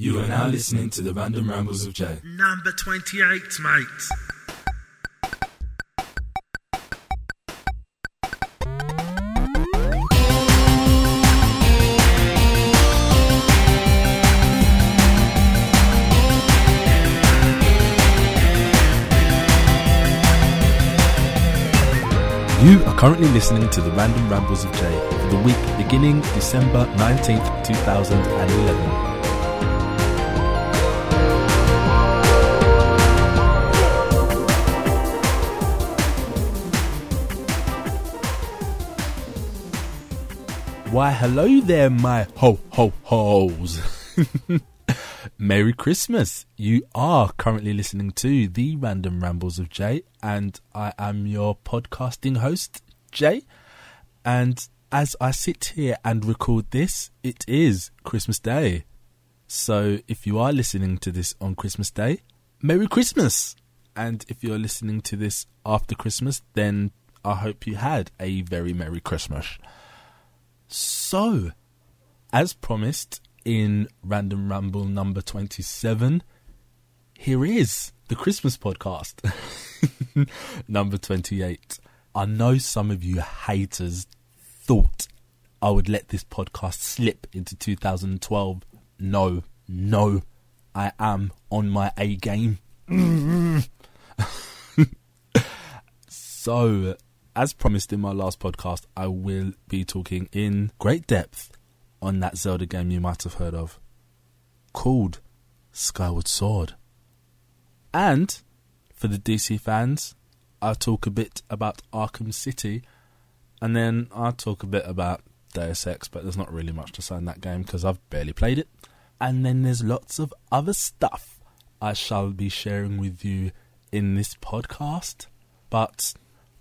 [0.00, 2.20] You are now listening to the Random Rambles of Jay.
[2.22, 3.84] Number 28, mate.
[22.62, 26.86] You are currently listening to the Random Rambles of Jay for the week beginning December
[26.94, 29.07] 19th, 2011.
[40.98, 43.80] Why, hello there, my ho ho ho's.
[45.38, 46.44] Merry Christmas.
[46.56, 52.38] You are currently listening to the Random Rambles of Jay, and I am your podcasting
[52.38, 53.42] host, Jay.
[54.24, 58.82] And as I sit here and record this, it is Christmas Day.
[59.46, 62.22] So if you are listening to this on Christmas Day,
[62.60, 63.54] Merry Christmas.
[63.94, 66.90] And if you're listening to this after Christmas, then
[67.24, 69.58] I hope you had a very Merry Christmas.
[70.68, 71.52] So,
[72.30, 76.22] as promised in Random Ramble number 27,
[77.14, 79.32] here is the Christmas podcast,
[80.68, 81.78] number 28.
[82.14, 84.06] I know some of you haters
[84.38, 85.08] thought
[85.62, 88.62] I would let this podcast slip into 2012.
[89.00, 90.22] No, no,
[90.74, 92.58] I am on my A game.
[96.08, 96.94] so,
[97.38, 101.56] as promised in my last podcast, I will be talking in great depth
[102.02, 103.78] on that Zelda game you might have heard of
[104.72, 105.20] called
[105.70, 106.74] Skyward Sword.
[107.94, 108.42] And
[108.92, 110.16] for the DC fans,
[110.60, 112.82] I'll talk a bit about Arkham City
[113.62, 115.20] and then I'll talk a bit about
[115.54, 118.32] Deus Ex, but there's not really much to say in that game because I've barely
[118.32, 118.68] played it.
[119.20, 121.38] And then there's lots of other stuff
[121.80, 123.52] I shall be sharing with you
[123.92, 125.26] in this podcast.
[125.70, 126.14] But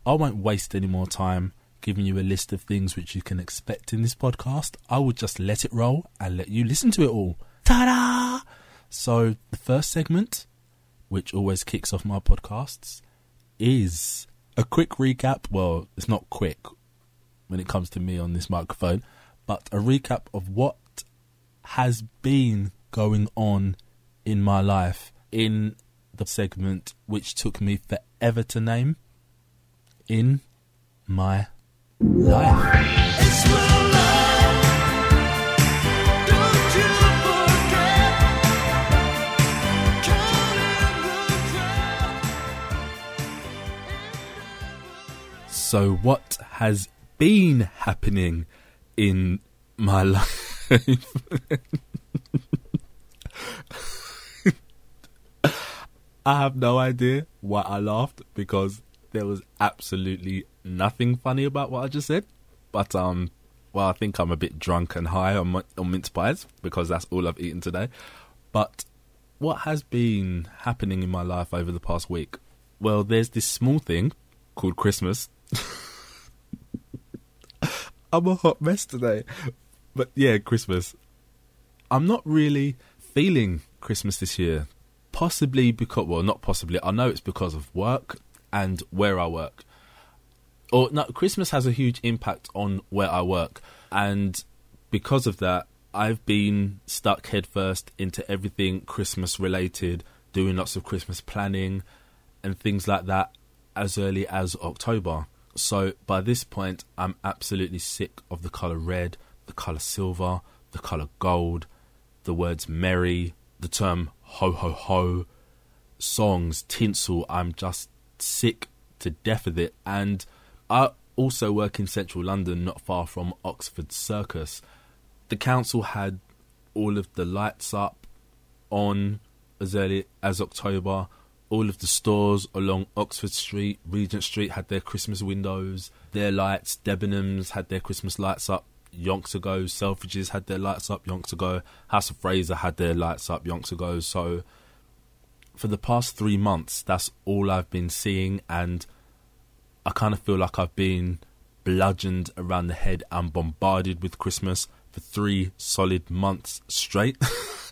[0.07, 1.51] I won't waste any more time
[1.81, 4.77] giving you a list of things which you can expect in this podcast.
[4.89, 7.37] I will just let it roll and let you listen to it all.
[7.65, 8.49] Ta da!
[8.89, 10.47] So, the first segment,
[11.09, 13.01] which always kicks off my podcasts,
[13.59, 15.51] is a quick recap.
[15.51, 16.65] Well, it's not quick
[17.49, 19.03] when it comes to me on this microphone,
[19.45, 20.77] but a recap of what
[21.65, 23.75] has been going on
[24.23, 25.75] in my life in
[26.15, 28.95] the segment which took me forever to name
[30.07, 30.39] in
[31.07, 31.47] my
[31.99, 32.83] life.
[45.49, 48.45] So, what has been happening
[48.95, 49.41] in
[49.75, 50.69] my life?
[56.25, 58.81] I have no idea why I laughed because
[59.17, 62.25] there was absolutely nothing funny about what I just said.
[62.71, 63.31] But um,
[63.73, 67.07] well, I think I'm a bit drunk and high on on mince pies because that's
[67.09, 67.89] all I've eaten today.
[68.51, 68.85] But
[69.39, 72.37] what has been happening in my life over the past week?
[72.79, 74.11] Well, there's this small thing
[74.53, 75.29] called Christmas.
[78.13, 79.23] I'm a hot mess today.
[79.95, 80.95] But yeah, Christmas.
[81.89, 84.67] I'm not really feeling Christmas this year.
[85.11, 86.79] Possibly because, well, not possibly.
[86.83, 88.17] I know it's because of work
[88.51, 89.63] and where I work.
[90.71, 94.43] Or no, Christmas has a huge impact on where I work, and
[94.91, 100.03] because of that, I've been stuck headfirst into everything Christmas related,
[100.33, 101.83] doing lots of Christmas planning
[102.43, 103.31] and things like that
[103.75, 105.27] as early as October.
[105.55, 110.41] So by this point, I'm absolutely sick of the colour red, the colour silver,
[110.71, 111.65] the colour gold,
[112.25, 115.25] the words merry, the term ho ho ho,
[115.97, 117.25] songs, tinsel.
[117.29, 117.89] I'm just
[118.21, 118.67] sick
[118.99, 119.73] to death of it.
[119.85, 120.25] And
[120.69, 124.61] I also work in central London, not far from Oxford Circus.
[125.29, 126.19] The council had
[126.73, 128.07] all of the lights up
[128.69, 129.19] on
[129.59, 131.07] as early as October.
[131.49, 136.77] All of the stores along Oxford Street, Regent Street had their Christmas windows, their lights.
[136.83, 139.63] Debenhams had their Christmas lights up yonks ago.
[139.63, 141.61] Selfridges had their lights up yonks ago.
[141.87, 143.99] House of Fraser had their lights up yonks ago.
[144.01, 144.43] So
[145.57, 148.85] for the past three months, that's all I've been seeing, and
[149.85, 151.19] I kind of feel like I've been
[151.63, 157.17] bludgeoned around the head and bombarded with Christmas for three solid months straight.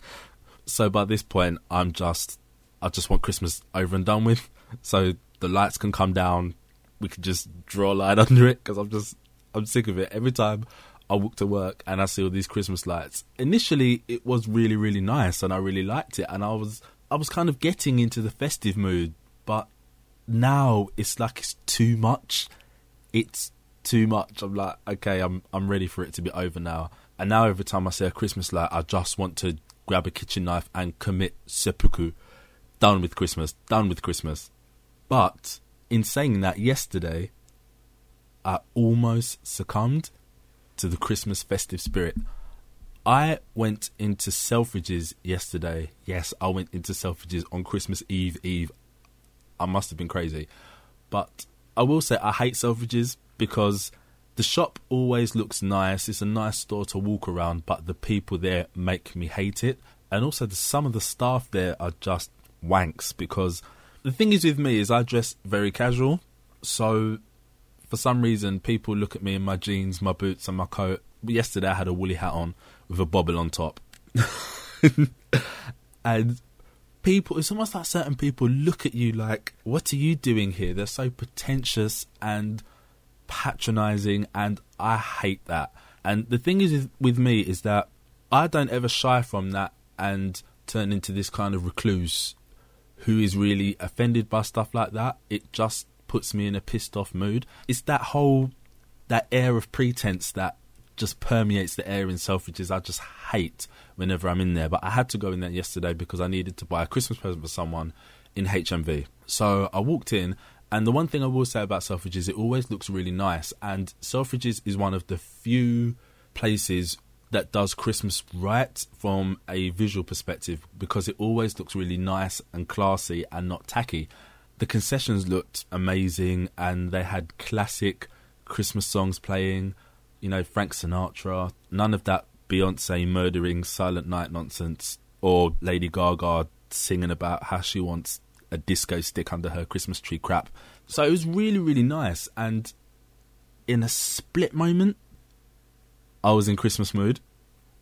[0.66, 2.38] so by this point, I'm just,
[2.82, 4.50] I just want Christmas over and done with.
[4.82, 6.54] So the lights can come down.
[7.00, 9.16] We can just draw a line under it because I'm just,
[9.54, 10.08] I'm sick of it.
[10.12, 10.66] Every time
[11.08, 13.24] I walk to work and I see all these Christmas lights.
[13.38, 17.16] Initially, it was really, really nice, and I really liked it, and I was, I
[17.16, 19.14] was kind of getting into the festive mood.
[19.44, 19.68] But
[20.26, 22.48] now it's like it's too much.
[23.12, 23.52] It's
[23.84, 24.42] too much.
[24.42, 26.90] I'm like, okay, I'm, I'm ready for it to be over now.
[27.18, 29.56] And now every time I see a Christmas light, I just want to
[29.86, 32.12] grab a kitchen knife and commit seppuku.
[32.80, 33.54] Done with Christmas.
[33.68, 34.50] Done with Christmas.
[35.08, 37.30] But in saying that, yesterday
[38.44, 40.10] I almost succumbed
[40.76, 42.16] to the Christmas festive spirit.
[43.06, 45.90] I went into Selfridges yesterday.
[46.04, 48.72] Yes, I went into Selfridges on Christmas Eve Eve.
[49.60, 50.48] I must have been crazy.
[51.08, 53.92] But I will say I hate Selfridges because
[54.34, 56.08] the shop always looks nice.
[56.08, 59.78] It's a nice store to walk around, but the people there make me hate it.
[60.10, 62.30] And also, the, some of the staff there are just
[62.64, 63.62] wanks because
[64.02, 66.20] the thing is with me is I dress very casual.
[66.62, 67.18] So
[67.88, 71.02] for some reason, people look at me in my jeans, my boots, and my coat.
[71.22, 72.54] Yesterday, I had a woolly hat on
[72.88, 73.80] with a bobble on top.
[76.04, 76.40] and
[77.02, 80.74] people, it's almost like certain people look at you like, what are you doing here?
[80.74, 82.62] They're so pretentious and
[83.26, 85.72] patronizing, and I hate that.
[86.04, 87.88] And the thing is with me is that
[88.30, 92.34] I don't ever shy from that and turn into this kind of recluse
[93.00, 95.18] who is really offended by stuff like that.
[95.30, 97.46] It just puts me in a pissed off mood.
[97.68, 98.50] It's that whole
[99.08, 100.56] that air of pretense that
[100.96, 102.70] just permeates the air in Selfridges.
[102.70, 103.00] I just
[103.30, 103.66] hate
[103.96, 104.68] whenever I'm in there.
[104.68, 107.18] But I had to go in there yesterday because I needed to buy a Christmas
[107.18, 107.92] present for someone
[108.34, 109.06] in HMV.
[109.26, 110.36] So I walked in,
[110.70, 113.52] and the one thing I will say about Selfridges, it always looks really nice.
[113.62, 115.96] And Selfridges is one of the few
[116.34, 116.98] places
[117.30, 122.68] that does Christmas right from a visual perspective because it always looks really nice and
[122.68, 124.08] classy and not tacky.
[124.58, 128.08] The concessions looked amazing and they had classic
[128.44, 129.74] Christmas songs playing,
[130.26, 136.48] you know, Frank Sinatra, none of that Beyonce murdering Silent Night nonsense or Lady Gaga
[136.68, 138.20] singing about how she wants
[138.50, 140.48] a disco stick under her Christmas tree crap.
[140.88, 142.28] So it was really, really nice.
[142.36, 142.72] And
[143.68, 144.96] in a split moment,
[146.24, 147.20] I was in Christmas mood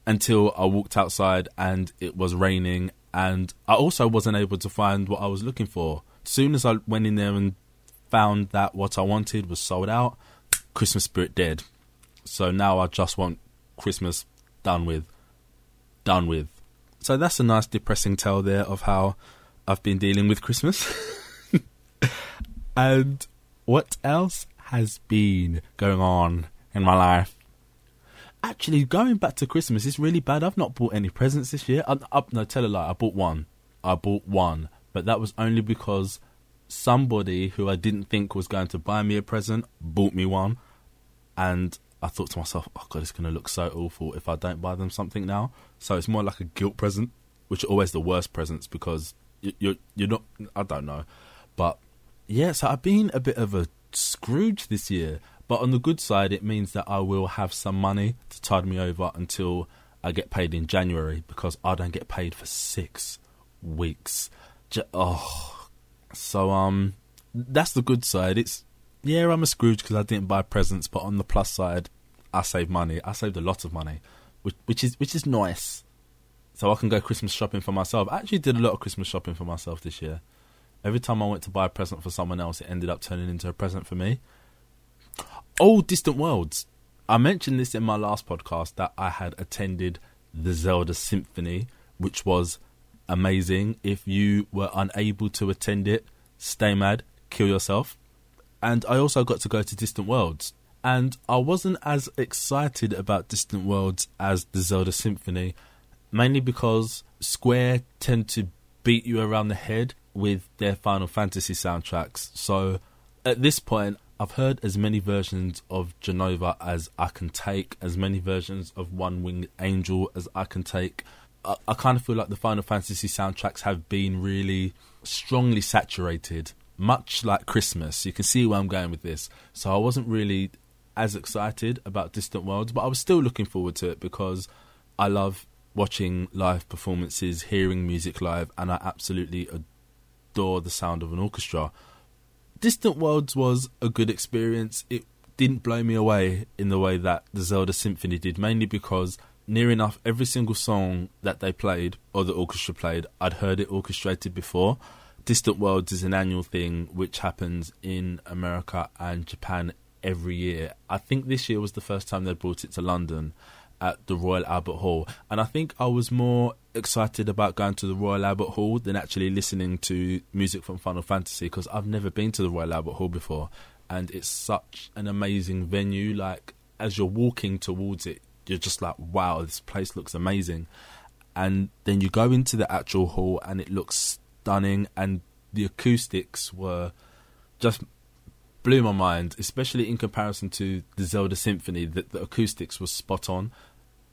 [0.06, 2.90] until I walked outside and it was raining.
[3.14, 6.02] And I also wasn't able to find what I was looking for.
[6.26, 7.54] As soon as I went in there and
[8.10, 10.18] found that what I wanted was sold out,
[10.74, 11.62] Christmas spirit dead.
[12.24, 13.38] So now I just want
[13.76, 14.26] Christmas
[14.62, 15.06] done with.
[16.04, 16.48] Done with.
[17.00, 19.16] So that's a nice depressing tale there of how
[19.68, 20.86] I've been dealing with Christmas.
[22.76, 23.26] and
[23.64, 27.36] what else has been going on in my life?
[28.42, 30.44] Actually, going back to Christmas is really bad.
[30.44, 31.82] I've not bought any presents this year.
[31.88, 32.90] I, I, no, tell a lie.
[32.90, 33.46] I bought one.
[33.82, 36.20] I bought one, but that was only because
[36.68, 40.58] somebody who I didn't think was going to buy me a present bought me one,
[41.36, 44.36] and I thought to myself, "Oh God, it's going to look so awful if I
[44.36, 47.10] don't buy them something now." So it's more like a guilt present,
[47.48, 50.22] which are always the worst presents because you're you're not.
[50.54, 51.04] I don't know,
[51.56, 51.78] but
[52.26, 52.52] yeah.
[52.52, 53.66] So I've been a bit of a
[53.96, 55.20] Scrooge this year.
[55.46, 58.66] But on the good side, it means that I will have some money to tide
[58.66, 59.68] me over until
[60.02, 63.18] I get paid in January because I don't get paid for six
[63.62, 64.30] weeks.
[64.94, 65.68] oh,
[66.12, 66.94] so um,
[67.34, 68.38] that's the good side.
[68.38, 68.64] It's
[69.04, 71.90] yeah, I'm a Scrooge because I didn't buy presents, but on the plus side,
[72.32, 73.00] I saved money.
[73.04, 74.00] I saved a lot of money,
[74.42, 75.84] which which is which is nice.
[76.54, 78.08] So I can go Christmas shopping for myself.
[78.10, 80.20] I actually did a lot of Christmas shopping for myself this year.
[80.84, 83.28] Every time I went to buy a present for someone else, it ended up turning
[83.28, 84.20] into a present for me.
[85.60, 86.66] Oh, Distant Worlds.
[87.08, 89.98] I mentioned this in my last podcast that I had attended
[90.32, 91.66] the Zelda Symphony,
[91.98, 92.58] which was
[93.08, 93.76] amazing.
[93.82, 96.06] If you were unable to attend it,
[96.38, 97.96] stay mad, kill yourself.
[98.64, 100.54] And I also got to go to Distant Worlds.
[100.82, 105.54] And I wasn't as excited about Distant Worlds as the Zelda Symphony,
[106.10, 108.48] mainly because Square tend to
[108.82, 112.30] beat you around the head with their Final Fantasy soundtracks.
[112.34, 112.80] So
[113.22, 117.98] at this point, I've heard as many versions of Jenova as I can take, as
[117.98, 121.04] many versions of One Winged Angel as I can take.
[121.44, 126.52] I, I kind of feel like the Final Fantasy soundtracks have been really strongly saturated,
[126.76, 128.04] much like Christmas.
[128.04, 129.28] You can see where I'm going with this.
[129.52, 130.50] So I wasn't really
[130.96, 134.48] as excited about Distant Worlds, but I was still looking forward to it because
[134.98, 141.12] I love watching live performances, hearing music live, and I absolutely adore the sound of
[141.12, 141.72] an orchestra.
[142.60, 144.84] Distant Worlds was a good experience.
[144.88, 145.04] It
[145.36, 149.70] didn't blow me away in the way that the Zelda Symphony did, mainly because near
[149.70, 154.32] enough every single song that they played or the orchestra played, I'd heard it orchestrated
[154.32, 154.78] before.
[155.24, 160.74] Distant Worlds is an annual thing which happens in America and Japan every year.
[160.90, 163.32] I think this year was the first time they brought it to London
[163.80, 167.86] at the Royal Albert Hall, and I think I was more excited about going to
[167.86, 172.10] the Royal Albert Hall than actually listening to music from Final Fantasy because I've never
[172.10, 173.48] been to the Royal Albert Hall before,
[173.88, 176.14] and it's such an amazing venue.
[176.14, 180.66] Like as you're walking towards it, you're just like, wow, this place looks amazing.
[181.34, 185.22] And then you go into the actual hall and it looks stunning, and
[185.54, 186.92] the acoustics were
[187.58, 187.82] just
[188.62, 191.86] blew my mind, especially in comparison to the Zelda Symphony.
[191.86, 193.52] That the acoustics was spot on.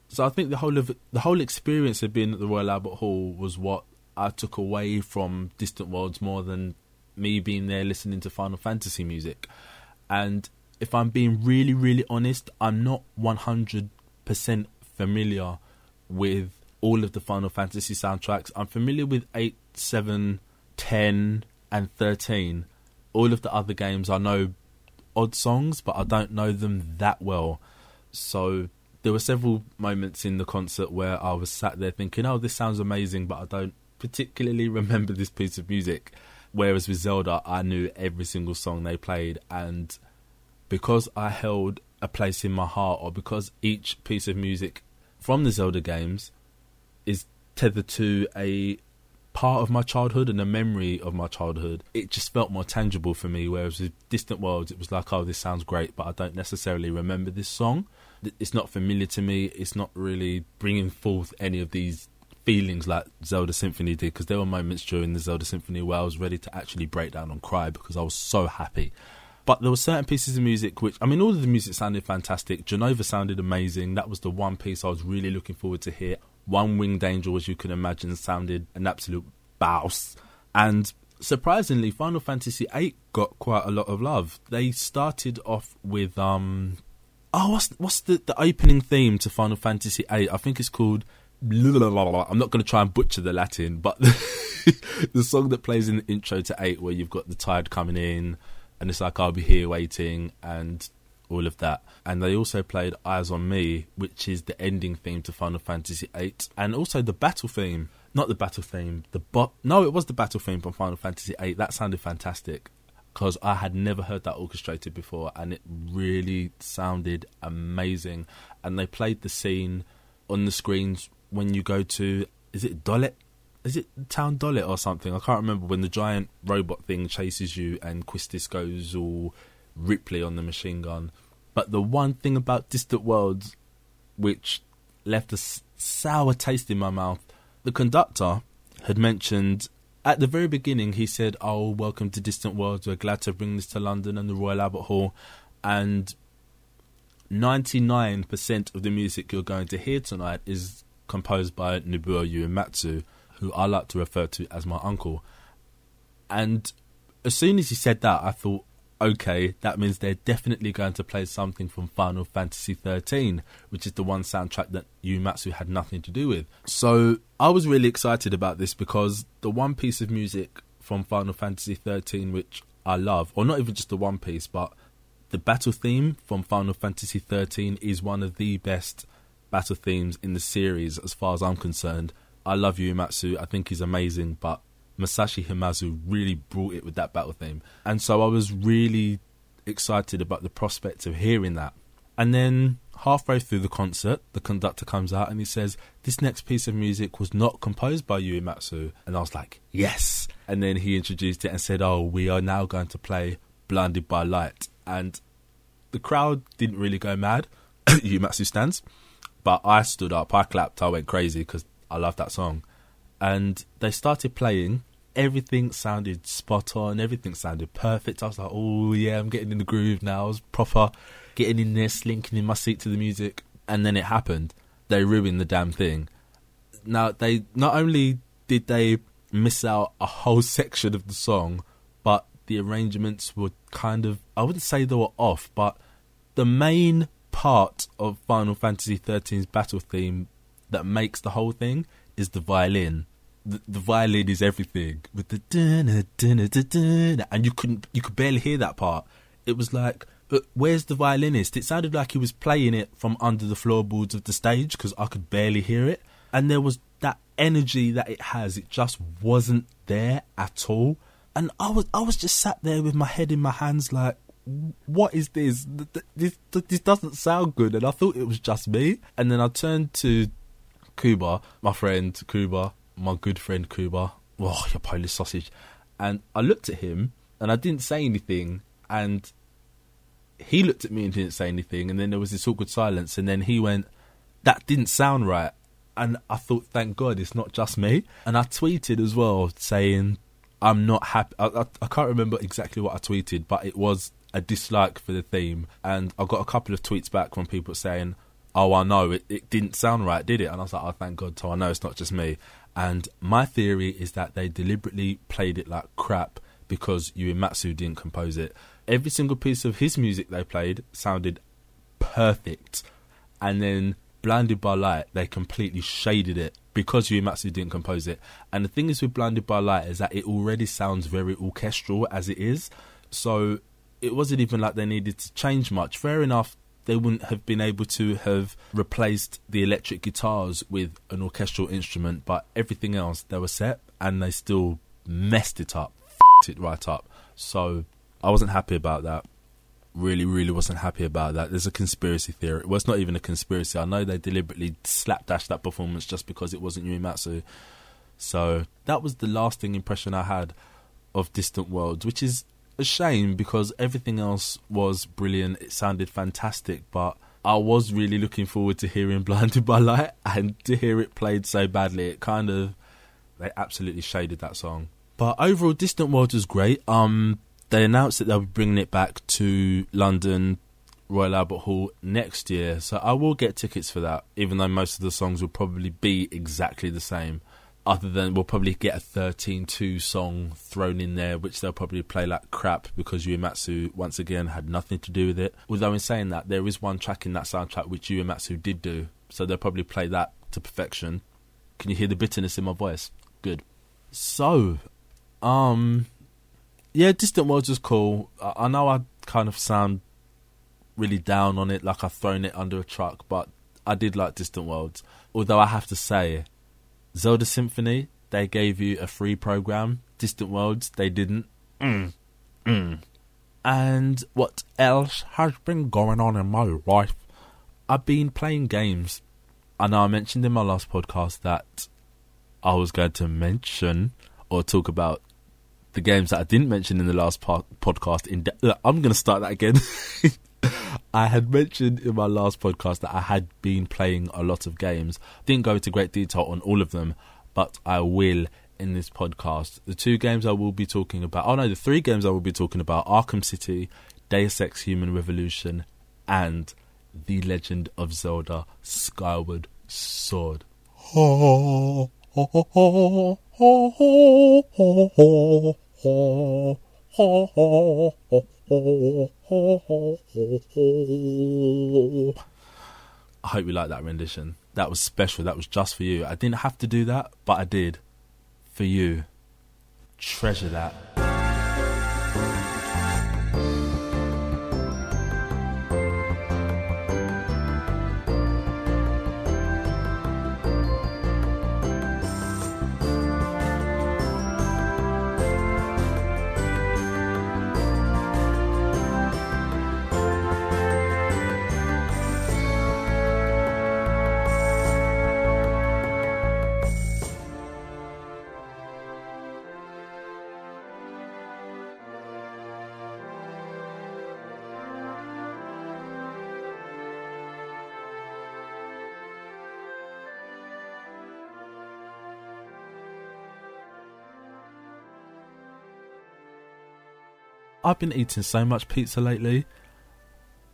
[0.08, 2.96] So I think the whole of the whole experience of being at the Royal Albert
[2.96, 3.84] Hall was what
[4.16, 6.74] I took away from Distant Worlds more than
[7.14, 9.48] me being there listening to Final Fantasy music.
[10.08, 10.48] And
[10.80, 13.90] if I'm being really, really honest, I'm not 100%
[14.96, 15.58] familiar
[16.08, 18.50] with all of the Final Fantasy soundtracks.
[18.54, 20.40] I'm familiar with 8, 7,
[20.76, 22.66] 10, and 13.
[23.14, 24.52] All of the other games, I know
[25.16, 27.60] odd songs, but I don't know them that well.
[28.10, 28.68] So
[29.02, 32.54] there were several moments in the concert where I was sat there thinking, oh, this
[32.54, 36.12] sounds amazing, but I don't particularly remember this piece of music.
[36.50, 39.96] Whereas with Zelda, I knew every single song they played, and
[40.68, 44.82] because I held a place in my heart, or because each piece of music
[45.18, 46.30] from the Zelda games
[47.06, 48.78] is tethered to a
[49.32, 53.14] part of my childhood and a memory of my childhood, it just felt more tangible
[53.14, 53.48] for me.
[53.48, 56.90] Whereas with Distant Worlds, it was like, oh, this sounds great, but I don't necessarily
[56.90, 57.86] remember this song.
[58.38, 59.46] It's not familiar to me.
[59.46, 62.08] It's not really bringing forth any of these
[62.44, 66.02] feelings like Zelda Symphony did because there were moments during the Zelda Symphony where I
[66.02, 68.92] was ready to actually break down and cry because I was so happy.
[69.44, 72.04] But there were certain pieces of music which, I mean, all of the music sounded
[72.04, 72.64] fantastic.
[72.64, 73.94] Jenova sounded amazing.
[73.94, 76.16] That was the one piece I was really looking forward to hear.
[76.46, 79.24] One Winged Angel, as you can imagine, sounded an absolute
[79.58, 80.16] bouse.
[80.54, 84.40] And surprisingly, Final Fantasy VIII got quite a lot of love.
[84.50, 86.78] They started off with um,
[87.32, 90.30] oh, what's what's the the opening theme to Final Fantasy VIII?
[90.30, 91.04] I think it's called.
[91.44, 93.98] I'm not going to try and butcher the Latin, but
[95.12, 97.96] the song that plays in the intro to eight, where you've got the tide coming
[97.96, 98.36] in,
[98.80, 100.88] and it's like I'll be here waiting and
[101.32, 101.82] all of that.
[102.04, 106.08] And they also played Eyes on Me, which is the ending theme to Final Fantasy
[106.14, 107.88] VIII, and also the battle theme.
[108.14, 109.52] Not the battle theme, the bot.
[109.64, 111.54] No, it was the battle theme from Final Fantasy VIII.
[111.54, 112.70] That sounded fantastic
[113.14, 118.26] because I had never heard that orchestrated before, and it really sounded amazing.
[118.62, 119.84] And they played the scene
[120.28, 123.14] on the screens when you go to is it Dollet
[123.64, 125.14] is it Town Dollet or something?
[125.14, 129.34] I can't remember when the giant robot thing chases you and Quistis goes all
[129.76, 131.12] Ripley on the machine gun.
[131.54, 133.56] But the one thing about Distant Worlds
[134.16, 134.62] which
[135.04, 135.38] left a
[135.76, 137.20] sour taste in my mouth,
[137.64, 138.42] the conductor
[138.84, 139.68] had mentioned
[140.04, 142.86] at the very beginning, he said, "Oh, welcome to Distant Worlds.
[142.86, 145.14] We're glad to bring this to London and the Royal Albert Hall."
[145.62, 146.12] And
[147.30, 153.04] ninety-nine percent of the music you're going to hear tonight is composed by Nobuo Uematsu,
[153.38, 155.22] who I like to refer to as my uncle.
[156.28, 156.72] And
[157.24, 158.64] as soon as he said that, I thought,
[159.02, 163.40] okay, that means they're definitely going to play something from Final Fantasy XIII,
[163.70, 166.46] which is the one soundtrack that Uematsu had nothing to do with.
[166.64, 171.32] So I was really excited about this because the one piece of music from Final
[171.32, 174.72] Fantasy XIII, which I love, or not even just the one piece, but
[175.30, 179.06] the battle theme from Final Fantasy XIII is one of the best
[179.50, 182.12] battle themes in the series as far as I'm concerned.
[182.46, 183.40] I love Uematsu.
[183.40, 184.60] I think he's amazing, but
[185.02, 187.62] Masashi Hamauzu really brought it with that battle theme.
[187.84, 189.18] And so I was really
[189.66, 191.74] excited about the prospect of hearing that.
[192.16, 196.42] And then halfway through the concert, the conductor comes out and he says, This next
[196.42, 198.92] piece of music was not composed by Uematsu.
[199.06, 200.28] And I was like, Yes.
[200.46, 204.08] And then he introduced it and said, Oh, we are now going to play Blinded
[204.08, 204.68] by Light.
[204.86, 205.20] And
[205.92, 207.46] the crowd didn't really go mad.
[207.86, 208.82] Uematsu stands.
[209.44, 212.62] But I stood up, I clapped, I went crazy because I love that song.
[213.20, 214.84] And they started playing.
[215.14, 217.00] Everything sounded spot on.
[217.00, 218.22] Everything sounded perfect.
[218.22, 220.24] I was like, oh yeah, I'm getting in the groove now.
[220.24, 220.90] I was proper
[221.34, 223.42] getting in there, slinking in my seat to the music.
[223.68, 224.54] And then it happened.
[224.88, 226.08] They ruined the damn thing.
[226.84, 228.98] Now they not only did they
[229.30, 231.64] miss out a whole section of the song,
[232.02, 235.76] but the arrangements were kind of I wouldn't say they were off, but
[236.34, 240.28] the main part of Final Fantasy XIII's battle theme
[240.70, 243.06] that makes the whole thing is the violin.
[243.44, 248.16] The, the violin is everything with the dun, dun, dun, and you couldn't you could
[248.16, 249.04] barely hear that part.
[249.46, 250.06] It was like,
[250.54, 251.56] where's the violinist?
[251.56, 254.94] It sounded like he was playing it from under the floorboards of the stage because
[254.96, 258.56] I could barely hear it, and there was that energy that it has.
[258.56, 260.96] It just wasn't there at all,
[261.34, 264.16] and I was I was just sat there with my head in my hands like,
[264.86, 265.66] what is this?
[266.16, 267.74] This this doesn't sound good.
[267.74, 268.98] And I thought it was just me.
[269.16, 270.28] And then I turned to
[270.96, 274.12] Kuba, my friend Kuba, my good friend Kuba.
[274.38, 275.50] Oh, your Polish sausage.
[275.98, 278.62] And I looked at him and I didn't say anything.
[278.90, 279.30] And
[280.38, 281.90] he looked at me and didn't say anything.
[281.90, 283.18] And then there was this awkward silence.
[283.18, 283.86] And then he went,
[284.42, 285.52] That didn't sound right.
[285.96, 288.04] And I thought, thank God it's not just me.
[288.24, 290.18] And I tweeted as well saying,
[290.60, 291.34] I'm not happy.
[291.38, 295.12] I, I, I can't remember exactly what I tweeted, but it was a dislike for
[295.12, 295.66] the theme.
[295.84, 298.14] And I got a couple of tweets back from people saying,
[298.54, 300.46] oh, I know, it, it didn't sound right, did it?
[300.46, 302.38] And I was like, oh, thank God, so I know it's not just me.
[302.74, 308.36] And my theory is that they deliberately played it like crap because Uematsu didn't compose
[308.36, 308.56] it.
[308.88, 311.40] Every single piece of his music they played sounded
[311.98, 312.82] perfect.
[313.40, 318.20] And then Blinded by Light, they completely shaded it because Uematsu didn't compose it.
[318.52, 322.08] And the thing is with Blinded by Light is that it already sounds very orchestral
[322.10, 322.70] as it is.
[323.10, 323.58] So
[324.00, 325.98] it wasn't even like they needed to change much.
[325.98, 331.22] Fair enough, they wouldn't have been able to have replaced the electric guitars with an
[331.22, 335.92] orchestral instrument, but everything else they were set and they still messed it up,
[336.48, 337.08] it right up.
[337.34, 337.84] So
[338.22, 339.24] I wasn't happy about that.
[339.94, 341.50] Really, really wasn't happy about that.
[341.50, 342.62] There's a conspiracy theory.
[342.64, 343.78] Well, it's not even a conspiracy.
[343.78, 347.42] I know they deliberately slapdashed that performance just because it wasn't Yui Uematsu.
[348.16, 350.54] So that was the lasting impression I had
[351.14, 352.44] of Distant Worlds, which is
[352.78, 355.60] a shame because everything else was brilliant.
[355.60, 360.62] It sounded fantastic, but I was really looking forward to hearing Blinded by Light and
[360.64, 362.08] to hear it played so badly.
[362.08, 362.74] It kind of
[363.38, 364.88] they absolutely shaded that song.
[365.16, 366.82] But overall, Distant Worlds was great.
[366.88, 367.38] Um,
[367.70, 370.58] they announced that they'll be bringing it back to London
[371.08, 374.24] Royal Albert Hall next year, so I will get tickets for that.
[374.36, 377.40] Even though most of the songs will probably be exactly the same
[377.84, 382.26] other than we'll probably get a 13-2 song thrown in there, which they'll probably play
[382.26, 385.54] like crap because Uematsu once again had nothing to do with it.
[385.68, 389.08] Although in saying that, there is one track in that soundtrack which Uematsu did do,
[389.28, 391.22] so they'll probably play that to perfection.
[391.78, 393.10] Can you hear the bitterness in my voice?
[393.42, 393.62] Good.
[394.12, 394.78] So,
[395.42, 396.06] um,
[396.92, 398.30] yeah, Distant Worlds was cool.
[398.40, 400.00] I, I know I kind of sound
[400.96, 403.48] really down on it, like I've thrown it under a truck, but
[403.84, 405.02] I did like Distant Worlds.
[405.34, 406.44] Although I have to say,
[407.16, 410.00] Zelda Symphony, they gave you a free program.
[410.18, 411.46] Distant Worlds, they didn't.
[411.80, 412.12] Mm.
[412.64, 412.98] Mm.
[413.64, 417.14] And what else has been going on in my life?
[417.88, 419.22] I've been playing games.
[419.78, 421.88] I know I mentioned in my last podcast that
[422.62, 424.12] I was going to mention
[424.48, 425.22] or talk about
[425.92, 428.26] the games that I didn't mention in the last po- podcast.
[428.26, 429.74] In de- I'm going to start that again.
[431.14, 434.78] I had mentioned in my last podcast that I had been playing a lot of
[434.78, 435.18] games.
[435.44, 437.14] Didn't go into great detail on all of them,
[437.52, 438.46] but I will
[438.78, 439.80] in this podcast.
[439.84, 442.40] The two games I will be talking about, oh no, the three games I will
[442.40, 443.90] be talking about Arkham City,
[444.30, 445.84] Deus Ex Human Revolution,
[446.26, 446.72] and
[447.26, 450.64] The Legend of Zelda Skyward Sword.
[463.44, 464.56] I hope you like that rendition.
[464.74, 465.44] That was special.
[465.44, 466.24] That was just for you.
[466.24, 467.98] I didn't have to do that, but I did.
[468.72, 469.24] For you.
[470.16, 471.11] Treasure that.
[518.02, 519.64] Been eating so much pizza lately.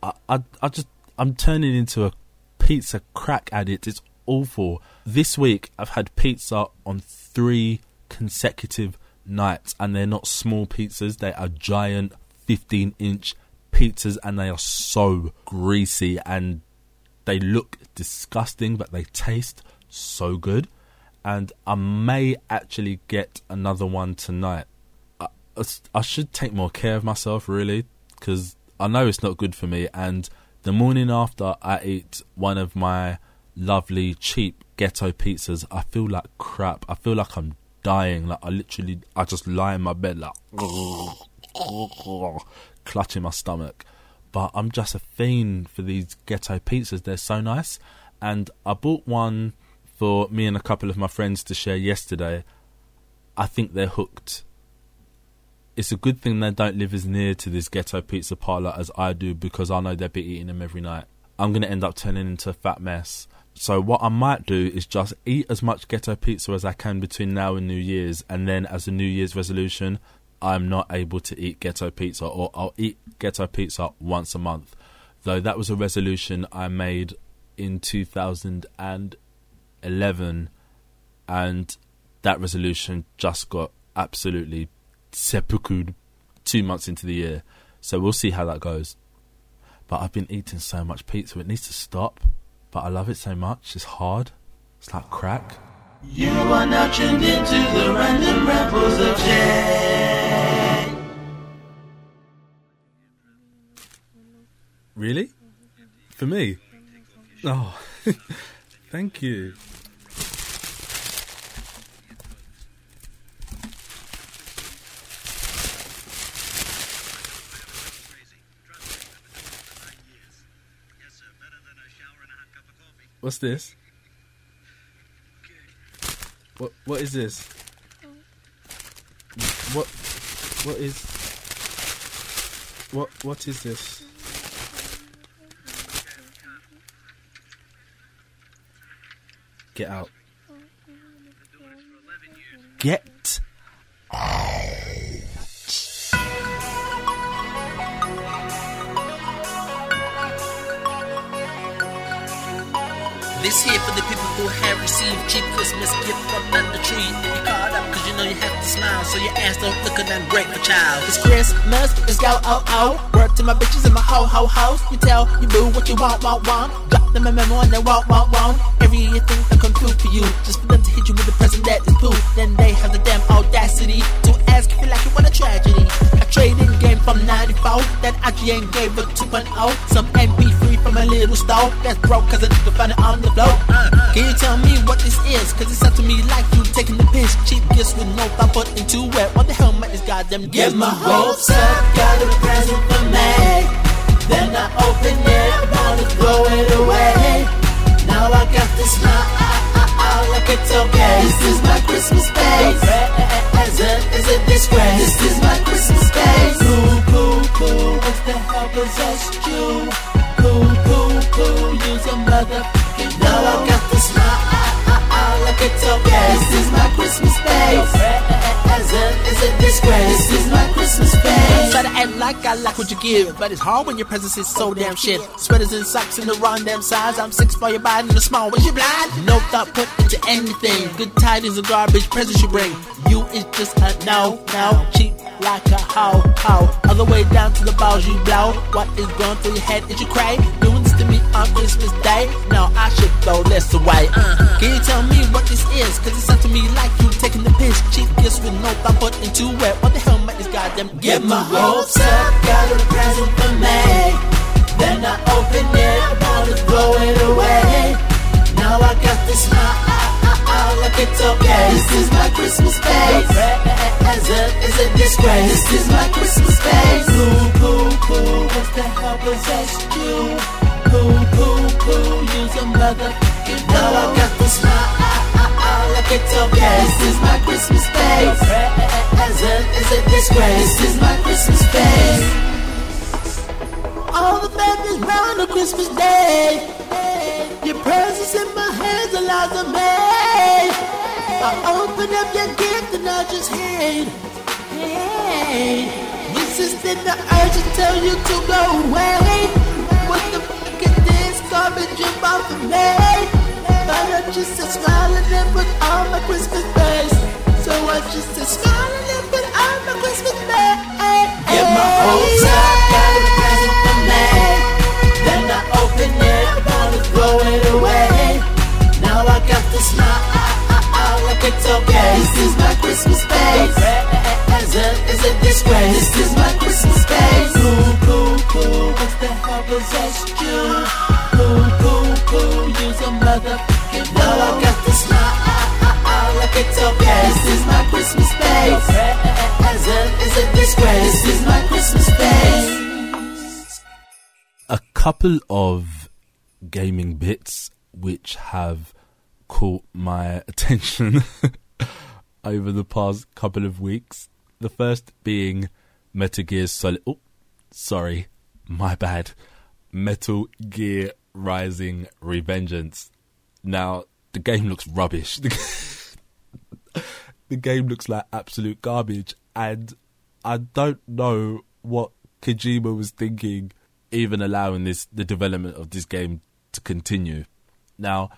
[0.01, 2.11] I, I, I just, I'm turning into a
[2.57, 3.85] pizza crack addict.
[3.85, 4.81] It's awful.
[5.05, 11.19] This week, I've had pizza on three consecutive nights, and they're not small pizzas.
[11.19, 12.13] They are giant,
[12.47, 13.35] 15 inch
[13.71, 16.61] pizzas, and they are so greasy and
[17.25, 20.67] they look disgusting, but they taste so good.
[21.23, 24.65] And I may actually get another one tonight.
[25.93, 27.85] I should take more care of myself, really,
[28.19, 29.87] because I know it's not good for me.
[29.93, 30.29] And
[30.63, 33.17] the morning after I eat one of my
[33.55, 36.85] lovely cheap ghetto pizzas, I feel like crap.
[36.87, 38.27] I feel like I'm dying.
[38.27, 40.33] Like I literally, I just lie in my bed like.
[42.85, 43.85] clutching my stomach.
[44.31, 47.03] But I'm just a fiend for these ghetto pizzas.
[47.03, 47.79] They're so nice.
[48.21, 49.53] And I bought one
[49.95, 52.43] for me and a couple of my friends to share yesterday.
[53.35, 54.43] I think they're hooked.
[55.79, 58.91] It's a good thing they don't live as near to this ghetto pizza parlor as
[58.97, 61.05] I do because I know they'll be eating them every night.
[61.39, 63.29] I'm going to end up turning into a fat mess.
[63.53, 66.99] So what I might do is just eat as much ghetto pizza as I can
[66.99, 69.99] between now and New Year's, and then as a New Year's resolution,
[70.41, 74.75] I'm not able to eat ghetto pizza, or I'll eat ghetto pizza once a month.
[75.23, 77.15] Though that was a resolution I made
[77.55, 80.49] in 2011,
[81.29, 81.77] and
[82.21, 84.67] that resolution just got absolutely
[85.11, 85.93] seppuku
[86.45, 87.43] two months into the year.
[87.81, 88.95] So we'll see how that goes.
[89.87, 92.19] But I've been eating so much pizza, it needs to stop.
[92.71, 94.31] But I love it so much, it's hard.
[94.77, 95.57] It's like crack.
[96.03, 100.95] You are now tuned into the random rambles of Jay.
[104.95, 105.31] Really?
[106.11, 106.57] For me?
[107.43, 107.77] Oh,
[108.91, 109.53] thank you.
[109.55, 109.59] Oh,
[123.21, 123.75] What's this?
[126.57, 127.47] What what is this?
[129.73, 129.87] What
[130.65, 131.03] what is
[132.91, 134.03] what what is this?
[139.75, 140.09] Get out.
[142.79, 143.05] Get
[153.49, 157.01] This here for the people who have received cheap Christmas gift from under the tree.
[157.01, 159.73] If you caught up, cause you know you have to smile, so your ass don't
[159.81, 161.01] look at that grateful child.
[161.09, 162.93] It's Christmas, it's go oh oh.
[163.17, 164.85] Word to my bitches in my ho ho house.
[164.93, 166.69] You tell you boo what you want, want, want.
[166.93, 168.61] Drop them a memo and they want, want, want.
[168.85, 171.65] Everything that come through for you, just for them to hit you with a present
[171.65, 172.13] that is poo.
[172.37, 175.89] Then they have the damn audacity to ask if you like it, what a tragedy.
[176.21, 179.49] A trading game from 94 that IGN gave a 2.0.
[179.89, 180.58] Some MP3
[180.89, 183.53] from a little store that's broke cause a nigga found it on the floor.
[184.13, 185.53] Can you tell me what this is?
[185.53, 187.37] Cause it sounds to me like you taking the piss.
[187.47, 189.29] Cheap gifts with no thought put into it.
[189.35, 193.33] What the hell man is goddamn Get my hopes up, got a present for me.
[194.29, 197.45] Then I open it, wanna throw it away.
[198.09, 201.17] Now I got this smile, ah, ah, ah, like it's okay.
[201.21, 202.81] This is my Christmas face.
[203.53, 204.97] Present is a disgrace.
[205.05, 206.57] This is my Christmas face.
[206.65, 207.93] Cool, cool, cool.
[208.01, 210.18] What the hell possessed you?
[210.41, 211.73] Cool, cool, cool.
[211.73, 216.27] Use a motherfucking Now I got to smile, like it's okay.
[216.33, 217.91] This is my Christmas face.
[218.63, 220.29] Present is a disgrace.
[220.29, 221.71] This is my Christmas face.
[221.71, 224.37] Try to act like I like what you give, but it's hard when your presence
[224.37, 225.21] is so damn shit.
[225.37, 227.19] Sweaters and socks in the wrong damn size.
[227.19, 228.49] I'm six for your body and the small.
[228.49, 229.25] Was you blind?
[229.25, 230.89] No thought put into anything.
[230.97, 232.71] Good tidings and garbage presents you bring.
[233.09, 234.87] You is just a no, no.
[234.95, 236.69] Cheap like a hoe, hoe.
[236.87, 238.53] All the way down to the balls you blow.
[238.73, 239.87] What is going through your head?
[239.87, 240.35] Did you cry?
[240.61, 242.29] Doing this to me on Christmas Day?
[242.51, 244.07] No, I should throw this away.
[244.09, 244.59] Uh-huh.
[244.59, 245.99] Can you tell me what this is?
[245.99, 247.79] Cause it sounds to me like you taking the piss.
[247.95, 249.75] Cheap gifts with no thought put into it.
[249.81, 254.39] What the hell, man, is goddamn Get my hopes up, got a present for me.
[254.79, 257.95] Then I open it, wanna throw it away.
[258.55, 259.98] Now I got this smile,
[260.59, 261.65] ah, like it's okay.
[261.73, 263.31] This is my Christmas face.
[264.03, 265.51] Present is a disgrace.
[265.51, 267.07] This is my Christmas face.
[267.15, 268.39] Cool, cool, cool.
[268.53, 270.17] What the hell possessed you?
[270.91, 272.15] Cool, cool, cool.
[272.39, 276.77] Use a motherfucking Now I got this smile, like it's okay.
[276.83, 278.41] This is my Christmas face.
[279.15, 280.71] Present is a disgrace.
[280.79, 282.27] This is my Christmas face.
[284.13, 286.75] All the families round on Christmas Day.
[287.63, 290.08] Your presents in my hands allows of me.
[291.41, 294.11] I open up your gift and I just hate.
[294.75, 295.87] Hey,
[296.35, 299.47] resisting the urge to tell you to go away.
[300.11, 302.91] What the fuck is this garbage you bought for me?
[303.87, 307.15] But I just a smiling and then put on my Christmas face.
[307.63, 310.83] So I just a smiling and then put on my Christmas face.
[311.47, 312.78] Get my hopes up,
[325.89, 327.01] This is my Christmas
[328.99, 330.59] What the hell possessed you?
[332.99, 336.29] A motherfucking Now I got smile.
[336.37, 337.21] Like it's okay.
[337.25, 338.29] This is my Christmas
[340.37, 341.23] a disgrace.
[341.23, 342.07] This is my Christmas.
[344.69, 346.09] A couple of
[346.69, 348.93] gaming bits which have
[349.47, 351.23] caught my attention
[352.43, 354.29] over the past couple of weeks.
[354.59, 355.69] The first being
[356.13, 357.01] Metal Gear Solid.
[357.05, 357.19] Oh,
[357.71, 358.27] sorry,
[358.67, 359.31] my bad.
[359.91, 363.09] Metal Gear Rising Revengeance.
[363.63, 365.37] Now, the game looks rubbish.
[367.49, 369.93] the game looks like absolute garbage, and
[370.43, 373.71] I don't know what Kojima was thinking,
[374.11, 376.41] even allowing this the development of this game
[376.71, 377.45] to continue.
[377.97, 378.29] Now,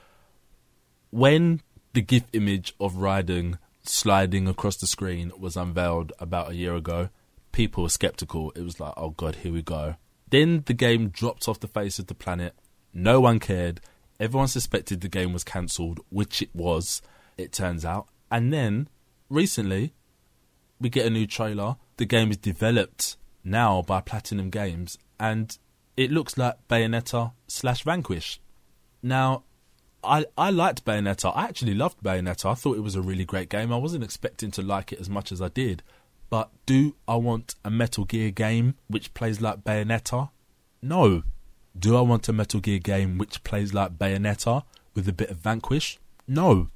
[1.10, 1.62] when
[1.94, 7.10] the GIF image of Raiden sliding across the screen was unveiled about a year ago,
[7.52, 8.52] people were skeptical.
[8.52, 9.96] It was like, oh god, here we go.
[10.30, 12.56] Then the game dropped off the face of the planet.
[12.94, 13.82] No one cared.
[14.20, 17.02] Everyone suspected the game was cancelled, which it was,
[17.38, 18.08] it turns out.
[18.30, 18.88] And then,
[19.30, 19.94] recently,
[20.80, 21.76] we get a new trailer.
[21.98, 25.58] The game is developed now by Platinum Games, and
[25.98, 28.40] it looks like Bayonetta slash Vanquish.
[29.04, 29.44] Now,
[30.04, 31.32] I I liked Bayonetta.
[31.36, 32.52] I actually loved Bayonetta.
[32.52, 33.72] I thought it was a really great game.
[33.72, 35.84] I wasn't expecting to like it as much as I did.
[36.32, 40.30] But do I want a Metal Gear game which plays like Bayonetta?
[40.82, 41.24] No.
[41.78, 44.64] Do I want a Metal Gear game which plays like Bayonetta
[44.96, 46.00] with a bit of Vanquish?
[46.30, 46.70] No.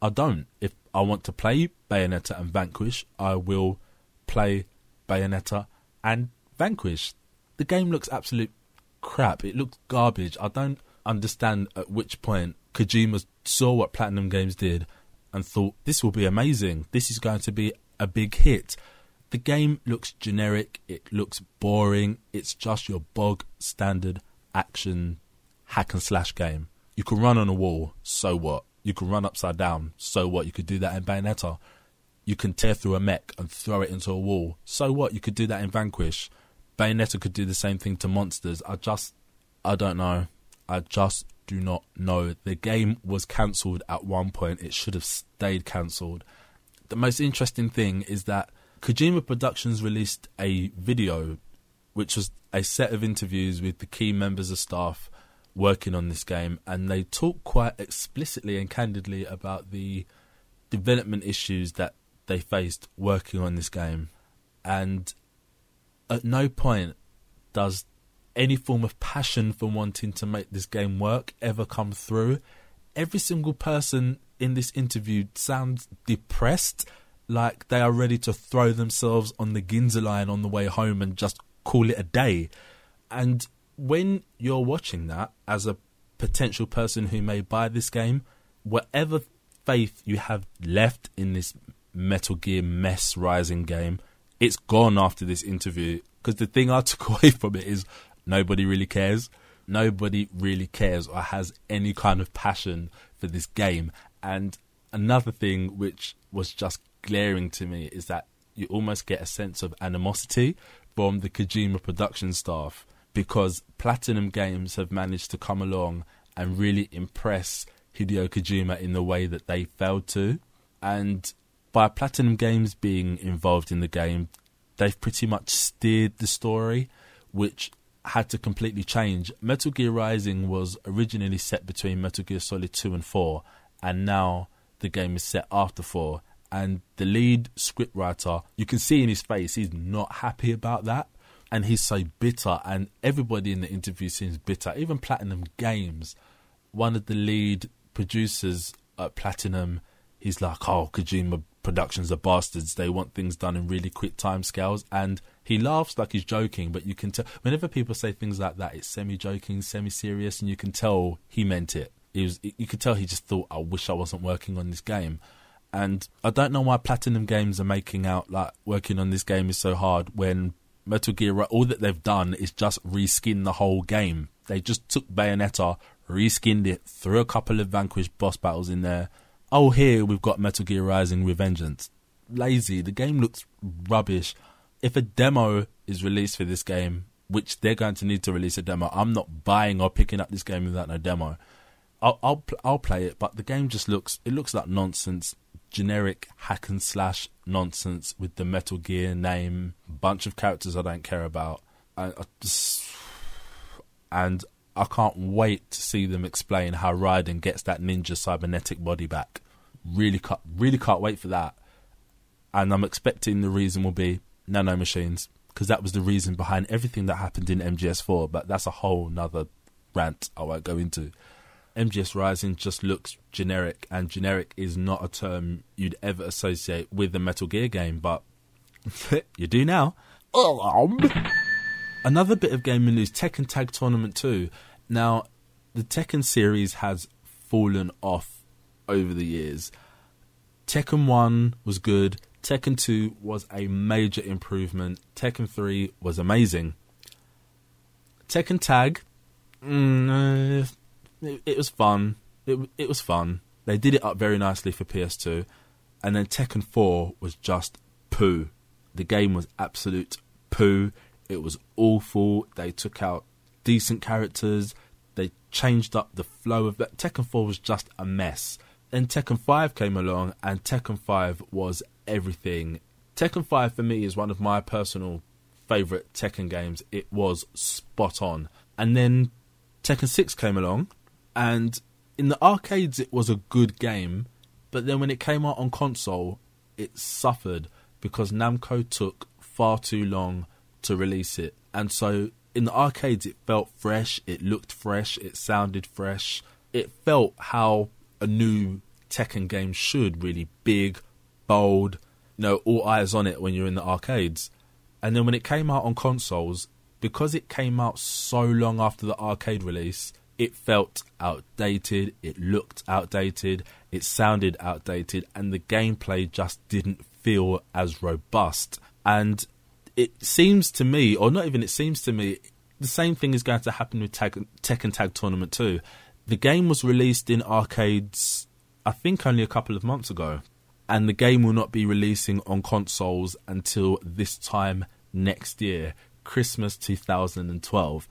[0.00, 0.46] I don't.
[0.62, 3.78] If I want to play Bayonetta and Vanquish, I will
[4.26, 4.64] play
[5.06, 5.66] Bayonetta
[6.02, 7.12] and Vanquish.
[7.58, 8.50] The game looks absolute
[9.02, 9.44] crap.
[9.44, 10.38] It looks garbage.
[10.40, 14.86] I don't understand at which point Kojima saw what Platinum Games did
[15.34, 16.86] and thought this will be amazing.
[16.92, 18.76] This is going to be a big hit.
[19.30, 24.20] The game looks generic, it looks boring, it's just your bog standard
[24.54, 25.18] action
[25.64, 26.68] hack and slash game.
[26.96, 28.64] You can run on a wall, so what?
[28.82, 30.46] You can run upside down, so what?
[30.46, 31.58] You could do that in Bayonetta.
[32.24, 35.12] You can tear through a mech and throw it into a wall, so what?
[35.12, 36.30] You could do that in Vanquish.
[36.78, 38.62] Bayonetta could do the same thing to monsters.
[38.68, 39.14] I just,
[39.64, 40.28] I don't know.
[40.68, 42.34] I just do not know.
[42.44, 44.60] The game was cancelled at one point.
[44.62, 46.24] It should have stayed cancelled.
[46.88, 51.38] The most interesting thing is that Kojima Productions released a video,
[51.94, 55.10] which was a set of interviews with the key members of staff
[55.54, 60.06] working on this game, and they talk quite explicitly and candidly about the
[60.70, 61.94] development issues that
[62.26, 64.10] they faced working on this game.
[64.64, 65.12] And
[66.10, 66.96] at no point
[67.52, 67.84] does
[68.34, 72.40] any form of passion for wanting to make this game work ever come through.
[72.96, 76.88] Every single person in this interview sounds depressed,
[77.28, 81.02] like they are ready to throw themselves on the Ginza line on the way home
[81.02, 82.48] and just call it a day.
[83.10, 85.76] And when you're watching that as a
[86.18, 88.22] potential person who may buy this game,
[88.62, 89.20] whatever
[89.64, 91.54] faith you have left in this
[91.92, 94.00] Metal Gear mess rising game,
[94.40, 96.00] it's gone after this interview.
[96.22, 97.84] Because the thing I took away from it is
[98.24, 99.28] nobody really cares.
[99.66, 103.90] Nobody really cares or has any kind of passion for this game.
[104.22, 104.56] And
[104.92, 109.62] another thing which was just glaring to me is that you almost get a sense
[109.62, 110.56] of animosity
[110.94, 116.04] from the Kojima production staff because Platinum Games have managed to come along
[116.36, 117.66] and really impress
[117.98, 120.38] Hideo Kojima in the way that they failed to.
[120.82, 121.32] And
[121.72, 124.28] by Platinum Games being involved in the game,
[124.76, 126.88] they've pretty much steered the story,
[127.32, 127.70] which
[128.08, 129.32] had to completely change.
[129.40, 133.42] Metal Gear Rising was originally set between Metal Gear Solid 2 and 4,
[133.82, 136.22] and now the game is set after 4.
[136.52, 141.08] And the lead scriptwriter, you can see in his face, he's not happy about that.
[141.50, 144.74] And he's so bitter, and everybody in the interview seems bitter.
[144.76, 146.16] Even Platinum Games,
[146.72, 149.80] one of the lead producers at Platinum,
[150.18, 152.74] he's like, Oh, Kojima Productions are bastards.
[152.74, 154.84] They want things done in really quick time scales.
[154.92, 158.56] And he laughs like he's joking, but you can tell whenever people say things like
[158.56, 161.92] that, it's semi joking, semi serious, and you can tell he meant it.
[162.12, 164.80] He was, you could tell he just thought, "I wish I wasn't working on this
[164.80, 165.20] game."
[165.72, 169.48] And I don't know why Platinum Games are making out like working on this game
[169.48, 170.54] is so hard when
[170.84, 174.30] Metal Gear, all that they've done is just reskin the whole game.
[174.48, 175.76] They just took Bayonetta,
[176.10, 179.10] reskinned it, threw a couple of Vanquish boss battles in there.
[179.52, 181.88] Oh, here we've got Metal Gear Rising Revengeance.
[182.28, 182.82] Lazy.
[182.82, 183.46] The game looks
[183.88, 184.34] rubbish
[184.82, 188.58] if a demo is released for this game, which they're going to need to release
[188.58, 191.38] a demo, I'm not buying or picking up this game without no demo.
[192.02, 195.34] I'll I'll, I'll play it, but the game just looks it looks like nonsense,
[195.70, 201.02] generic hack and slash nonsense with the Metal Gear name, bunch of characters I don't
[201.02, 201.62] care about,
[201.96, 202.84] and I just,
[204.12, 204.44] and
[204.76, 209.40] I can't wait to see them explain how Raiden gets that ninja cybernetic body back.
[209.84, 210.20] Really
[210.56, 211.56] really can't wait for that.
[212.52, 216.66] And I'm expecting the reason will be nano machines because that was the reason behind
[216.68, 218.30] everything that happened in MGS4.
[218.30, 219.46] But that's a whole nother
[219.94, 221.12] rant I won't go into.
[221.76, 227.12] MGS Rising just looks generic, and generic is not a term you'd ever associate with
[227.12, 228.22] the Metal Gear game, but
[229.36, 229.94] you do now.
[230.34, 230.98] Um.
[232.04, 234.48] Another bit of gaming news Tekken Tag Tournament 2.
[234.88, 235.24] Now,
[235.74, 238.42] the Tekken series has fallen off
[238.88, 239.72] over the years.
[240.66, 246.74] Tekken 1 was good, Tekken 2 was a major improvement, Tekken 3 was amazing.
[248.28, 249.00] Tekken Tag,
[249.60, 250.64] mm, uh,
[251.26, 252.14] it, it was fun.
[252.46, 253.40] It it was fun.
[253.64, 255.44] They did it up very nicely for PS2,
[256.04, 257.78] and then Tekken 4 was just
[258.10, 258.50] poo.
[258.94, 260.18] The game was absolute
[260.50, 260.92] poo.
[261.28, 262.46] It was awful.
[262.54, 263.24] They took out
[263.64, 264.72] decent characters.
[265.16, 266.96] They changed up the flow of that.
[266.96, 268.56] Tekken 4 was just a mess.
[268.90, 272.80] Then Tekken 5 came along, and Tekken 5 was everything.
[273.14, 275.22] Tekken 5 for me is one of my personal
[275.66, 276.82] favourite Tekken games.
[276.92, 278.48] It was spot on.
[278.78, 279.30] And then
[279.82, 280.88] Tekken 6 came along,
[281.34, 281.80] and
[282.18, 284.26] in the arcades it was a good game,
[284.70, 286.38] but then when it came out on console,
[286.76, 287.68] it suffered
[288.00, 290.46] because Namco took far too long
[290.82, 291.54] to release it.
[291.72, 296.42] And so in the arcades it felt fresh, it looked fresh, it sounded fresh.
[296.72, 297.90] It felt how
[298.20, 301.00] a new Tekken game should really big,
[301.46, 301.98] bold,
[302.36, 304.50] you know, all eyes on it when you're in the arcades.
[305.02, 306.68] And then when it came out on consoles,
[307.00, 312.82] because it came out so long after the arcade release, it felt outdated, it looked
[312.88, 318.78] outdated, it sounded outdated, and the gameplay just didn't feel as robust.
[319.04, 319.46] And
[319.96, 322.38] it seems to me, or not even it seems to me,
[322.78, 325.80] the same thing is going to happen with Tag, Tekken Tag Tournament 2.
[326.26, 328.46] The game was released in arcades,
[328.84, 330.40] I think, only a couple of months ago,
[330.88, 335.94] and the game will not be releasing on consoles until this time next year,
[336.24, 338.08] Christmas 2012.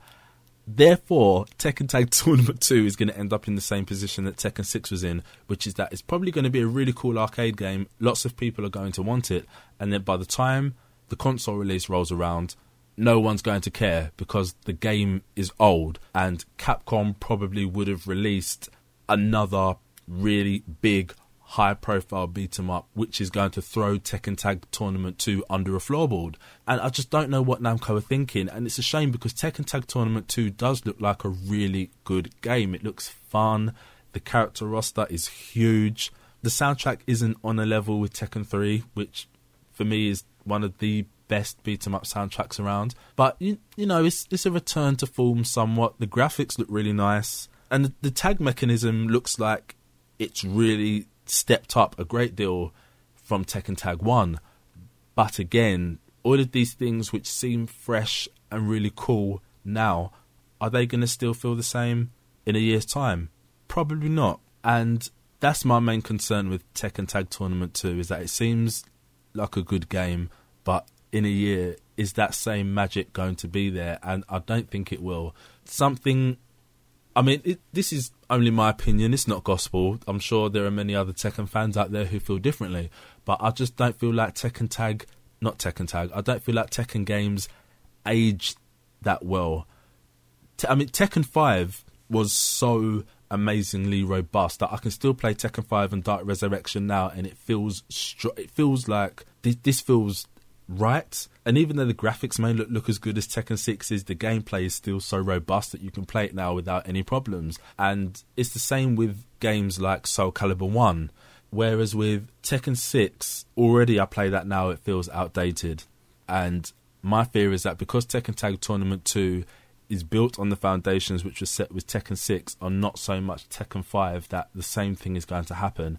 [0.66, 4.36] Therefore, Tekken Tag Tournament 2 is going to end up in the same position that
[4.36, 7.18] Tekken 6 was in, which is that it's probably going to be a really cool
[7.18, 7.86] arcade game.
[8.00, 9.46] Lots of people are going to want it.
[9.78, 10.74] And then by the time
[11.08, 12.56] the console release rolls around,
[12.96, 16.00] no one's going to care because the game is old.
[16.14, 18.68] And Capcom probably would have released
[19.08, 19.76] another
[20.08, 21.14] really big
[21.50, 25.76] high profile beat 'em up, which is going to throw Tekken Tag Tournament 2 under
[25.76, 26.34] a floorboard.
[26.66, 28.48] And I just don't know what Namco are thinking.
[28.48, 32.40] And it's a shame because Tekken Tag Tournament 2 does look like a really good
[32.40, 32.74] game.
[32.74, 33.72] It looks fun.
[34.12, 36.12] The character roster is huge.
[36.42, 39.28] The soundtrack isn't on a level with Tekken 3, which
[39.72, 42.96] for me is one of the best beat 'em up soundtracks around.
[43.14, 46.00] But you, you know, it's it's a return to form somewhat.
[46.00, 49.76] The graphics look really nice, and the, the tag mechanism looks like
[50.18, 52.72] it's really stepped up a great deal
[53.14, 54.38] from Tekken Tag 1.
[55.14, 60.12] But again, all of these things which seem fresh and really cool now,
[60.60, 62.10] are they going to still feel the same
[62.44, 63.30] in a year's time?
[63.68, 64.40] Probably not.
[64.62, 65.08] And
[65.40, 68.84] that's my main concern with Tekken Tag Tournament 2 is that it seems
[69.34, 70.30] like a good game,
[70.64, 73.98] but in a year, is that same magic going to be there?
[74.02, 75.34] And I don't think it will.
[75.64, 76.36] Something
[77.16, 79.14] I mean, it, this is only my opinion.
[79.14, 79.98] It's not gospel.
[80.06, 82.90] I'm sure there are many other Tekken fans out there who feel differently.
[83.24, 85.06] But I just don't feel like Tekken Tag,
[85.40, 87.48] not Tekken Tag, I don't feel like Tekken games
[88.06, 88.54] age
[89.00, 89.66] that well.
[90.68, 95.94] I mean, Tekken 5 was so amazingly robust that I can still play Tekken 5
[95.94, 100.28] and Dark Resurrection now and it feels str- it feels like this feels
[100.68, 101.28] right.
[101.44, 104.14] And even though the graphics may look, look as good as Tekken 6 is, the
[104.14, 107.58] gameplay is still so robust that you can play it now without any problems.
[107.78, 111.10] And it's the same with games like Soul Calibur 1.
[111.50, 115.84] Whereas with Tekken 6, already I play that now, it feels outdated.
[116.28, 116.70] And
[117.02, 119.44] my fear is that because Tekken Tag Tournament 2
[119.88, 123.48] is built on the foundations which were set with Tekken 6 are not so much
[123.48, 125.98] Tekken 5 that the same thing is going to happen.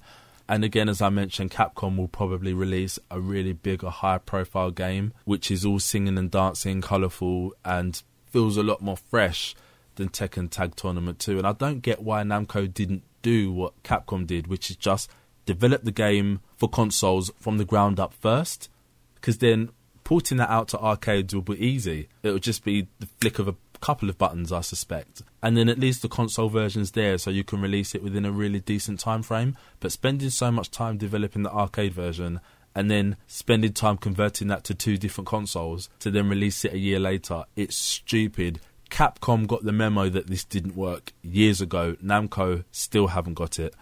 [0.50, 4.72] And again, as I mentioned, Capcom will probably release a really big or high profile
[4.72, 9.56] game, which is all singing and dancing, colourful, and feels a lot more fresh
[9.96, 11.38] than Tekken Tag Tournament 2.
[11.38, 15.12] And I don't get why Namco didn't do what Capcom did, which is just
[15.46, 18.70] develop the game for consoles from the ground up first,
[19.16, 19.70] because then
[20.04, 22.08] porting that out to arcades will be easy.
[22.24, 25.22] It would just be the flick of a couple of buttons, I suspect.
[25.42, 28.32] And then at least the console version's there, so you can release it within a
[28.32, 29.56] really decent time frame.
[29.80, 32.40] But spending so much time developing the arcade version
[32.76, 36.78] and then spending time converting that to two different consoles to then release it a
[36.78, 38.60] year later, it's stupid.
[38.90, 41.96] Capcom got the memo that this didn't work years ago.
[42.04, 43.74] Namco still haven't got it.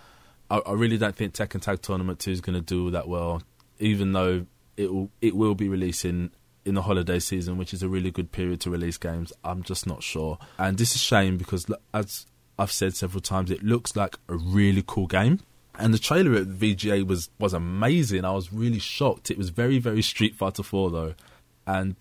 [0.50, 3.42] I, I really don't think Tekken Tag Tournament 2 is going to do that well,
[3.80, 4.46] even though
[4.78, 6.32] it will it will be releasing
[6.66, 9.32] in the holiday season, which is a really good period to release games.
[9.44, 10.38] I'm just not sure.
[10.58, 12.26] And this is a shame because, as
[12.58, 15.40] I've said several times, it looks like a really cool game.
[15.78, 18.26] And the trailer at VGA was, was amazing.
[18.26, 19.30] I was really shocked.
[19.30, 21.16] It was very, very Street Fighter 4 though.
[21.68, 21.96] And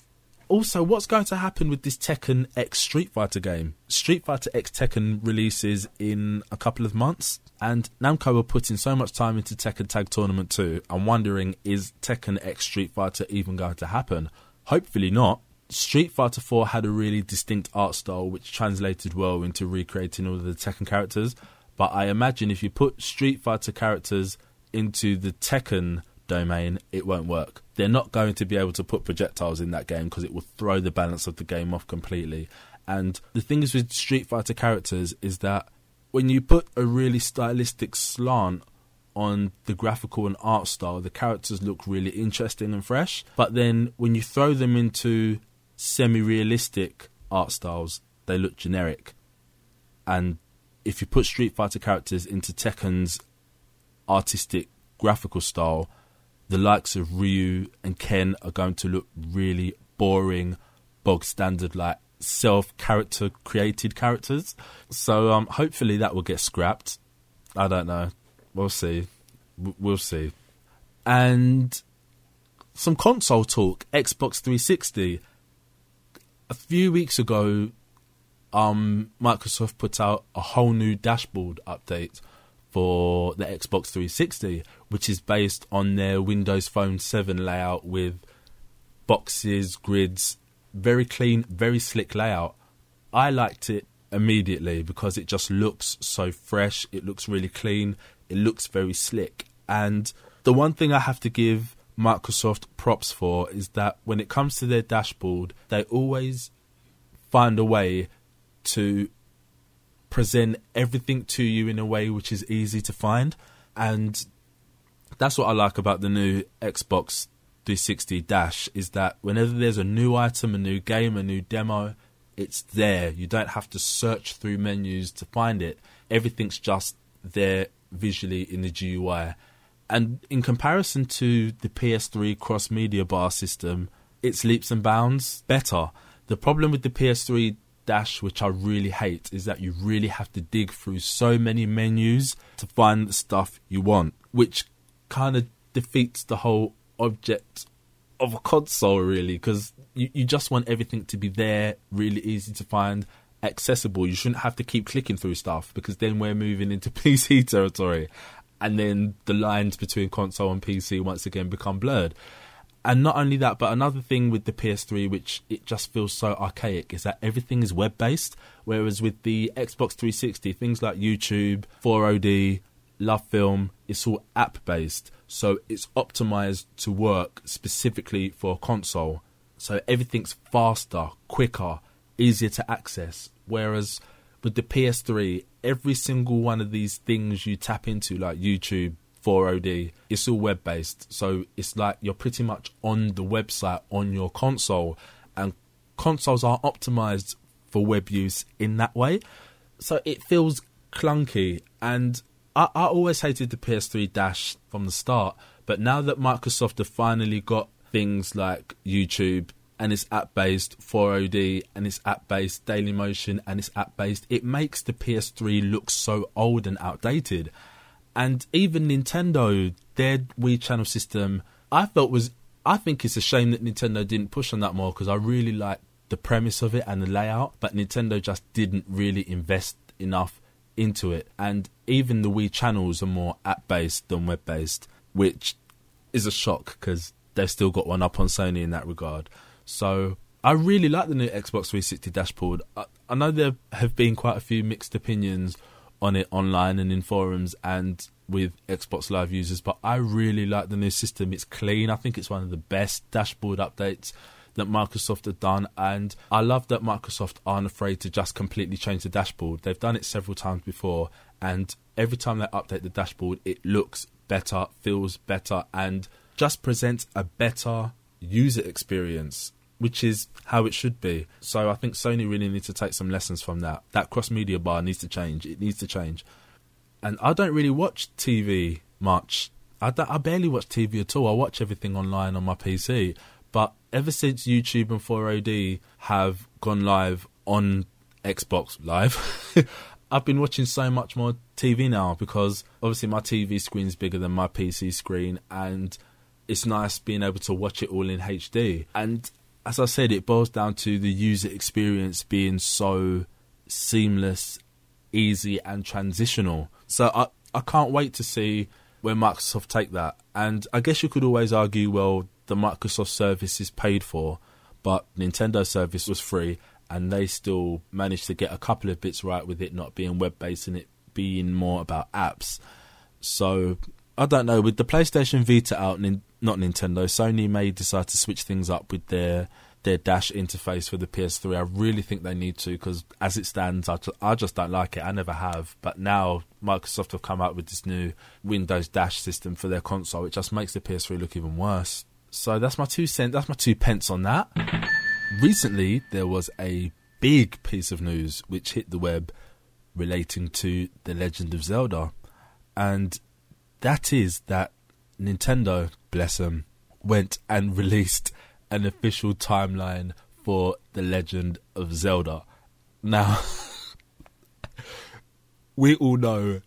[0.49, 3.75] also, what's going to happen with this Tekken X Street Fighter game?
[3.89, 8.95] Street Fighter X Tekken releases in a couple of months, and Namco are putting so
[8.95, 10.83] much time into Tekken Tag Tournament 2.
[10.91, 14.31] I'm wondering, is Tekken X Street Fighter even going to happen?
[14.67, 15.41] Hopefully not.
[15.71, 20.35] Street Fighter 4 had a really distinct art style which translated well into recreating all
[20.35, 21.35] of the Tekken characters,
[21.77, 24.39] but I imagine if you put Street Fighter characters
[24.73, 27.62] into the Tekken domain, it won't work.
[27.77, 30.45] They're not going to be able to put projectiles in that game because it will
[30.57, 32.49] throw the balance of the game off completely.
[32.87, 35.69] And the thing is with Street Fighter characters is that
[36.11, 38.62] when you put a really stylistic slant
[39.17, 43.25] on the graphical and art style, the characters look really interesting and fresh.
[43.37, 45.39] But then when you throw them into
[45.77, 49.15] semi realistic art styles, they look generic.
[50.07, 50.39] And
[50.85, 53.21] if you put Street Fighter characters into Tekken's
[54.09, 55.89] artistic graphical style,
[56.49, 60.57] the likes of Ryu and Ken are going to look really boring,
[61.03, 64.55] bog standard, like self character created characters.
[64.91, 66.99] So um, hopefully that will get scrapped.
[67.57, 68.11] I don't know.
[68.55, 69.07] We'll see.
[69.59, 70.33] We'll see.
[71.05, 71.81] And
[72.73, 73.87] some console talk.
[73.93, 75.21] Xbox 360.
[76.51, 77.71] A few weeks ago,
[78.53, 82.21] um, Microsoft put out a whole new dashboard update
[82.71, 88.19] for the Xbox 360, which is based on their Windows Phone 7 layout with
[89.07, 90.39] boxes, grids,
[90.73, 92.57] very clean, very slick layout.
[93.13, 97.97] I liked it immediately because it just looks so fresh, it looks really clean,
[98.29, 99.47] it looks very slick.
[99.68, 100.12] And
[100.45, 104.57] the one thing I have to give Microsoft props for is that when it comes
[104.57, 106.51] to their dashboard, they always
[107.31, 108.09] find a way
[108.64, 109.09] to
[110.11, 113.37] present everything to you in a way which is easy to find.
[113.77, 114.25] And
[115.18, 117.29] that's what I like about the new Xbox
[117.64, 121.95] 360 Dash is that whenever there's a new item, a new game, a new demo,
[122.37, 123.11] it's there.
[123.11, 125.79] You don't have to search through menus to find it.
[126.11, 129.34] Everything's just there visually in the GUI.
[129.88, 133.90] And in comparison to the PS3 cross media bar system,
[134.22, 135.90] it's leaps and bounds better.
[136.26, 140.32] The problem with the PS3 Dash, which I really hate, is that you really have
[140.32, 144.64] to dig through so many menus to find the stuff you want, which
[145.11, 147.66] kind of defeats the whole object
[148.20, 152.53] of a console, really, because you, you just want everything to be there, really easy
[152.53, 153.07] to find,
[153.45, 154.07] accessible.
[154.07, 158.09] You shouldn't have to keep clicking through stuff because then we're moving into PC territory.
[158.61, 162.14] And then the lines between console and PC once again become blurred
[162.84, 166.34] and not only that, but another thing with the PS3, which it just feels so
[166.34, 168.36] archaic, is that everything is web based.
[168.64, 172.61] Whereas with the Xbox 360, things like YouTube, 4OD,
[173.01, 175.11] LoveFilm, it's all app based.
[175.26, 179.22] So it's optimized to work specifically for a console.
[179.57, 181.80] So everything's faster, quicker,
[182.18, 183.30] easier to access.
[183.47, 184.01] Whereas
[184.42, 189.92] with the PS3, every single one of these things you tap into, like YouTube, 4OD.
[190.11, 191.12] It's all web based.
[191.12, 194.99] So it's like you're pretty much on the website on your console,
[195.36, 195.55] and
[195.97, 197.36] consoles are optimized
[197.70, 199.20] for web use in that way.
[199.78, 200.61] So it feels
[200.92, 201.62] clunky.
[201.80, 202.22] And
[202.55, 205.36] I, I always hated the PS3 Dash from the start.
[205.66, 211.62] But now that Microsoft have finally got things like YouTube and it's app based 4OD
[211.75, 215.91] and it's app based Daily Motion and it's app based, it makes the PS3 look
[215.91, 217.51] so old and outdated.
[218.14, 222.31] And even Nintendo, their Wii channel system, I felt was.
[222.66, 225.53] I think it's a shame that Nintendo didn't push on that more because I really
[225.53, 230.41] like the premise of it and the layout, but Nintendo just didn't really invest enough
[230.77, 231.29] into it.
[231.39, 235.57] And even the Wii channels are more app based than web based, which
[236.12, 239.29] is a shock because they've still got one up on Sony in that regard.
[239.65, 242.62] So I really like the new Xbox 360 dashboard.
[242.77, 245.57] I, I know there have been quite a few mixed opinions
[246.03, 250.69] on it online and in forums and with Xbox Live users, but I really like
[250.69, 251.33] the new system.
[251.33, 251.91] It's clean.
[251.91, 254.12] I think it's one of the best dashboard updates
[254.55, 259.03] that Microsoft have done, and I love that Microsoft aren't afraid to just completely change
[259.03, 259.61] the dashboard.
[259.62, 261.11] They've done it several times before,
[261.43, 266.07] and every time they update the dashboard, it looks better, feels better, and
[266.37, 267.93] just presents a better
[268.25, 271.27] user experience which is how it should be.
[271.41, 273.83] So I think Sony really needs to take some lessons from that.
[273.93, 275.47] That cross media bar needs to change.
[275.47, 276.25] It needs to change.
[277.03, 279.51] And I don't really watch TV much.
[279.83, 281.29] I, I barely watch TV at all.
[281.29, 283.16] I watch everything online on my PC.
[283.53, 287.87] But ever since YouTube and 4OD have gone live on
[288.25, 289.68] Xbox Live,
[290.11, 294.18] I've been watching so much more TV now because obviously my TV screen is bigger
[294.18, 295.97] than my PC screen, and
[296.49, 298.86] it's nice being able to watch it all in HD.
[298.95, 299.30] And
[299.66, 303.24] as I said, it boils down to the user experience being so
[303.66, 304.59] seamless,
[305.12, 306.68] easy, and transitional.
[306.86, 308.68] So I, I can't wait to see
[309.01, 310.16] where Microsoft take that.
[310.34, 314.38] And I guess you could always argue, well, the Microsoft service is paid for,
[314.82, 316.59] but Nintendo service was free,
[316.90, 320.18] and they still managed to get a couple of bits right with it not being
[320.18, 322.59] web based and it being more about apps.
[323.20, 323.78] So
[324.17, 324.61] I don't know.
[324.61, 329.07] With the PlayStation Vita out, not Nintendo, Sony may decide to switch things up with
[329.07, 329.49] their
[329.83, 331.57] their dash interface for the PS3.
[331.57, 334.97] I really think they need to because as it stands, I, I just don't like
[334.97, 335.05] it.
[335.05, 338.12] I never have, but now Microsoft have come out with this new
[338.43, 340.25] Windows Dash system for their console.
[340.25, 342.07] It just makes the PS3 look even worse.
[342.31, 343.33] So that's my two cents.
[343.35, 344.49] That's my two pence on that.
[345.43, 346.91] Recently, there was a
[347.21, 349.33] big piece of news which hit the web
[349.95, 352.12] relating to The Legend of Zelda,
[352.77, 353.21] and
[353.85, 354.72] that is that
[355.20, 356.64] Nintendo, bless them,
[357.03, 358.32] went and released
[358.70, 360.12] an official timeline
[360.43, 362.45] for The Legend of Zelda.
[363.03, 363.41] Now,
[365.76, 366.62] we all know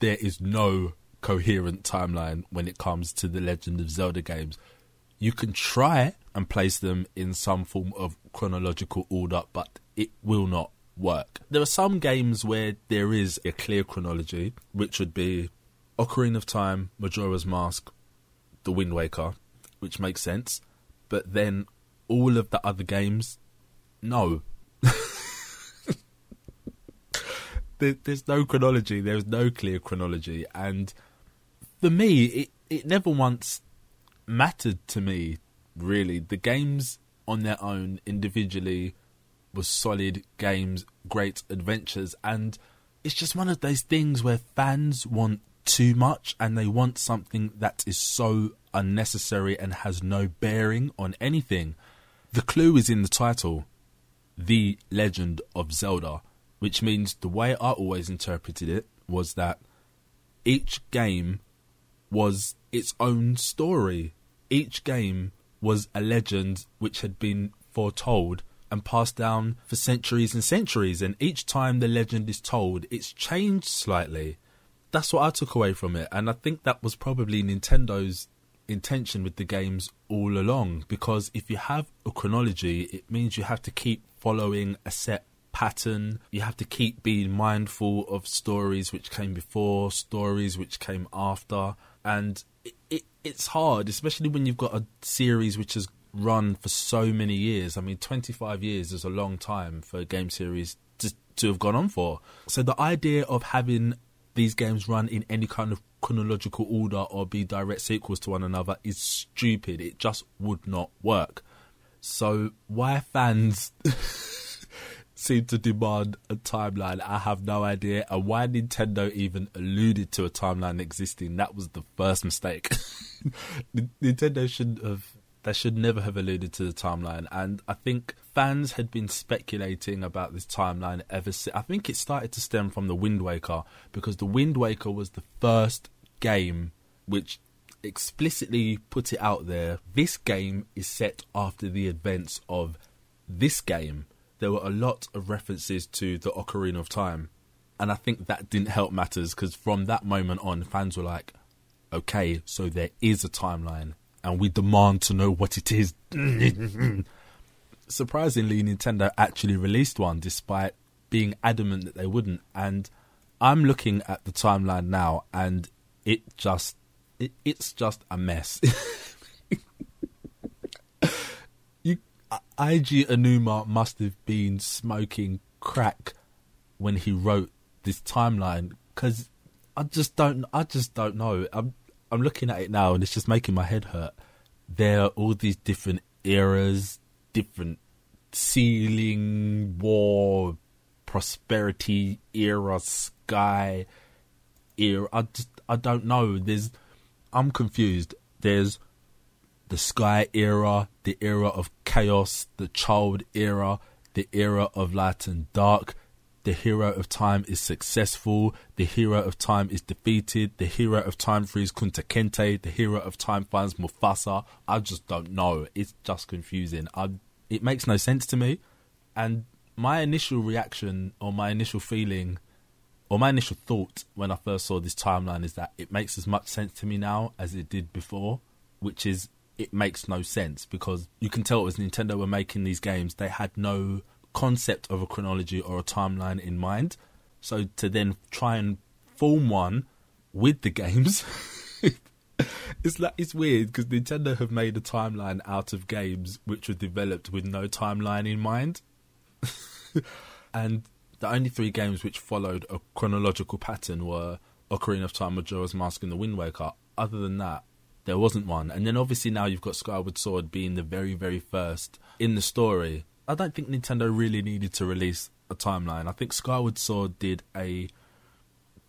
[0.00, 4.58] there is no coherent timeline when it comes to The Legend of Zelda games.
[5.20, 10.48] You can try and place them in some form of chronological order, but it will
[10.48, 11.38] not work.
[11.48, 15.48] There are some games where there is a clear chronology, which would be
[15.98, 17.92] Ocarina of Time, Majora's Mask,
[18.64, 19.34] The Wind Waker,
[19.78, 20.60] which makes sense.
[21.08, 21.66] But then
[22.08, 23.38] all of the other games,
[24.00, 24.42] no.
[27.78, 29.00] there, there's no chronology.
[29.00, 30.92] There's no clear chronology, and
[31.80, 33.60] for me, it it never once
[34.26, 35.38] mattered to me.
[35.76, 38.94] Really, the games on their own individually
[39.54, 42.58] was solid games, great adventures, and
[43.04, 47.52] it's just one of those things where fans want too much and they want something
[47.58, 51.74] that is so unnecessary and has no bearing on anything.
[52.32, 53.66] The clue is in the title,
[54.36, 56.22] The Legend of Zelda,
[56.58, 59.58] which means the way I always interpreted it was that
[60.44, 61.40] each game
[62.10, 64.14] was its own story.
[64.50, 70.42] Each game was a legend which had been foretold and passed down for centuries and
[70.42, 71.02] centuries.
[71.02, 74.38] And each time the legend is told, it's changed slightly.
[74.92, 76.08] That's what I took away from it.
[76.12, 78.28] And I think that was probably Nintendo's
[78.68, 80.84] intention with the games all along.
[80.88, 85.24] Because if you have a chronology, it means you have to keep following a set
[85.52, 86.20] pattern.
[86.30, 91.74] You have to keep being mindful of stories which came before, stories which came after.
[92.04, 96.68] And it, it, it's hard, especially when you've got a series which has run for
[96.68, 97.76] so many years.
[97.76, 101.58] I mean, 25 years is a long time for a game series to, to have
[101.58, 102.20] gone on for.
[102.48, 103.94] So the idea of having
[104.34, 108.42] these games run in any kind of chronological order or be direct sequels to one
[108.42, 109.80] another is stupid.
[109.80, 111.44] It just would not work.
[112.00, 113.72] So why fans
[115.14, 118.04] seem to demand a timeline, I have no idea.
[118.10, 122.70] And why Nintendo even alluded to a timeline existing, that was the first mistake.
[124.02, 125.06] Nintendo shouldn't have
[125.42, 127.26] they should never have alluded to the timeline.
[127.32, 131.54] And I think fans had been speculating about this timeline ever since.
[131.54, 135.10] I think it started to stem from the Wind Waker because the Wind Waker was
[135.10, 135.90] the first
[136.20, 136.72] game
[137.06, 137.40] which
[137.82, 139.80] explicitly put it out there.
[139.94, 142.78] This game is set after the events of
[143.28, 144.06] this game.
[144.38, 147.30] There were a lot of references to the Ocarina of Time.
[147.80, 151.34] And I think that didn't help matters because from that moment on, fans were like,
[151.92, 153.94] okay, so there is a timeline
[154.24, 155.94] and we demand to know what it is.
[157.88, 160.74] Surprisingly, Nintendo actually released one despite
[161.10, 162.40] being adamant that they wouldn't.
[162.54, 162.88] And
[163.40, 165.68] I'm looking at the timeline now, and
[166.04, 166.76] it just
[167.18, 168.60] it, it's just a mess.
[171.82, 171.98] you,
[172.58, 176.14] Eiji Aonuma must have been smoking crack
[176.78, 177.50] when he wrote
[177.82, 179.28] this timeline because
[179.76, 181.46] I just don't I just don't know.
[181.52, 181.74] I'm
[182.12, 184.12] I'm looking at it now and it's just making my head hurt.
[184.68, 186.98] There are all these different eras,
[187.32, 187.78] different
[188.32, 190.58] sealing, war,
[191.06, 193.86] prosperity era, sky
[194.76, 195.08] era.
[195.10, 196.38] I just I don't know.
[196.38, 196.70] There's
[197.32, 198.14] I'm confused.
[198.40, 198.78] There's
[199.68, 203.80] the sky era, the era of chaos, the child era,
[204.12, 205.94] the era of light and dark,
[206.44, 211.16] the hero of time is successful, the hero of time is defeated, the hero of
[211.16, 214.44] time frees Kunta Kinte, the hero of time finds Mufasa.
[214.66, 215.66] I just don't know.
[215.74, 216.88] It's just confusing.
[216.94, 217.10] I,
[217.48, 218.58] it makes no sense to me.
[219.14, 219.44] And
[219.76, 222.38] my initial reaction or my initial feeling
[223.08, 226.26] or my initial thought when I first saw this timeline is that it makes as
[226.26, 228.40] much sense to me now as it did before,
[228.80, 229.28] which is
[229.58, 233.14] it makes no sense because you can tell it was Nintendo were making these games.
[233.14, 234.00] They had no
[234.32, 236.96] concept of a chronology or a timeline in mind.
[237.40, 239.86] So to then try and form one
[240.32, 241.24] with the games,
[242.84, 246.74] it's like it's weird because Nintendo have made a timeline out of games which were
[246.74, 248.82] developed with no timeline in mind,
[250.54, 250.82] and
[251.20, 254.38] the only three games which followed a chronological pattern were
[254.70, 256.72] Ocarina of Time, Majora's Mask, and The Wind Waker.
[256.98, 257.64] Other than that,
[258.04, 258.70] there wasn't one.
[258.70, 262.42] And then obviously now you've got Skyward Sword being the very, very first in the
[262.42, 263.04] story.
[263.28, 266.08] I don't think Nintendo really needed to release a timeline.
[266.08, 267.88] I think Skyward Sword did a.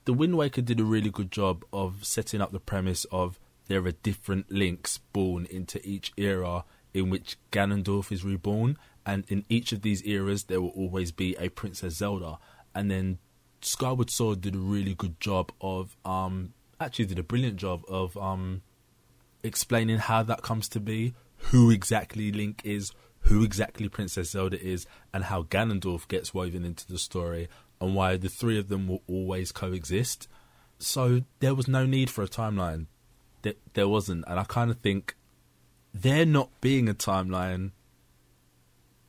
[0.05, 3.85] The Wind Waker did a really good job of setting up the premise of there
[3.85, 9.71] are different links born into each era in which Ganondorf is reborn, and in each
[9.71, 12.37] of these eras there will always be a Princess Zelda.
[12.75, 13.19] And then
[13.61, 18.17] Skyward Sword did a really good job of um actually did a brilliant job of
[18.17, 18.61] um
[19.43, 22.91] explaining how that comes to be, who exactly Link is,
[23.23, 27.47] who exactly Princess Zelda is, and how Ganondorf gets woven into the story,
[27.79, 30.27] and why the three of them will always coexist.
[30.79, 32.87] So there was no need for a timeline.
[33.41, 35.15] There, there wasn't, and I kind of think
[35.93, 37.71] there not being a timeline.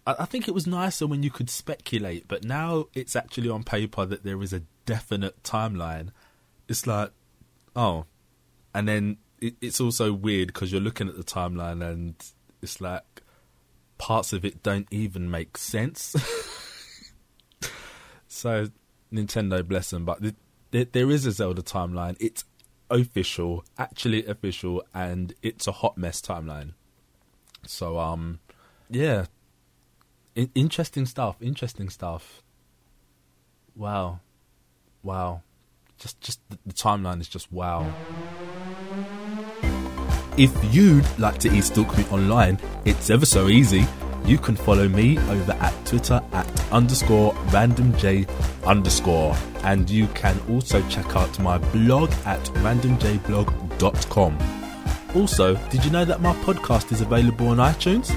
[0.06, 3.64] I, I think it was nicer when you could speculate, but now it's actually on
[3.64, 6.10] paper that there is a definite timeline.
[6.68, 7.10] It's like,
[7.74, 8.06] oh,
[8.74, 12.14] and then it, it's also weird because you're looking at the timeline and
[12.62, 13.13] it's like
[14.04, 16.14] parts of it don't even make sense.
[18.28, 18.68] so
[19.10, 20.20] Nintendo bless them, but
[20.72, 22.14] there, there is a Zelda timeline.
[22.20, 22.44] It's
[22.90, 26.74] official, actually official, and it's a hot mess timeline.
[27.66, 28.40] So um,
[28.90, 29.24] yeah,
[30.36, 31.36] I- interesting stuff.
[31.40, 32.42] Interesting stuff.
[33.74, 34.20] Wow,
[35.02, 35.40] wow.
[35.96, 37.90] Just just the, the timeline is just wow.
[40.36, 43.86] If you'd like to e-stalk me online, it's ever so easy.
[44.24, 48.28] You can follow me over at Twitter at underscore randomj
[48.64, 49.36] underscore.
[49.62, 54.38] And you can also check out my blog at randomjblog.com.
[55.14, 58.10] Also, did you know that my podcast is available on iTunes?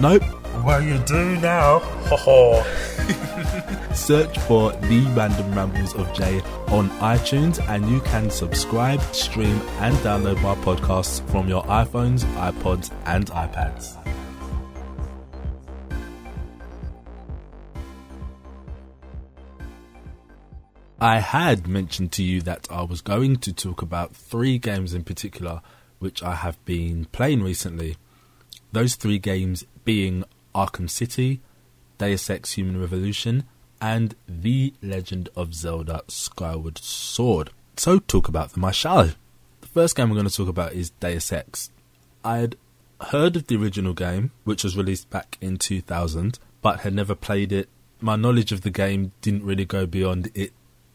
[0.00, 0.43] Nope.
[0.62, 1.80] Well, you do now.
[3.94, 9.94] Search for The Random Rambles of Jay on iTunes and you can subscribe, stream, and
[9.96, 13.96] download my podcasts from your iPhones, iPods, and iPads.
[21.00, 25.04] I had mentioned to you that I was going to talk about three games in
[25.04, 25.60] particular
[25.98, 27.96] which I have been playing recently.
[28.72, 30.24] Those three games being
[30.54, 31.40] Arkham City,
[31.98, 33.44] Deus Ex Human Revolution,
[33.80, 37.50] and The Legend of Zelda Skyward Sword.
[37.76, 39.10] So, talk about them, I shall.
[39.60, 41.70] The first game we're going to talk about is Deus Ex.
[42.24, 42.56] I had
[43.00, 47.52] heard of the original game, which was released back in 2000, but had never played
[47.52, 47.68] it.
[48.00, 50.52] My knowledge of the game didn't really go beyond it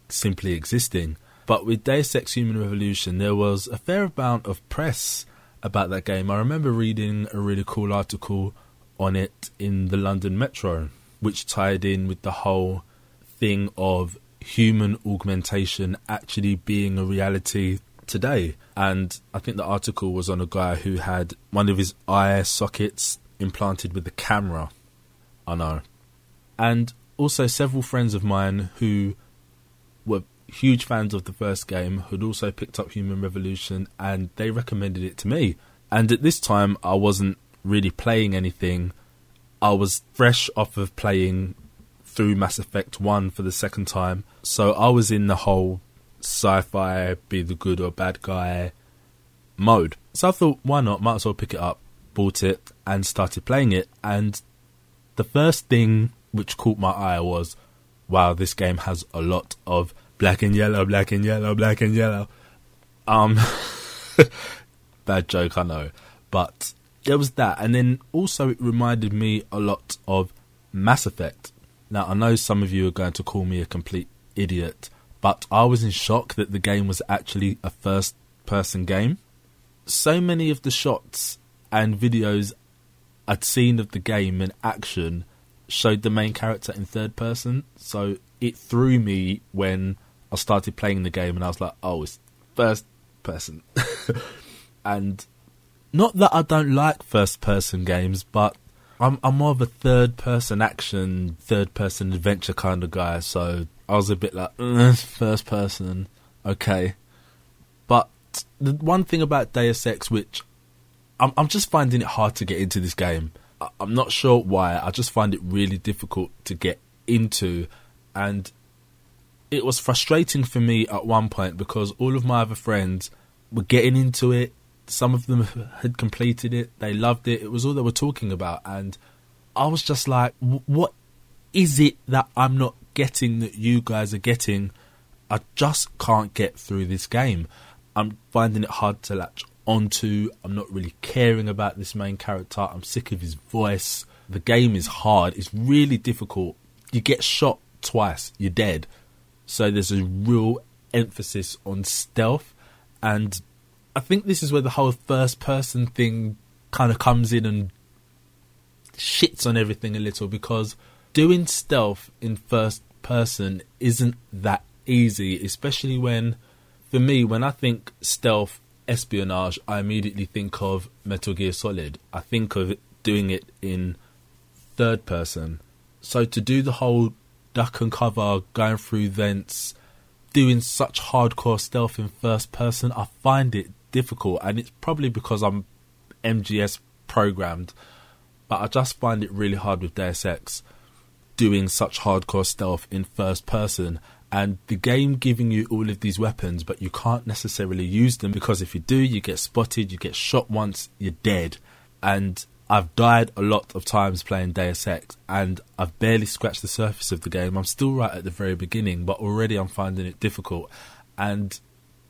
[0.08, 1.18] simply existing.
[1.46, 5.26] But with Deus Ex Human Revolution, there was a fair amount of press
[5.64, 6.30] about that game.
[6.30, 8.54] I remember reading a really cool article
[9.00, 10.90] on it in the London Metro,
[11.20, 12.84] which tied in with the whole
[13.24, 18.56] thing of human augmentation actually being a reality today.
[18.76, 22.42] And I think the article was on a guy who had one of his eye
[22.44, 24.70] sockets implanted with a camera.
[25.48, 25.82] I know.
[26.58, 29.16] And also several friends of mine who
[30.06, 34.52] were huge fans of the first game had also picked up Human Revolution and they
[34.52, 35.56] recommended it to me.
[35.92, 38.92] And at this time, I wasn't really playing anything.
[39.62, 41.56] I was fresh off of playing
[42.04, 44.24] through Mass Effect 1 for the second time.
[44.42, 45.82] So I was in the whole
[46.22, 48.72] sci fi, be the good or bad guy
[49.58, 49.96] mode.
[50.14, 51.02] So I thought, why not?
[51.02, 51.80] Might as well pick it up.
[52.14, 53.90] Bought it and started playing it.
[54.04, 54.42] And
[55.16, 57.56] the first thing which caught my eye was
[58.10, 61.94] wow, this game has a lot of black and yellow, black and yellow, black and
[61.94, 62.28] yellow.
[63.08, 63.40] Um,
[65.06, 65.92] bad joke, I know,
[66.32, 66.74] but
[67.06, 70.34] there was that, and then also it reminded me a lot of
[70.72, 71.52] Mass Effect.
[71.90, 74.90] Now I know some of you are going to call me a complete idiot,
[75.22, 79.18] but I was in shock that the game was actually a first-person game.
[79.86, 81.40] So many of the shots
[81.72, 82.54] and videos
[83.28, 85.24] I'd seen of the game in action
[85.68, 89.98] showed the main character in third person, so it threw me when
[90.32, 92.20] I started playing the game, and I was like, "Oh, it's
[92.56, 92.86] first
[93.22, 93.62] person."
[94.86, 95.26] and
[95.92, 98.56] not that I don't like first person games, but
[99.00, 103.20] I'm I'm more of a third person action, third person adventure kind of guy.
[103.20, 106.08] So I was a bit like "Uh, first person,
[106.46, 106.96] okay.
[107.88, 108.10] But
[108.60, 110.44] the one thing about Deus Ex, which
[111.20, 113.32] I'm I'm just finding it hard to get into this game.
[113.62, 114.78] I- I'm not sure why.
[114.80, 117.68] I just find it really difficult to get into,
[118.14, 118.52] and
[119.50, 123.10] it was frustrating for me at one point because all of my other friends
[123.52, 124.54] were getting into it.
[124.90, 125.44] Some of them
[125.82, 126.72] had completed it.
[126.80, 127.42] They loved it.
[127.42, 128.98] It was all they were talking about, and
[129.56, 130.94] I was just like, "What
[131.54, 134.72] is it that I'm not getting that you guys are getting?"
[135.32, 137.48] I just can't get through this game.
[137.96, 140.32] I'm finding it hard to latch onto.
[140.44, 142.62] I'm not really caring about this main character.
[142.62, 144.06] I'm sick of his voice.
[144.28, 145.36] The game is hard.
[145.38, 146.56] It's really difficult.
[146.92, 148.88] You get shot twice, you're dead.
[149.46, 150.64] So there's a real
[150.94, 152.54] emphasis on stealth.
[153.02, 153.42] And
[154.00, 156.38] I think this is where the whole first person thing
[156.72, 157.70] kind of comes in and
[158.96, 160.78] shits on everything a little because
[161.12, 166.38] doing stealth in first person isn't that easy, especially when,
[166.90, 172.00] for me, when I think stealth espionage, I immediately think of Metal Gear Solid.
[172.14, 173.98] I think of doing it in
[174.78, 175.60] third person.
[176.00, 177.12] So to do the whole
[177.54, 179.76] duck and cover, going through vents,
[180.32, 185.42] doing such hardcore stealth in first person, I find it difficult, and it's probably because
[185.42, 185.66] I'm
[186.24, 187.74] MGS programmed,
[188.48, 190.64] but I just find it really hard with Deus Ex
[191.38, 194.00] doing such hardcore stealth in first person.
[194.32, 198.32] And the game giving you all of these weapons, but you can't necessarily use them
[198.32, 201.58] because if you do, you get spotted, you get shot once, you're dead.
[202.04, 206.68] And I've died a lot of times playing Deus Ex, and I've barely scratched the
[206.68, 207.58] surface of the game.
[207.58, 210.70] I'm still right at the very beginning, but already I'm finding it difficult.
[211.18, 211.60] And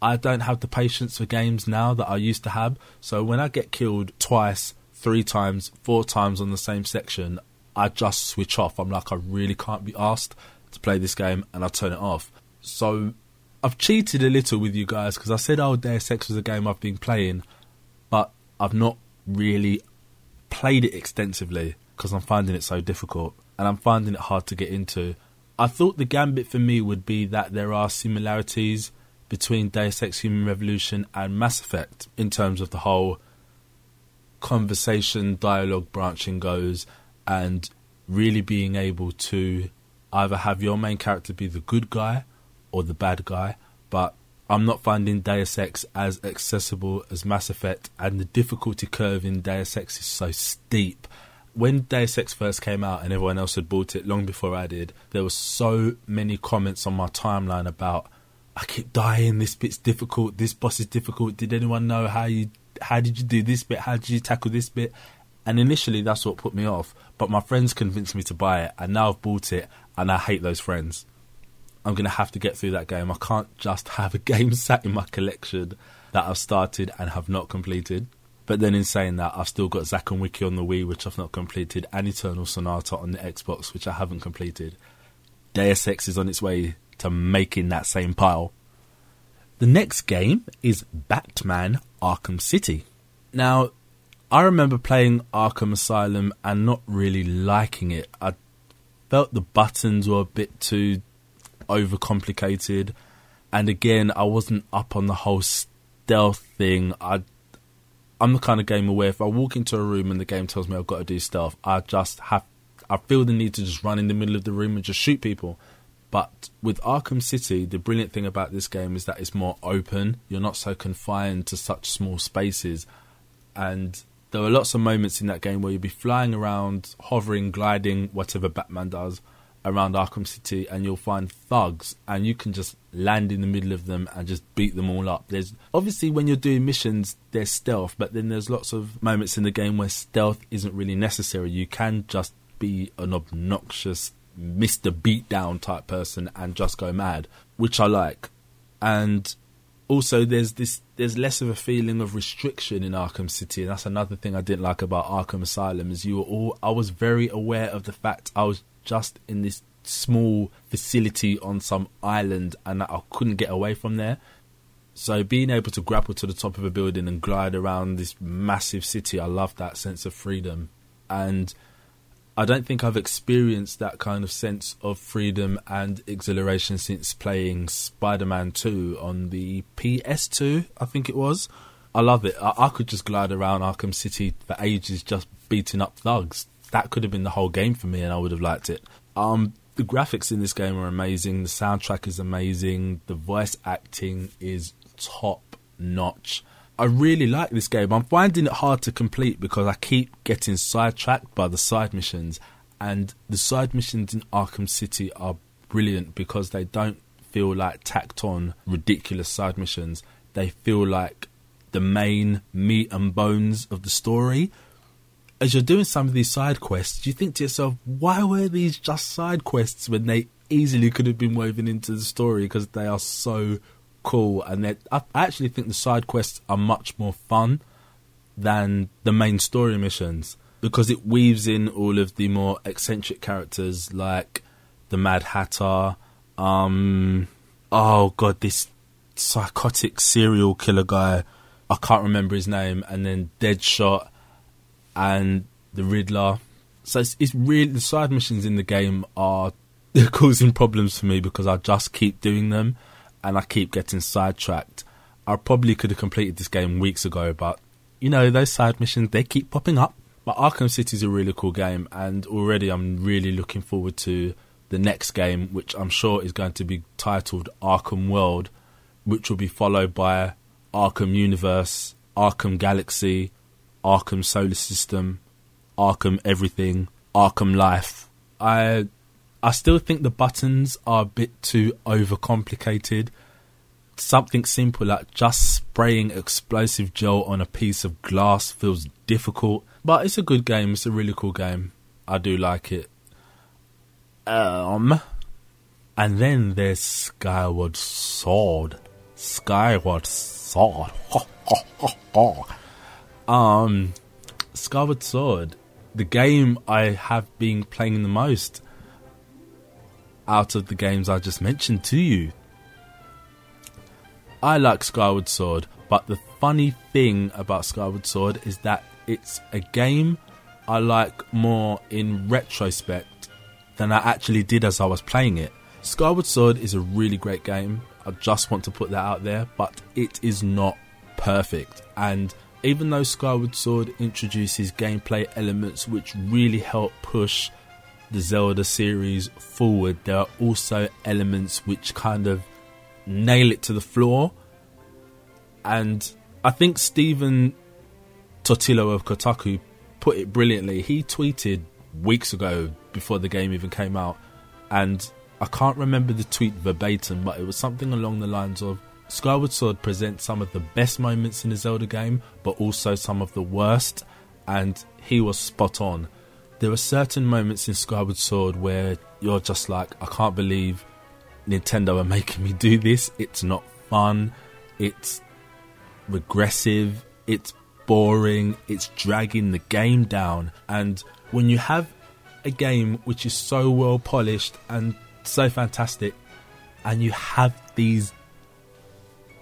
[0.02, 2.78] I don't have the patience for games now that I used to have.
[3.02, 7.40] So when I get killed twice, three times, four times on the same section,
[7.76, 8.80] I just switch off.
[8.80, 10.36] I'm like, I really can't be asked
[10.72, 12.32] to play this game, and I turn it off.
[12.62, 13.14] So
[13.64, 16.42] I've cheated a little with you guys because I said, oh, Deus Ex was a
[16.42, 17.44] game I've been playing,
[18.10, 18.98] but I've not
[19.28, 19.82] really
[20.50, 24.56] played it extensively because I'm finding it so difficult and I'm finding it hard to
[24.56, 25.16] get into.
[25.58, 28.92] I thought the gambit for me would be that there are similarities
[29.30, 33.20] between Deus Ex Human Revolution and Mass Effect in terms of the whole
[34.42, 36.86] conversation, dialogue branching goes,
[37.28, 37.70] and
[38.08, 39.70] really being able to
[40.12, 42.26] either have your main character be the good guy
[42.72, 43.56] or the bad guy.
[43.90, 44.16] But
[44.50, 49.42] I'm not finding Deus Ex as accessible as Mass Effect, and the difficulty curve in
[49.42, 51.08] Deus Ex is so steep.
[51.54, 54.66] When Deus Ex first came out and everyone else had bought it long before I
[54.66, 58.08] did, there were so many comments on my timeline about
[58.60, 62.50] I keep dying, this bit's difficult, this boss is difficult, did anyone know how you
[62.82, 64.92] how did you do this bit, how did you tackle this bit?
[65.46, 68.72] And initially that's what put me off, but my friends convinced me to buy it
[68.78, 71.06] and now I've bought it and I hate those friends.
[71.86, 73.10] I'm going to have to get through that game.
[73.10, 75.74] I can't just have a game sat in my collection
[76.12, 78.08] that I've started and have not completed.
[78.46, 81.06] But then in saying that, I've still got Zack and Wiki on the Wii, which
[81.06, 84.76] I've not completed, and Eternal Sonata on the Xbox, which I haven't completed.
[85.54, 88.52] Deus Ex is on its way to making that same pile.
[89.60, 92.86] The next game is Batman Arkham City.
[93.34, 93.72] Now,
[94.32, 98.08] I remember playing Arkham Asylum and not really liking it.
[98.22, 98.36] I
[99.10, 101.02] felt the buttons were a bit too
[101.68, 102.94] overcomplicated,
[103.52, 106.94] and again, I wasn't up on the whole stealth thing.
[107.02, 107.24] I,
[108.22, 110.48] I'm the kind of gamer where if I walk into a room and the game
[110.48, 112.46] tells me I've got to do stealth, I just have,
[112.90, 115.00] I feel the need to just run in the middle of the room and just
[115.00, 115.60] shoot people.
[116.12, 120.20] But with Arkham City, the brilliant thing about this game is that it's more open.
[120.28, 122.88] You're not so confined to such small spaces.
[123.56, 124.02] And
[124.32, 128.10] there are lots of moments in that game where you'll be flying around, hovering, gliding,
[128.10, 129.22] whatever Batman does
[129.66, 133.74] around Arkham City, and you'll find thugs, and you can just land in the middle
[133.74, 135.26] of them and just beat them all up.
[135.28, 139.44] There's obviously when you're doing missions, there's stealth, but then there's lots of moments in
[139.44, 141.50] the game where stealth isn't really necessary.
[141.50, 144.92] You can just be an obnoxious Mr.
[144.92, 147.28] Beatdown type person and just go mad,
[147.58, 148.30] which I like.
[148.82, 149.34] And
[149.88, 153.86] also there's this there's less of a feeling of restriction in Arkham City, and that's
[153.86, 157.28] another thing I didn't like about Arkham Asylum is you were all I was very
[157.28, 162.84] aware of the fact I was just in this small facility on some island and
[162.84, 164.18] I couldn't get away from there.
[164.94, 168.16] So being able to grapple to the top of a building and glide around this
[168.20, 170.70] massive city, I love that sense of freedom.
[171.10, 171.54] And
[172.38, 177.68] I don't think I've experienced that kind of sense of freedom and exhilaration since playing
[177.68, 181.50] Spider Man 2 on the PS2, I think it was.
[181.94, 182.36] I love it.
[182.42, 186.48] I, I could just glide around Arkham City for ages just beating up thugs.
[186.72, 188.84] That could have been the whole game for me and I would have liked it.
[189.16, 194.30] Um, the graphics in this game are amazing, the soundtrack is amazing, the voice acting
[194.40, 196.44] is top notch.
[196.80, 197.92] I really like this game.
[197.92, 202.40] I'm finding it hard to complete because I keep getting sidetracked by the side missions,
[202.80, 205.36] and the side missions in Arkham City are
[205.68, 210.04] brilliant because they don't feel like tacked on ridiculous side missions.
[210.34, 211.28] They feel like
[211.72, 214.50] the main meat and bones of the story.
[215.42, 218.80] As you're doing some of these side quests, you think to yourself, why were these
[218.80, 222.88] just side quests when they easily could have been woven into the story because they
[222.88, 223.60] are so
[224.04, 227.62] cool, and I actually think the side quests are much more fun
[228.38, 233.94] than the main story missions because it weaves in all of the more eccentric characters
[233.94, 234.44] like
[234.90, 235.96] the Mad Hatter.
[236.38, 237.28] Um,
[237.72, 238.68] oh god, this
[239.16, 241.24] psychotic serial killer guy.
[241.70, 244.10] I can't remember his name, and then Deadshot
[244.96, 246.40] and the Riddler.
[246.84, 249.54] So it's, it's really the side missions in the game are
[250.12, 252.76] causing problems for me because I just keep doing them
[253.24, 254.84] and I keep getting sidetracked.
[255.28, 257.60] I probably could have completed this game weeks ago, but
[258.00, 259.94] you know, those side missions they keep popping up.
[260.26, 264.34] But Arkham City is a really cool game, and already I'm really looking forward to
[264.70, 268.50] the next game, which I'm sure is going to be titled Arkham World,
[269.06, 270.34] which will be followed by
[270.74, 273.32] Arkham Universe, Arkham Galaxy,
[273.84, 275.20] Arkham Solar System,
[275.78, 278.10] Arkham Everything, Arkham Life.
[278.40, 278.88] I
[279.42, 283.10] I still think the buttons are a bit too overcomplicated.
[283.96, 290.06] Something simple like just spraying explosive gel on a piece of glass feels difficult, but
[290.06, 290.74] it's a good game.
[290.74, 291.72] It's a really cool game.
[292.08, 292.90] I do like it.
[294.28, 295.00] Um,
[295.98, 298.76] and then there's Skyward Sword.
[299.16, 300.92] Skyward Sword.
[303.28, 303.94] um,
[304.54, 305.56] Skyward Sword,
[305.96, 308.62] the game I have been playing the most
[310.30, 312.32] out of the games I just mentioned to you.
[314.42, 319.60] I like Skyward Sword, but the funny thing about Skyward Sword is that it's a
[319.60, 320.18] game
[320.68, 323.28] I like more in retrospect
[323.78, 325.52] than I actually did as I was playing it.
[325.82, 327.82] Skyward Sword is a really great game.
[328.06, 330.78] I just want to put that out there, but it is not
[331.18, 331.82] perfect.
[331.98, 337.50] And even though Skyward Sword introduces gameplay elements which really help push
[338.12, 342.42] the Zelda series forward, there are also elements which kind of
[343.06, 344.32] nail it to the floor.
[345.64, 346.10] And
[346.44, 347.54] I think Stephen
[348.44, 349.60] Totilo of Kotaku
[350.00, 350.82] put it brilliantly.
[350.82, 351.62] He tweeted
[352.02, 354.18] weeks ago before the game even came out,
[354.72, 358.80] and I can't remember the tweet verbatim, but it was something along the lines of
[359.08, 363.22] Skyward Sword presents some of the best moments in the Zelda game, but also some
[363.22, 364.06] of the worst,
[364.48, 366.08] and he was spot on
[366.60, 370.86] there are certain moments in Skyward Sword where you're just like, I can't believe
[371.48, 373.12] Nintendo are making me do this.
[373.18, 374.34] It's not fun.
[374.78, 375.22] It's
[376.08, 377.06] regressive.
[377.28, 377.54] It's
[377.86, 378.58] boring.
[378.68, 380.52] It's dragging the game down.
[380.68, 381.02] And
[381.32, 381.92] when you have
[382.46, 386.14] a game which is so well polished and so fantastic,
[386.84, 388.14] and you have these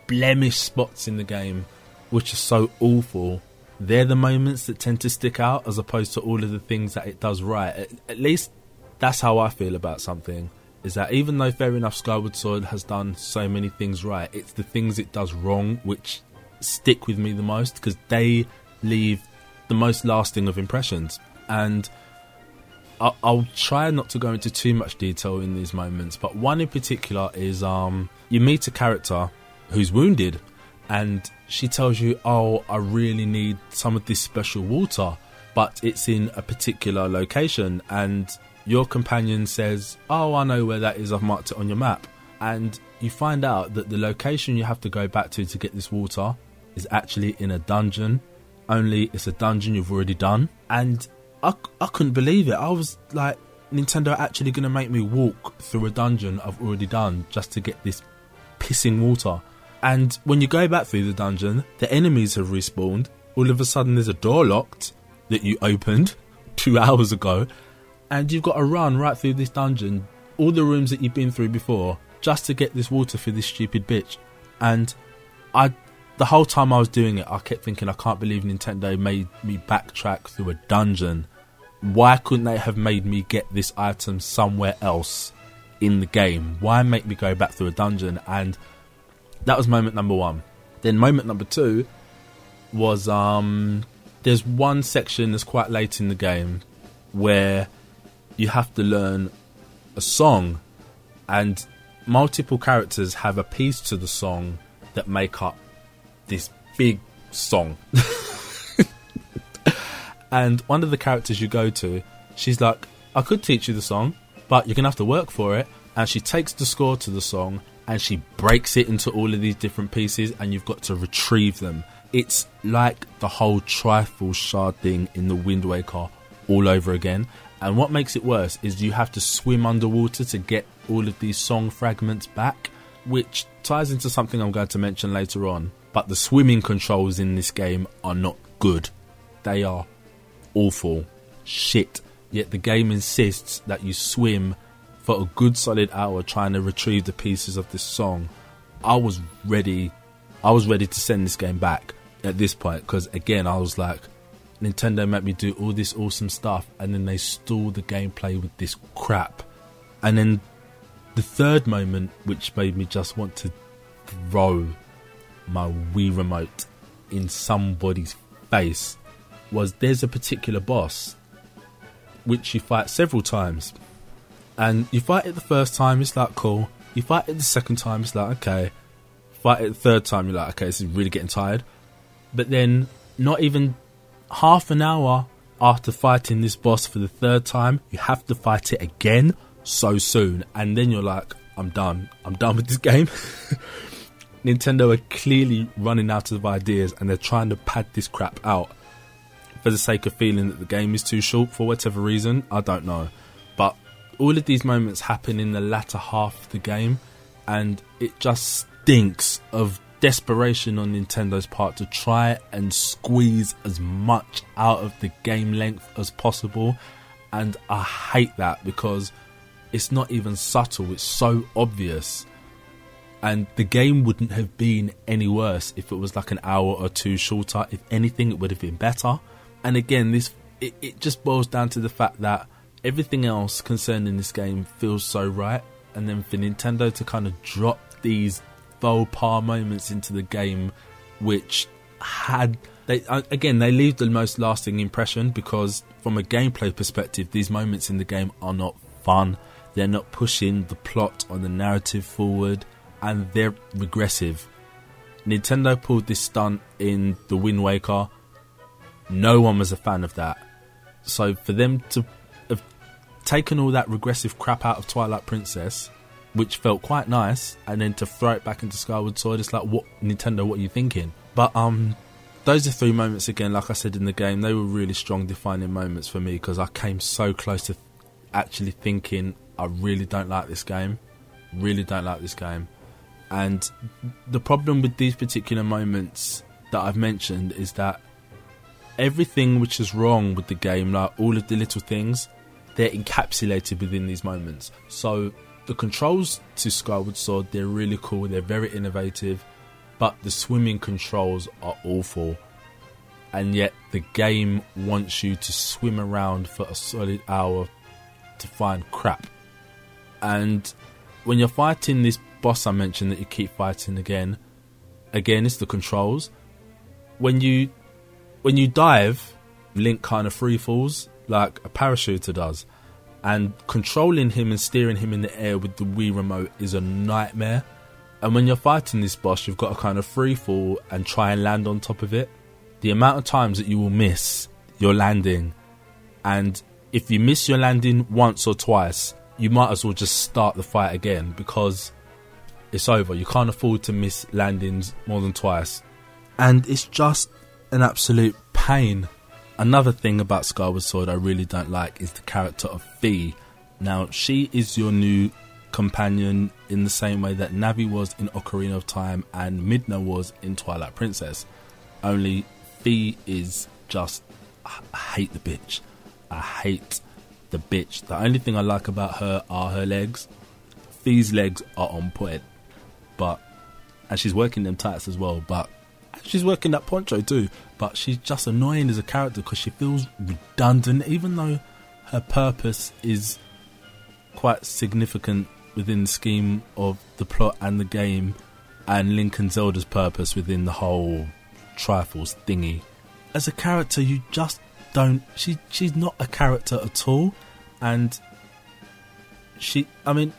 [0.07, 1.65] blemish spots in the game
[2.09, 3.41] which are so awful,
[3.79, 6.93] they're the moments that tend to stick out as opposed to all of the things
[6.95, 7.75] that it does right.
[7.75, 8.51] At, at least
[8.99, 10.49] that's how I feel about something.
[10.83, 14.53] Is that even though fair enough Skyward Sword has done so many things right, it's
[14.53, 16.21] the things it does wrong which
[16.59, 18.47] stick with me the most because they
[18.83, 19.21] leave
[19.67, 21.19] the most lasting of impressions.
[21.49, 21.89] And
[22.99, 26.61] I'll, I'll, try not to go into too much detail in these moments, but one
[26.61, 29.29] in particular is um, you meet a character
[29.69, 30.39] who's wounded
[30.89, 35.17] and she tells you, Oh, I really need some of this special water,
[35.53, 37.81] but it's in a particular location.
[37.89, 38.29] And
[38.65, 42.07] your companion says, Oh, I know where that is, I've marked it on your map.
[42.39, 45.73] And you find out that the location you have to go back to to get
[45.73, 46.35] this water
[46.75, 48.21] is actually in a dungeon,
[48.69, 50.49] only it's a dungeon you've already done.
[50.69, 51.07] And
[51.41, 52.53] I, I couldn't believe it.
[52.53, 53.37] I was like,
[53.73, 57.59] Nintendo actually going to make me walk through a dungeon I've already done just to
[57.59, 58.01] get this
[58.59, 59.41] pissing water.
[59.81, 63.07] And when you go back through the dungeon, the enemies have respawned.
[63.35, 64.93] All of a sudden, there's a door locked
[65.29, 66.15] that you opened
[66.55, 67.47] two hours ago,
[68.09, 70.07] and you've got to run right through this dungeon,
[70.37, 73.45] all the rooms that you've been through before, just to get this water for this
[73.45, 74.17] stupid bitch.
[74.59, 74.93] And
[75.53, 75.73] I,
[76.17, 79.27] the whole time I was doing it, I kept thinking, I can't believe Nintendo made
[79.43, 81.27] me backtrack through a dungeon
[81.81, 85.31] why couldn't they have made me get this item somewhere else
[85.79, 86.57] in the game?
[86.59, 88.19] Why make me go back through a dungeon?
[88.27, 88.57] And
[89.45, 90.43] that was moment number one.
[90.81, 91.85] Then moment number two
[92.73, 93.83] was um
[94.23, 96.61] there's one section that's quite late in the game
[97.13, 97.67] where
[98.35, 99.31] you have to learn
[99.95, 100.59] a song
[101.29, 101.65] and
[102.05, 104.57] multiple characters have a piece to the song
[104.93, 105.57] that make up
[106.27, 106.99] this big
[107.31, 107.77] song.
[110.31, 112.01] and one of the characters you go to,
[112.35, 114.15] she's like, I could teach you the song,
[114.47, 115.67] but you're to have to work for it.
[115.95, 119.41] And she takes the score to the song and she breaks it into all of
[119.41, 121.83] these different pieces, and you've got to retrieve them.
[122.13, 126.09] It's like the whole Triforce shard thing in the Wind Waker
[126.47, 127.27] all over again.
[127.61, 131.17] And what makes it worse is you have to swim underwater to get all of
[131.19, 132.69] these song fragments back,
[133.05, 135.71] which ties into something I'm going to mention later on.
[135.93, 138.89] But the swimming controls in this game are not good.
[139.43, 139.87] They are
[140.53, 141.05] awful.
[141.43, 142.01] Shit.
[142.29, 144.55] Yet the game insists that you swim
[145.07, 148.27] for a good solid hour trying to retrieve the pieces of this song.
[148.83, 149.89] I was ready.
[150.43, 151.93] I was ready to send this game back
[152.25, 154.01] at this point because again I was like,
[154.61, 158.55] Nintendo made me do all this awesome stuff and then they stole the gameplay with
[158.57, 159.43] this crap.
[160.03, 160.41] And then
[161.15, 163.51] the third moment, which made me just want to
[164.29, 164.67] throw
[165.47, 166.65] my Wii remote
[167.11, 168.17] in somebody's
[168.49, 168.97] face,
[169.53, 171.15] was there's a particular boss
[172.25, 173.73] which you fight several times.
[174.57, 176.69] And you fight it the first time, it's like cool.
[176.93, 178.71] You fight it the second time, it's like okay.
[179.31, 181.63] Fight it the third time, you're like okay, this is really getting tired.
[182.33, 182.87] But then,
[183.17, 183.75] not even
[184.31, 185.27] half an hour
[185.61, 189.97] after fighting this boss for the third time, you have to fight it again so
[189.97, 192.09] soon, and then you're like, I'm done.
[192.23, 193.07] I'm done with this game.
[194.45, 198.71] Nintendo are clearly running out of ideas and they're trying to pad this crap out
[199.61, 202.43] for the sake of feeling that the game is too short for whatever reason.
[202.51, 203.09] I don't know.
[204.19, 206.99] All of these moments happen in the latter half of the game
[207.47, 214.43] and it just stinks of desperation on Nintendo's part to try and squeeze as much
[214.55, 216.77] out of the game length as possible.
[217.31, 219.11] And I hate that because
[219.71, 222.25] it's not even subtle, it's so obvious.
[223.21, 226.87] And the game wouldn't have been any worse if it was like an hour or
[226.87, 227.65] two shorter.
[227.71, 229.19] If anything, it would have been better.
[229.63, 232.47] And again, this it, it just boils down to the fact that
[232.83, 235.63] everything else concerning this game feels so right.
[235.95, 238.41] And then for Nintendo to kind of drop these
[238.79, 240.71] faux pas moments into the game,
[241.19, 241.67] which
[241.99, 247.31] had they uh, again they leave the most lasting impression because from a gameplay perspective,
[247.31, 249.37] these moments in the game are not fun.
[249.73, 252.65] They're not pushing the plot or the narrative forward,
[253.01, 254.47] and they're regressive.
[255.25, 258.09] Nintendo pulled this stunt in the Wind Waker.
[259.09, 260.37] No one was a fan of that.
[261.03, 262.05] So for them to
[263.27, 265.89] taken all that regressive crap out of Twilight Princess
[266.37, 269.63] which felt quite nice, and then to throw it back into Skyward Sword, it's like,
[269.63, 270.45] what Nintendo?
[270.45, 271.13] What are you thinking?
[271.33, 271.95] But um,
[272.45, 273.53] those are three moments again.
[273.53, 276.59] Like I said in the game, they were really strong defining moments for me because
[276.59, 277.75] I came so close to
[278.33, 280.99] actually thinking, I really don't like this game.
[281.53, 282.67] Really don't like this game.
[283.31, 283.69] And
[284.27, 287.99] the problem with these particular moments that I've mentioned is that
[288.99, 292.29] everything which is wrong with the game, like all of the little things,
[292.77, 294.71] they're encapsulated within these moments.
[294.87, 295.33] So
[295.65, 299.43] the controls to Skyward Sword, they're really cool, they're very innovative,
[299.99, 302.37] but the swimming controls are awful.
[303.33, 307.67] And yet the game wants you to swim around for a solid hour
[308.37, 309.27] to find crap.
[310.21, 310.71] And
[311.25, 314.37] when you're fighting this boss I mentioned that you keep fighting again,
[315.13, 316.29] again it's the controls.
[317.17, 317.71] When you
[318.43, 319.33] when you dive,
[319.73, 322.65] Link kind of free falls like a parachuter does
[323.23, 326.81] and controlling him and steering him in the air with the Wii remote is a
[326.81, 327.63] nightmare.
[328.21, 331.31] And when you're fighting this boss, you've got to kind of free fall and try
[331.31, 332.29] and land on top of it.
[332.81, 334.47] The amount of times that you will miss
[334.79, 335.53] your landing,
[336.23, 336.61] and
[336.91, 340.63] if you miss your landing once or twice, you might as well just start the
[340.63, 341.91] fight again because
[342.71, 343.13] it's over.
[343.13, 345.83] You can't afford to miss landings more than twice.
[346.37, 347.29] And it's just
[347.71, 349.07] an absolute pain
[349.59, 353.33] Another thing about Skyward Sword I really don't like is the character of Fi.
[353.79, 355.31] Now, she is your new
[355.71, 360.31] companion in the same way that Navi was in Ocarina of Time and Midna was
[360.43, 361.47] in Twilight Princess.
[362.03, 362.45] Only
[362.81, 364.21] Fi is just.
[364.63, 365.79] I hate the bitch.
[366.29, 367.01] I hate
[367.49, 368.05] the bitch.
[368.05, 370.27] The only thing I like about her are her legs.
[371.01, 372.43] Fi's legs are on point.
[373.17, 373.41] But.
[374.09, 375.43] And she's working them tights as well.
[375.47, 375.67] But
[376.27, 380.07] she's working that poncho too, but she's just annoying as a character because she feels
[380.19, 381.59] redundant, even though
[382.05, 383.39] her purpose is
[384.35, 388.35] quite significant within the scheme of the plot and the game,
[388.87, 391.27] and Link and Zelda's purpose within the whole
[391.77, 392.81] Triforce thingy.
[393.33, 394.59] As a character, you just
[394.93, 395.21] don't.
[395.35, 397.33] She she's not a character at all,
[397.81, 398.19] and
[399.59, 399.87] she.
[400.05, 400.33] I mean,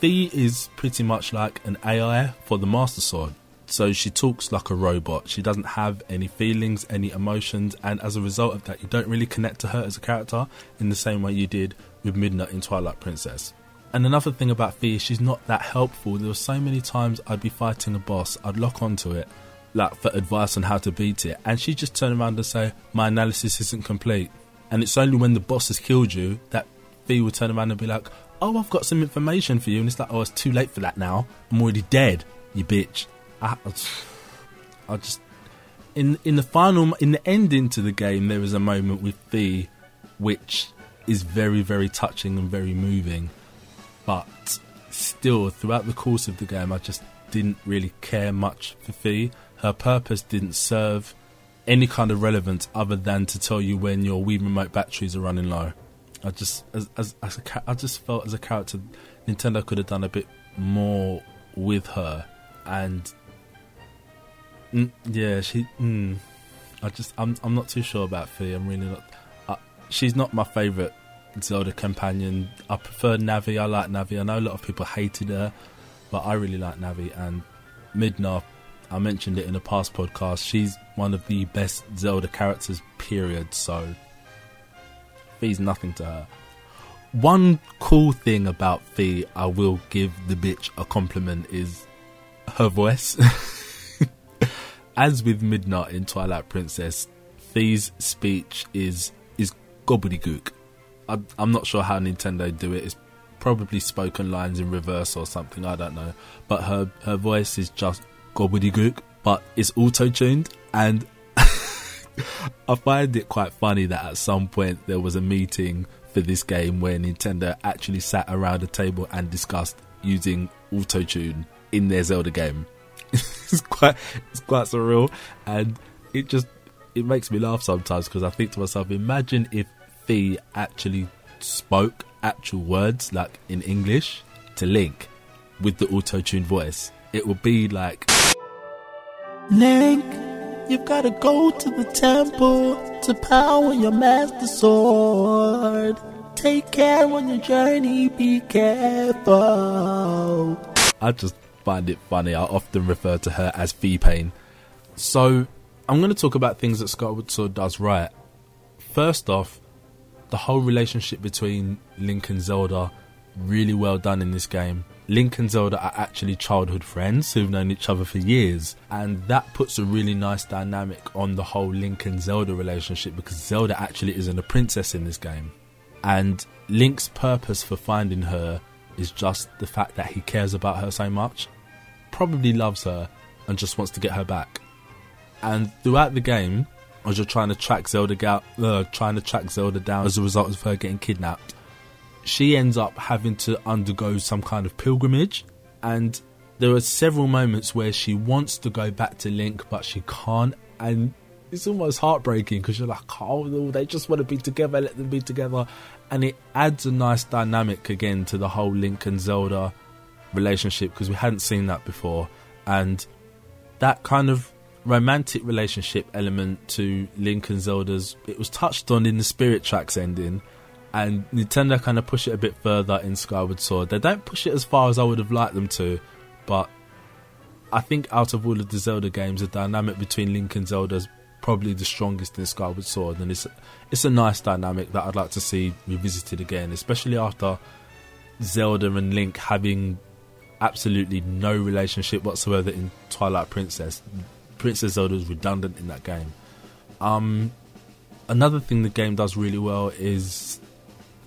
[0.00, 3.34] Fi is pretty much like an AI for the Master Sword.
[3.66, 5.28] So she talks like a robot.
[5.28, 9.08] She doesn't have any feelings, any emotions, and as a result of that, you don't
[9.08, 10.46] really connect to her as a character
[10.78, 13.52] in the same way you did with Midna in Twilight Princess.
[13.92, 16.16] And another thing about Fi is she's not that helpful.
[16.16, 19.28] There were so many times I'd be fighting a boss, I'd lock onto it,
[19.74, 22.72] like for advice on how to beat it, and she'd just turn around and say,
[22.92, 24.30] My analysis isn't complete.
[24.70, 26.66] And it's only when the boss has killed you that
[27.06, 28.08] Fi would turn around and be like,
[28.40, 29.80] Oh, I've got some information for you.
[29.80, 31.26] And it's like, Oh, it's too late for that now.
[31.50, 33.06] I'm already dead, you bitch.
[33.40, 33.56] I,
[34.88, 35.20] I just
[35.94, 39.16] in in the final in the ending to the game there is a moment with
[39.30, 39.68] Fi
[40.18, 40.68] which
[41.06, 43.30] is very very touching and very moving.
[44.04, 44.58] But
[44.90, 49.30] still throughout the course of the game I just didn't really care much for Fi
[49.58, 51.14] her purpose didn't serve
[51.66, 55.20] any kind of relevance other than to tell you when your Wii remote batteries are
[55.20, 55.72] running low.
[56.22, 58.78] I just as as, as a, I just felt as a character
[59.26, 60.26] Nintendo could have done a bit
[60.56, 61.22] more
[61.56, 62.24] with her.
[62.64, 63.12] And
[64.72, 65.66] Mm, yeah, she.
[65.80, 66.16] Mm,
[66.82, 68.52] I just, I'm, I'm not too sure about Fi.
[68.52, 69.04] I'm really not.
[69.48, 69.56] Uh,
[69.88, 70.92] she's not my favorite
[71.40, 72.48] Zelda companion.
[72.68, 73.60] I prefer Navi.
[73.60, 74.20] I like Navi.
[74.20, 75.52] I know a lot of people hated her,
[76.10, 77.16] but I really like Navi.
[77.18, 77.42] And
[77.94, 78.42] Midna,
[78.90, 80.46] I mentioned it in a past podcast.
[80.46, 82.82] She's one of the best Zelda characters.
[82.98, 83.52] Period.
[83.54, 83.94] So
[85.40, 86.26] Fi's nothing to her.
[87.12, 91.86] One cool thing about Fi, I will give the bitch a compliment, is
[92.56, 93.16] her voice.
[94.96, 99.52] as with Midna in Twilight Princess, Fi's speech is is
[99.86, 100.52] gobbledygook.
[101.08, 102.84] I, I'm not sure how Nintendo do it.
[102.84, 102.96] It's
[103.38, 105.64] probably spoken lines in reverse or something.
[105.64, 106.14] I don't know.
[106.48, 108.02] But her her voice is just
[108.34, 114.86] gobbledygook, but it's auto tuned, and I find it quite funny that at some point
[114.86, 119.30] there was a meeting for this game where Nintendo actually sat around a table and
[119.30, 122.66] discussed using auto tune in their Zelda game.
[123.12, 123.96] it's quite
[124.30, 125.10] it's quite surreal,
[125.46, 125.78] and
[126.12, 126.46] it just
[126.94, 129.66] it makes me laugh sometimes because I think to myself, imagine if
[130.06, 131.08] Fi actually
[131.40, 134.22] spoke actual words like in English
[134.56, 135.08] to Link
[135.60, 136.90] with the auto tuned voice.
[137.12, 138.10] It would be like
[139.50, 140.04] Link,
[140.68, 145.98] you've gotta go to the temple to power your master sword.
[146.34, 149.36] Take care on your journey, be careful.
[151.00, 151.34] I just
[151.66, 152.32] find it funny.
[152.32, 154.30] I often refer to her as Fee Pain.
[154.94, 155.48] So
[155.88, 158.10] I'm going to talk about things that Skyward Sword does right.
[158.78, 159.60] First off,
[160.30, 162.92] the whole relationship between Link and Zelda,
[163.36, 164.84] really well done in this game.
[165.08, 169.52] Link and Zelda are actually childhood friends who've known each other for years, and that
[169.52, 174.16] puts a really nice dynamic on the whole Link and Zelda relationship because Zelda actually
[174.16, 175.50] isn't a princess in this game.
[176.04, 178.60] And Link's purpose for finding her
[178.98, 181.48] is just the fact that he cares about her so much,
[182.16, 183.06] probably loves her,
[183.46, 184.62] and just wants to get her back.
[185.42, 186.66] And throughout the game,
[187.04, 190.22] as you're trying to track Zelda down, uh, trying to track Zelda down as a
[190.22, 191.54] result of her getting kidnapped,
[192.24, 195.44] she ends up having to undergo some kind of pilgrimage.
[195.82, 196.18] And
[196.58, 200.54] there are several moments where she wants to go back to Link, but she can't.
[200.80, 201.12] And
[201.50, 205.10] it's almost heartbreaking because you're like, oh, they just want to be together, let them
[205.10, 205.66] be together.
[206.10, 209.74] And it adds a nice dynamic again to the whole Link and Zelda
[210.36, 212.28] relationship because we hadn't seen that before.
[212.66, 213.04] And
[213.78, 214.52] that kind of
[214.84, 219.96] romantic relationship element to Link and Zelda's, it was touched on in the Spirit Tracks
[219.96, 220.42] ending.
[220.92, 223.88] And Nintendo kind of push it a bit further in Skyward Sword.
[223.90, 226.00] They don't push it as far as I would have liked them to,
[226.46, 226.70] but
[227.72, 230.96] I think out of all of the Zelda games, the dynamic between Link and Zelda
[230.96, 231.08] is
[231.42, 233.46] probably the strongest in Skyward Sword, and it's
[233.90, 237.58] it's a nice dynamic that I'd like to see revisited again, especially after
[238.42, 239.98] Zelda and Link having
[240.60, 244.02] absolutely no relationship whatsoever in Twilight Princess.
[244.58, 246.32] Princess Zelda is redundant in that game.
[247.00, 247.52] Um,
[248.28, 250.60] another thing the game does really well is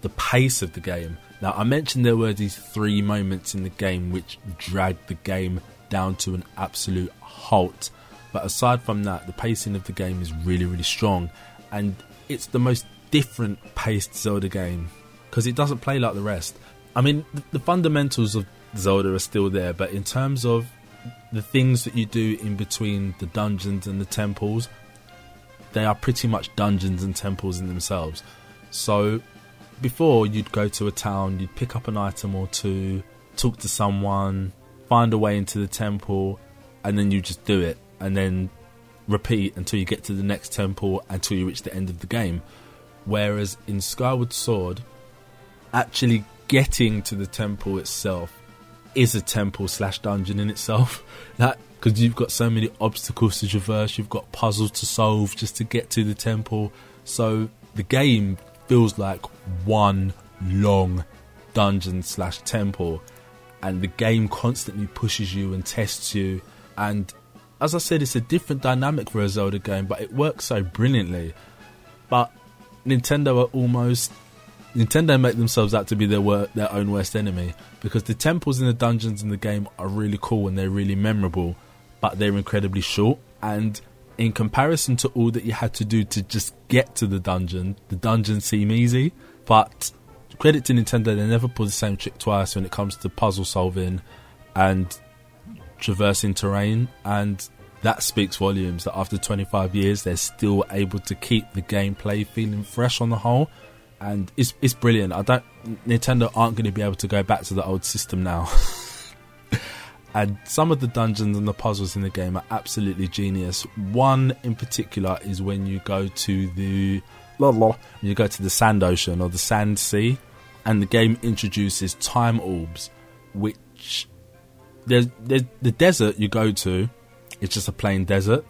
[0.02, 1.18] the pace of the game.
[1.42, 5.62] Now, I mentioned there were these three moments in the game which dragged the game
[5.90, 7.90] down to an absolute halt.
[8.32, 11.30] But aside from that, the pacing of the game is really, really strong.
[11.72, 11.96] And
[12.28, 14.90] it's the most different paced Zelda game
[15.30, 16.58] because it doesn't play like the rest.
[16.96, 18.46] I mean, the fundamentals of
[18.78, 20.68] Zelda are still there, but in terms of
[21.32, 24.70] the things that you do in between the dungeons and the temples,
[25.74, 28.24] they are pretty much dungeons and temples in themselves.
[28.72, 29.22] So
[29.82, 33.04] before you'd go to a town, you'd pick up an item or two,
[33.36, 34.52] talk to someone,
[34.88, 36.40] find a way into the temple,
[36.84, 38.50] and then you just do it, and then
[39.08, 42.08] repeat until you get to the next temple until you reach the end of the
[42.08, 42.42] game.
[43.06, 44.82] Whereas in Skyward Sword,
[45.74, 48.39] actually getting to the temple itself
[49.00, 51.04] is a temple slash dungeon in itself.
[51.38, 55.56] That because you've got so many obstacles to traverse, you've got puzzles to solve just
[55.56, 56.74] to get to the temple.
[57.06, 59.26] So the game feels like
[59.66, 60.14] one
[60.44, 61.06] long
[61.54, 63.02] dungeon slash temple,
[63.64, 66.42] and the game constantly pushes you and tests you.
[66.78, 67.14] And
[67.62, 70.62] as I said, it's a different dynamic for a Zelda game, but it works so
[70.62, 71.34] brilliantly.
[72.10, 72.34] But
[72.86, 74.12] Nintendo are almost
[74.76, 78.60] Nintendo make themselves out to be their wor- their own worst enemy because the temples
[78.60, 81.56] and the dungeons in the game are really cool and they're really memorable,
[82.02, 83.20] but they're incredibly short.
[83.42, 83.80] And
[84.18, 87.78] in comparison to all that you had to do to just get to the dungeon,
[87.88, 89.14] the dungeons seem easy.
[89.46, 89.92] But
[90.38, 93.46] credit to Nintendo, they never pull the same trick twice when it comes to puzzle
[93.46, 94.02] solving
[94.56, 95.00] and
[95.80, 96.90] traversing terrain.
[97.04, 97.48] And
[97.82, 102.64] that speaks volumes that after 25 years, they're still able to keep the gameplay feeling
[102.64, 103.50] fresh on the whole
[104.02, 105.14] and it's it's brilliant.
[105.14, 105.44] I don't
[105.88, 108.50] Nintendo aren't going to be able to go back to the old system now.
[110.14, 113.64] and some of the dungeons and the puzzles in the game are absolutely genius.
[113.92, 117.02] One in particular is when you go to the
[117.40, 120.18] la la you go to the sand ocean or the sand sea,
[120.66, 122.90] and the game introduces time orbs,
[123.34, 124.08] which
[124.86, 126.90] there's, there's the desert you go to,
[127.42, 128.46] it's just a plain desert,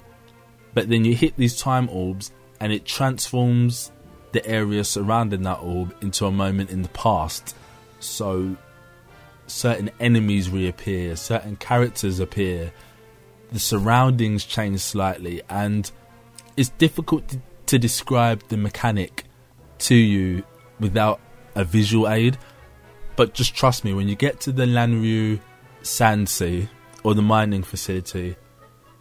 [0.73, 3.91] but then you hit these time orbs and it transforms
[4.31, 7.55] the area surrounding that orb into a moment in the past.
[7.99, 8.55] So
[9.47, 12.71] certain enemies reappear, certain characters appear,
[13.51, 15.91] the surroundings change slightly, and
[16.55, 19.25] it's difficult to, to describe the mechanic
[19.79, 20.43] to you
[20.79, 21.19] without
[21.55, 22.37] a visual aid.
[23.15, 25.39] But just trust me, when you get to the Lanayru
[25.81, 26.69] Sand Sea
[27.03, 28.35] or the mining facility,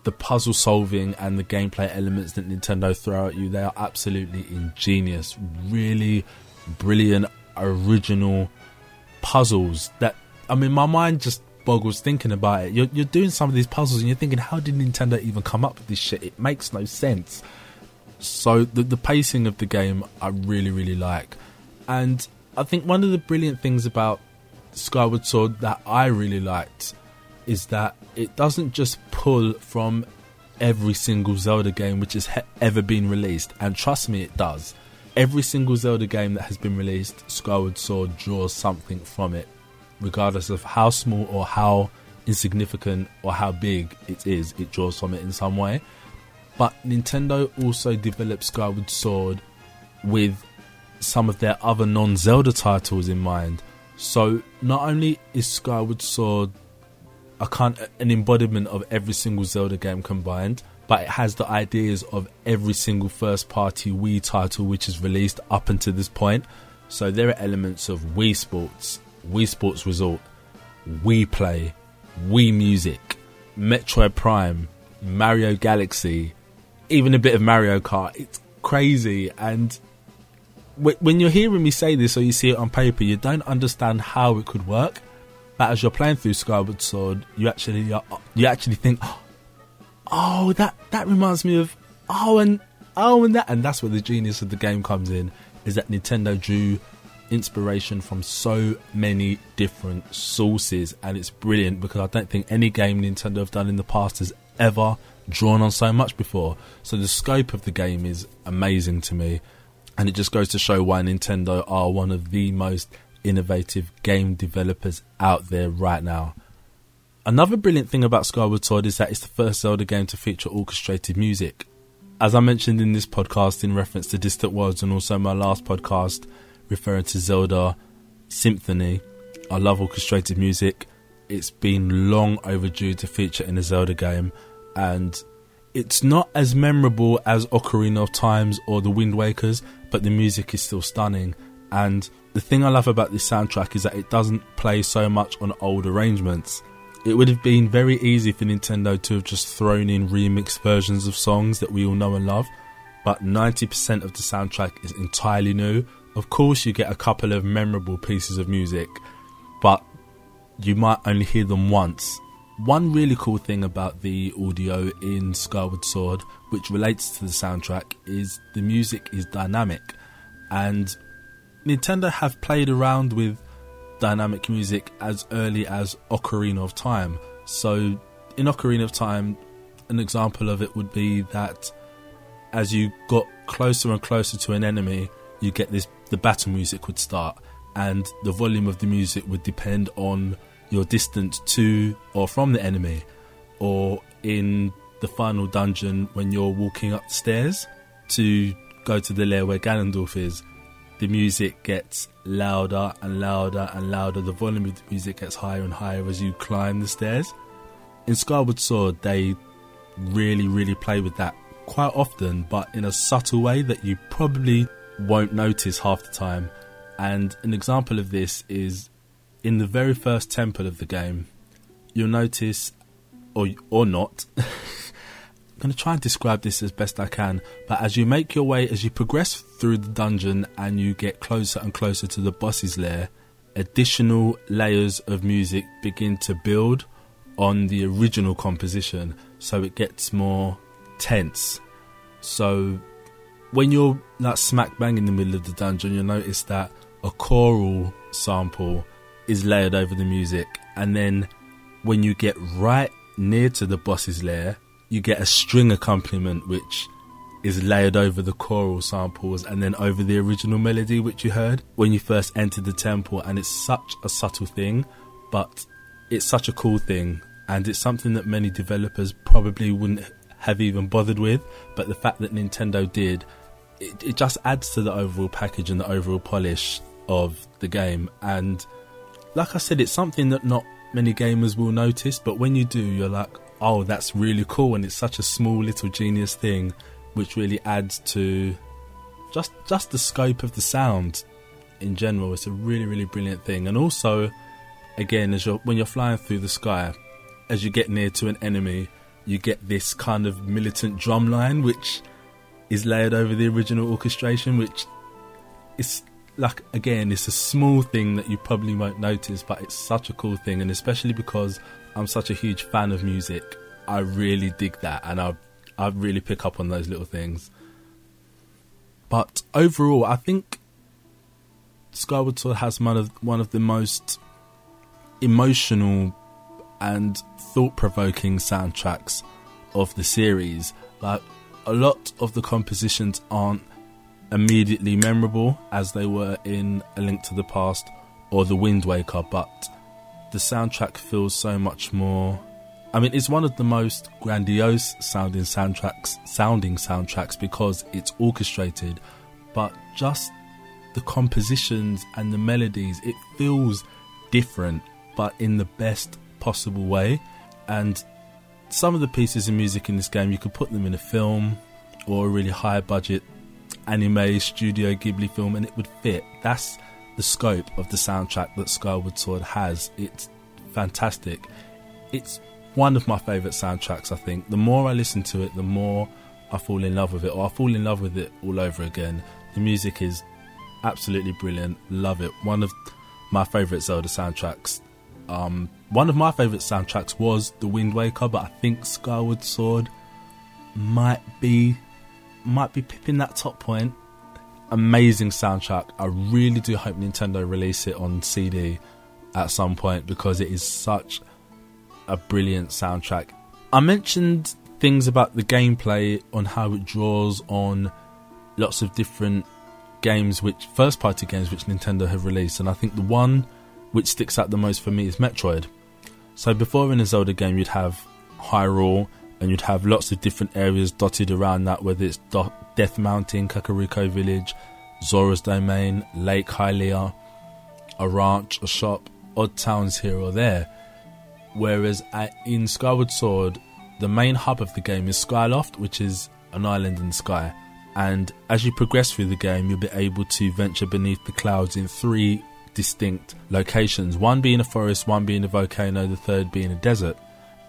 [0.08, 4.46] the puzzle solving and the gameplay elements that Nintendo throw at you, they are absolutely
[4.48, 5.36] ingenious.
[5.66, 6.24] Really
[6.78, 7.26] brilliant,
[7.58, 8.50] original
[9.20, 10.16] puzzles that,
[10.48, 12.72] I mean, my mind just boggles thinking about it.
[12.72, 15.62] You're, you're doing some of these puzzles and you're thinking, how did Nintendo even come
[15.62, 16.22] up with this shit?
[16.22, 17.42] It makes no sense.
[18.18, 21.36] So the, the pacing of the game, I really, really like.
[21.86, 22.26] And
[22.56, 24.20] I think one of the brilliant things about
[24.72, 26.94] Skyward Sword that I really liked
[27.48, 30.04] is that it doesn't just pull from
[30.60, 34.74] every single Zelda game which has he- ever been released, and trust me, it does.
[35.16, 39.48] Every single Zelda game that has been released, Skyward Sword draws something from it,
[40.00, 41.90] regardless of how small or how
[42.26, 45.80] insignificant or how big it is, it draws from it in some way.
[46.58, 49.40] But Nintendo also developed Skyward Sword
[50.04, 50.44] with
[51.00, 53.62] some of their other non Zelda titles in mind.
[53.96, 56.50] So not only is Skyward Sword
[57.40, 62.02] a kind an embodiment of every single Zelda game combined, but it has the ideas
[62.04, 66.44] of every single first party Wii title which is released up until this point.
[66.88, 68.98] So there are elements of Wii Sports,
[69.28, 70.20] Wii Sports Resort,
[70.88, 71.74] Wii Play,
[72.26, 73.16] Wii Music,
[73.58, 74.68] Metroid Prime,
[75.02, 76.32] Mario Galaxy,
[76.88, 78.16] even a bit of Mario Kart.
[78.16, 79.78] It's crazy and
[80.76, 84.00] when you're hearing me say this or you see it on paper, you don't understand
[84.00, 85.00] how it could work
[85.58, 87.92] as you're playing through Skyward Sword, you actually
[88.34, 89.00] you actually think,
[90.10, 91.76] oh, that that reminds me of
[92.08, 92.60] oh and
[92.96, 95.32] oh and that, and that's where the genius of the game comes in.
[95.64, 96.78] Is that Nintendo drew
[97.30, 103.02] inspiration from so many different sources, and it's brilliant because I don't think any game
[103.02, 104.96] Nintendo have done in the past has ever
[105.28, 106.56] drawn on so much before.
[106.82, 109.40] So the scope of the game is amazing to me,
[109.96, 112.88] and it just goes to show why Nintendo are one of the most
[113.24, 116.34] innovative game developers out there right now.
[117.26, 120.48] Another brilliant thing about Skyward Sword is that it's the first Zelda game to feature
[120.48, 121.66] orchestrated music.
[122.20, 125.64] As I mentioned in this podcast in reference to Distant Worlds and also my last
[125.64, 126.26] podcast
[126.68, 127.76] referring to Zelda
[128.28, 129.00] Symphony,
[129.50, 130.86] I love orchestrated music.
[131.28, 134.32] It's been long overdue to feature in a Zelda game
[134.74, 135.22] and
[135.74, 140.54] it's not as memorable as Ocarina of Times or The Wind Wakers, but the music
[140.54, 141.34] is still stunning
[141.72, 145.40] and the thing I love about this soundtrack is that it doesn't play so much
[145.40, 146.62] on old arrangements.
[147.06, 151.06] It would have been very easy for Nintendo to have just thrown in remixed versions
[151.06, 152.46] of songs that we all know and love,
[153.04, 155.84] but 90% of the soundtrack is entirely new.
[156.16, 158.88] Of course, you get a couple of memorable pieces of music,
[159.62, 159.82] but
[160.60, 162.18] you might only hear them once
[162.58, 167.94] one really cool thing about the audio in Skyward Sword, which relates to the soundtrack,
[168.06, 169.80] is the music is dynamic.
[170.50, 170.94] And
[171.66, 173.40] Nintendo have played around with
[173.98, 177.18] dynamic music as early as Ocarina of Time.
[177.44, 178.00] So,
[178.36, 179.36] in Ocarina of Time,
[179.88, 181.70] an example of it would be that
[182.52, 185.08] as you got closer and closer to an enemy,
[185.40, 187.38] you get this the battle music would start,
[187.76, 190.36] and the volume of the music would depend on
[190.70, 193.02] your distance to or from the enemy,
[193.58, 197.66] or in the final dungeon when you're walking upstairs
[198.08, 198.54] to
[198.84, 200.42] go to the lair where Ganondorf is,
[200.98, 204.20] the music gets louder and louder and louder.
[204.20, 207.32] The volume of the music gets higher and higher as you climb the stairs.
[208.06, 209.36] In Skyward Sword, they
[209.96, 211.34] really, really play with that
[211.66, 214.66] quite often, but in a subtle way that you probably
[215.00, 216.50] won't notice half the time.
[216.98, 218.90] And an example of this is
[219.44, 221.26] in the very first temple of the game,
[221.94, 222.72] you'll notice,
[223.34, 224.26] or or not.
[225.58, 228.32] I'm going to try and describe this as best I can, but as you make
[228.36, 232.20] your way, as you progress through the dungeon and you get closer and closer to
[232.20, 233.08] the boss's lair,
[233.56, 236.84] additional layers of music begin to build
[237.38, 240.56] on the original composition, so it gets more
[241.00, 241.58] tense.
[242.20, 242.78] So
[243.50, 246.70] when you're like smack bang in the middle of the dungeon, you'll notice that
[247.02, 248.86] a choral sample
[249.26, 251.26] is layered over the music, and then
[251.82, 254.56] when you get right near to the boss's lair,
[254.88, 256.88] you get a string accompaniment which
[257.42, 261.62] is layered over the choral samples and then over the original melody which you heard
[261.76, 263.20] when you first entered the temple.
[263.20, 264.84] And it's such a subtle thing
[265.30, 265.64] but
[266.10, 267.20] it's such a cool thing.
[267.48, 270.04] And it's something that many developers probably wouldn't
[270.38, 271.42] have even bothered with.
[271.76, 273.24] But the fact that Nintendo did
[273.80, 278.10] it, it just adds to the overall package and the overall polish of the game.
[278.22, 278.64] And
[279.34, 282.80] like I said it's something that not many gamers will notice but when you do
[282.80, 286.72] you're like oh, that's really cool, and it's such a small little genius thing,
[287.14, 288.56] which really adds to
[289.32, 291.24] just just the scope of the sound
[291.80, 292.32] in general.
[292.32, 294.30] It's a really really brilliant thing, and also,
[294.96, 296.92] again, as you're when you're flying through the sky,
[297.50, 298.88] as you get near to an enemy,
[299.26, 302.02] you get this kind of militant drum line, which
[302.70, 304.86] is layered over the original orchestration, which
[305.78, 306.02] is
[306.38, 310.12] like again, it's a small thing that you probably won't notice, but it's such a
[310.14, 311.60] cool thing, and especially because
[311.96, 313.42] I'm such a huge fan of music.
[313.88, 315.36] I really dig that, and I
[315.76, 317.50] I really pick up on those little things.
[319.08, 320.58] But overall, I think
[321.92, 324.20] Skyward Sword has one of one of the most
[325.20, 326.14] emotional
[326.80, 327.20] and
[327.52, 329.24] thought-provoking soundtracks
[329.74, 330.72] of the series.
[331.00, 331.22] Like
[331.66, 333.62] a lot of the compositions aren't
[334.32, 337.88] immediately memorable as they were in A Link to the Past
[338.30, 339.68] or The Wind Waker, but
[340.32, 342.38] the soundtrack feels so much more.
[342.92, 349.00] I mean, it's one of the most grandiose sounding soundtracks, sounding soundtracks because it's orchestrated,
[349.54, 350.32] but just
[350.94, 353.84] the compositions and the melodies, it feels
[354.30, 354.82] different,
[355.16, 357.20] but in the best possible way.
[357.68, 358.02] And
[358.70, 360.98] some of the pieces of music in this game, you could put them in a
[360.98, 361.58] film
[362.06, 363.22] or a really high budget
[363.88, 366.22] anime Studio Ghibli film, and it would fit.
[366.42, 366.78] That's
[367.16, 369.90] the scope of the soundtrack that Skyward Sword has.
[369.96, 370.28] It's
[370.72, 371.46] fantastic.
[372.12, 372.40] It's
[372.74, 374.48] one of my favourite soundtracks, I think.
[374.50, 376.08] The more I listen to it, the more
[376.52, 378.84] I fall in love with it, or I fall in love with it all over
[378.84, 379.22] again.
[379.54, 380.22] The music is
[380.84, 381.76] absolutely brilliant.
[381.90, 382.30] Love it.
[382.44, 382.72] One of
[383.32, 384.80] my favourite Zelda soundtracks.
[385.28, 389.88] Um, one of my favourite soundtracks was The Wind Waker, but I think Skyward Sword
[390.74, 391.76] might be
[392.44, 393.94] might be pipping that top point
[394.70, 395.90] amazing soundtrack.
[395.98, 398.78] I really do hope Nintendo release it on CD
[399.34, 401.20] at some point because it is such
[402.06, 403.30] a brilliant soundtrack.
[403.72, 407.92] I mentioned things about the gameplay on how it draws on
[408.56, 409.44] lots of different
[410.00, 413.46] games which first party games which Nintendo have released and I think the one
[413.92, 415.66] which sticks out the most for me is Metroid.
[416.34, 418.06] So before in a Zelda game you'd have
[418.38, 419.08] Hyrule
[419.40, 422.18] and you'd have lots of different areas dotted around that whether it's
[422.74, 424.54] Death Mountain, Kakariko Village,
[425.02, 427.14] Zora's Domain, Lake Hylia,
[427.98, 430.68] a ranch, a shop, odd towns here or there.
[431.54, 433.58] Whereas at, in Skyward Sword,
[434.00, 437.54] the main hub of the game is Skyloft, which is an island in the sky.
[437.96, 441.76] And as you progress through the game, you'll be able to venture beneath the clouds
[441.76, 442.44] in three
[442.74, 447.16] distinct locations one being a forest, one being a volcano, the third being a desert.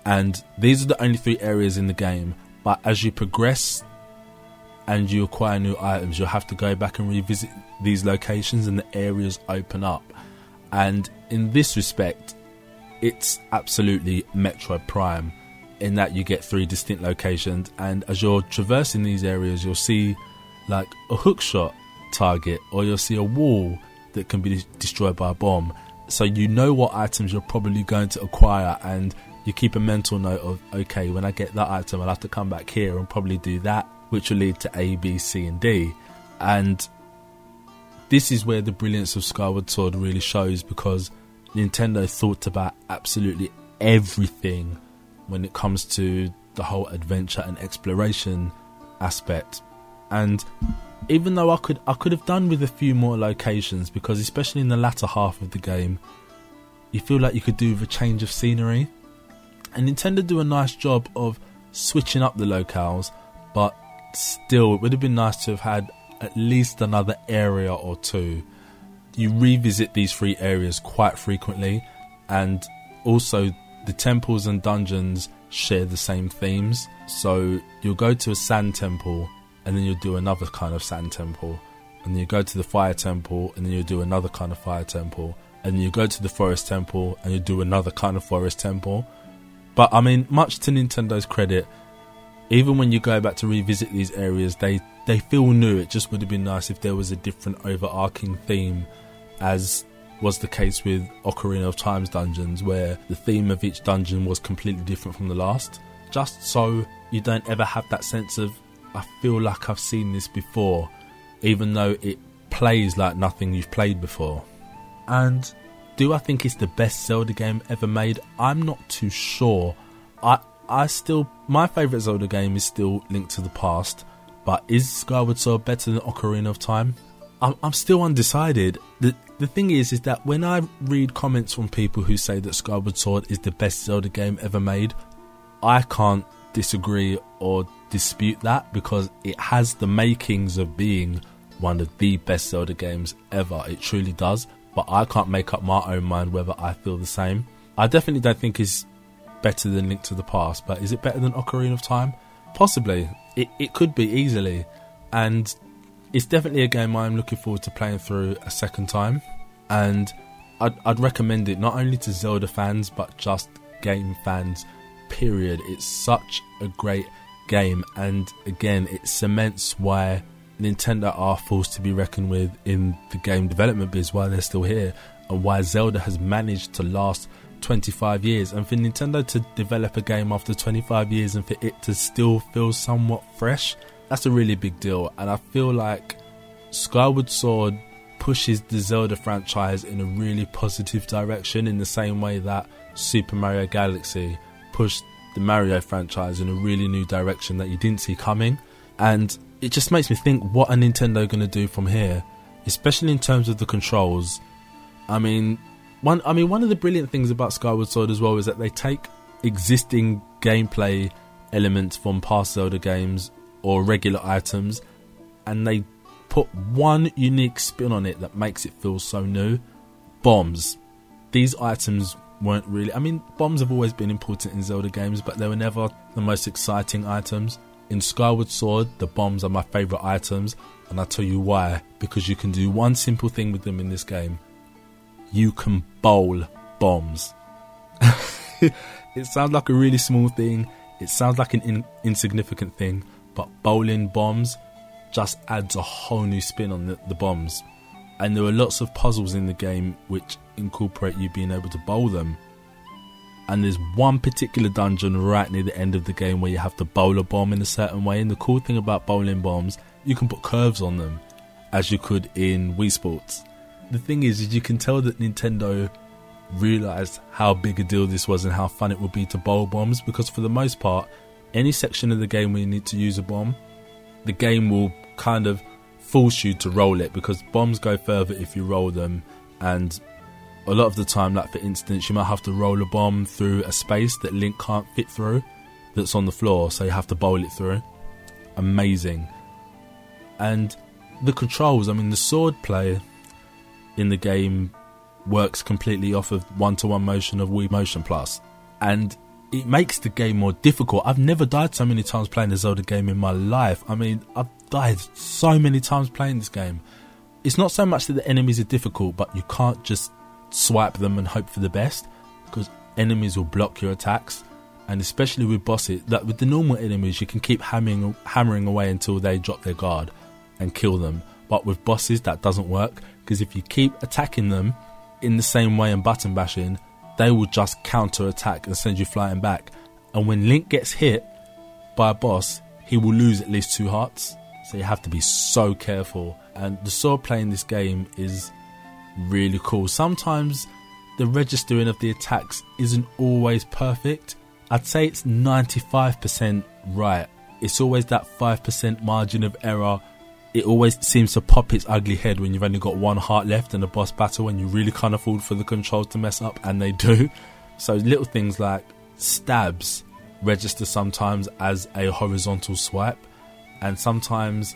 [0.05, 2.35] And these are the only three areas in the game.
[2.63, 3.83] But as you progress
[4.87, 7.49] and you acquire new items, you'll have to go back and revisit
[7.83, 10.03] these locations and the areas open up.
[10.71, 12.35] And in this respect,
[13.01, 15.31] it's absolutely Metroid Prime
[15.79, 20.15] in that you get three distinct locations, and as you're traversing these areas, you'll see
[20.67, 21.73] like a hookshot
[22.11, 23.77] target, or you'll see a wall
[24.13, 25.73] that can be destroyed by a bomb.
[26.07, 30.19] So you know what items you're probably going to acquire, and you keep a mental
[30.19, 33.09] note of okay, when I get that item, I'll have to come back here and
[33.09, 35.93] probably do that, which will lead to A, B, C, and D.
[36.39, 36.87] And
[38.09, 41.11] this is where the brilliance of Skyward Sword really shows because
[41.53, 44.77] Nintendo thought about absolutely everything
[45.27, 48.51] when it comes to the whole adventure and exploration
[48.99, 49.61] aspect.
[50.11, 50.43] And
[51.07, 54.61] even though I could I could have done with a few more locations because especially
[54.61, 55.99] in the latter half of the game,
[56.91, 58.87] you feel like you could do with a change of scenery.
[59.73, 61.39] And Nintendo do a nice job of
[61.71, 63.11] switching up the locales,
[63.53, 63.75] but
[64.13, 65.91] still it would have been nice to have had
[66.21, 68.43] at least another area or two.
[69.15, 71.83] You revisit these three areas quite frequently,
[72.27, 72.63] and
[73.05, 73.49] also
[73.85, 76.87] the temples and dungeons share the same themes.
[77.07, 79.29] So you'll go to a sand temple,
[79.65, 81.59] and then you'll do another kind of sand temple,
[82.03, 84.57] and then you go to the fire temple, and then you'll do another kind of
[84.57, 88.15] fire temple, and then you go to the forest temple, and you do another kind
[88.15, 89.05] of forest temple.
[89.79, 91.65] But I mean, much to Nintendo's credit,
[92.49, 95.77] even when you go back to revisit these areas, they they feel new.
[95.77, 98.85] It just would have been nice if there was a different overarching theme,
[99.39, 99.85] as
[100.21, 104.37] was the case with Ocarina of Time's dungeons, where the theme of each dungeon was
[104.37, 105.79] completely different from the last.
[106.11, 108.51] Just so you don't ever have that sense of,
[108.93, 110.89] I feel like I've seen this before,
[111.41, 112.19] even though it
[112.49, 114.43] plays like nothing you've played before.
[115.07, 115.49] And
[115.99, 118.21] do I think it's the best Zelda game ever made?
[118.39, 119.75] I'm not too sure.
[120.23, 120.39] I
[120.69, 124.05] I still my favorite Zelda game is still Link to the Past,
[124.45, 126.95] but is Skyward Sword better than Ocarina of Time?
[127.41, 128.77] I'm, I'm still undecided.
[129.01, 132.55] The the thing is, is that when I read comments from people who say that
[132.55, 134.93] Skyward Sword is the best Zelda game ever made,
[135.61, 136.23] I can't
[136.53, 141.19] disagree or dispute that because it has the makings of being
[141.57, 143.61] one of the best Zelda games ever.
[143.67, 144.47] It truly does.
[144.75, 147.47] But I can't make up my own mind whether I feel the same.
[147.77, 148.85] I definitely don't think it's
[149.41, 152.13] better than Link to the Past, but is it better than Ocarina of Time?
[152.53, 153.09] Possibly.
[153.35, 154.65] It, it could be easily.
[155.11, 155.53] And
[156.13, 159.21] it's definitely a game I'm looking forward to playing through a second time.
[159.69, 160.11] And
[160.59, 163.49] I'd, I'd recommend it not only to Zelda fans, but just
[163.81, 164.65] game fans,
[165.09, 165.61] period.
[165.65, 167.05] It's such a great
[167.47, 167.83] game.
[167.95, 170.23] And again, it cements why
[170.59, 174.63] Nintendo are forced to be reckoned with in the game development biz, why they're still
[174.63, 174.93] here,
[175.29, 177.29] and why Zelda has managed to last
[177.61, 178.53] 25 years.
[178.53, 182.39] And for Nintendo to develop a game after 25 years and for it to still
[182.39, 183.75] feel somewhat fresh,
[184.09, 185.13] that's a really big deal.
[185.17, 186.17] And I feel like
[186.71, 187.77] Skyward Sword
[188.19, 193.35] pushes the Zelda franchise in a really positive direction in the same way that Super
[193.35, 194.37] Mario Galaxy
[194.73, 195.03] pushed
[195.35, 198.59] the Mario franchise in a really new direction that you didn't see coming.
[198.97, 202.23] And it just makes me think what are Nintendo going to do from here,
[202.65, 204.39] especially in terms of the controls.
[205.07, 205.57] I mean,
[206.01, 208.57] one I mean one of the brilliant things about Skyward Sword as well is that
[208.57, 209.07] they take
[209.43, 211.11] existing gameplay
[211.51, 213.31] elements from past Zelda games
[213.61, 214.81] or regular items
[215.45, 215.83] and they
[216.29, 219.59] put one unique spin on it that makes it feel so new.
[220.21, 220.77] Bombs.
[221.31, 225.37] These items weren't really I mean bombs have always been important in Zelda games but
[225.37, 227.59] they were never the most exciting items.
[227.89, 230.55] In Skyward Sword, the bombs are my favourite items,
[230.89, 231.81] and I'll tell you why.
[231.99, 234.39] Because you can do one simple thing with them in this game
[235.31, 236.43] you can bowl
[236.79, 237.33] bombs.
[238.61, 243.03] it sounds like a really small thing, it sounds like an in- insignificant thing,
[243.35, 244.57] but bowling bombs
[245.11, 247.63] just adds a whole new spin on the, the bombs.
[248.19, 251.77] And there are lots of puzzles in the game which incorporate you being able to
[251.79, 252.37] bowl them.
[253.49, 256.77] And there's one particular dungeon right near the end of the game where you have
[256.77, 258.21] to bowl a bomb in a certain way.
[258.21, 261.19] And the cool thing about bowling bombs, you can put curves on them,
[261.73, 263.43] as you could in Wii Sports
[263.91, 265.89] the thing is, is you can tell that Nintendo
[266.53, 269.65] realized how big a deal this was and how fun it would be to bowl
[269.65, 271.07] bombs because for the most part,
[271.53, 273.55] any section of the game where you need to use a bomb,
[274.25, 275.61] the game will kind of
[275.97, 279.21] force you to roll it because bombs go further if you roll them
[279.61, 279.99] and
[280.67, 283.25] a lot of the time like for instance you might have to roll a bomb
[283.25, 285.43] through a space that Link can't fit through
[285.95, 287.81] that's on the floor so you have to bowl it through.
[288.57, 289.27] Amazing.
[290.39, 290.75] And
[291.23, 292.99] the controls, I mean the sword play
[293.97, 294.71] in the game
[295.27, 298.41] works completely off of one to one motion of Wii Motion Plus.
[298.81, 299.15] And
[299.51, 301.03] it makes the game more difficult.
[301.05, 303.83] I've never died so many times playing a Zelda game in my life.
[303.87, 306.81] I mean, I've died so many times playing this game.
[307.43, 310.11] It's not so much that the enemies are difficult, but you can't just
[310.51, 312.07] swipe them and hope for the best
[312.45, 314.43] because enemies will block your attacks,
[314.87, 318.89] and especially with bosses, that with the normal enemies, you can keep hammering hammering away
[318.89, 320.11] until they drop their guard
[320.59, 321.21] and kill them.
[321.47, 324.73] But with bosses, that doesn't work because if you keep attacking them
[325.21, 326.79] in the same way and button bashing,
[327.17, 329.71] they will just counter attack and send you flying back.
[330.13, 331.25] And when Link gets hit
[331.95, 334.35] by a boss, he will lose at least two hearts.
[334.69, 336.37] So you have to be so careful.
[336.55, 338.51] And the sword play in this game is
[339.17, 339.87] really cool.
[339.87, 340.67] Sometimes
[341.17, 344.35] the registering of the attacks isn't always perfect.
[344.71, 347.27] I'd say it's 95% right.
[347.61, 349.99] It's always that 5% margin of error.
[350.53, 353.73] It always seems to pop its ugly head when you've only got one heart left
[353.73, 356.59] in a boss battle and you really can't afford for the controls to mess up,
[356.63, 357.29] and they do.
[357.77, 360.03] So little things like stabs
[360.41, 363.17] register sometimes as a horizontal swipe,
[363.79, 364.75] and sometimes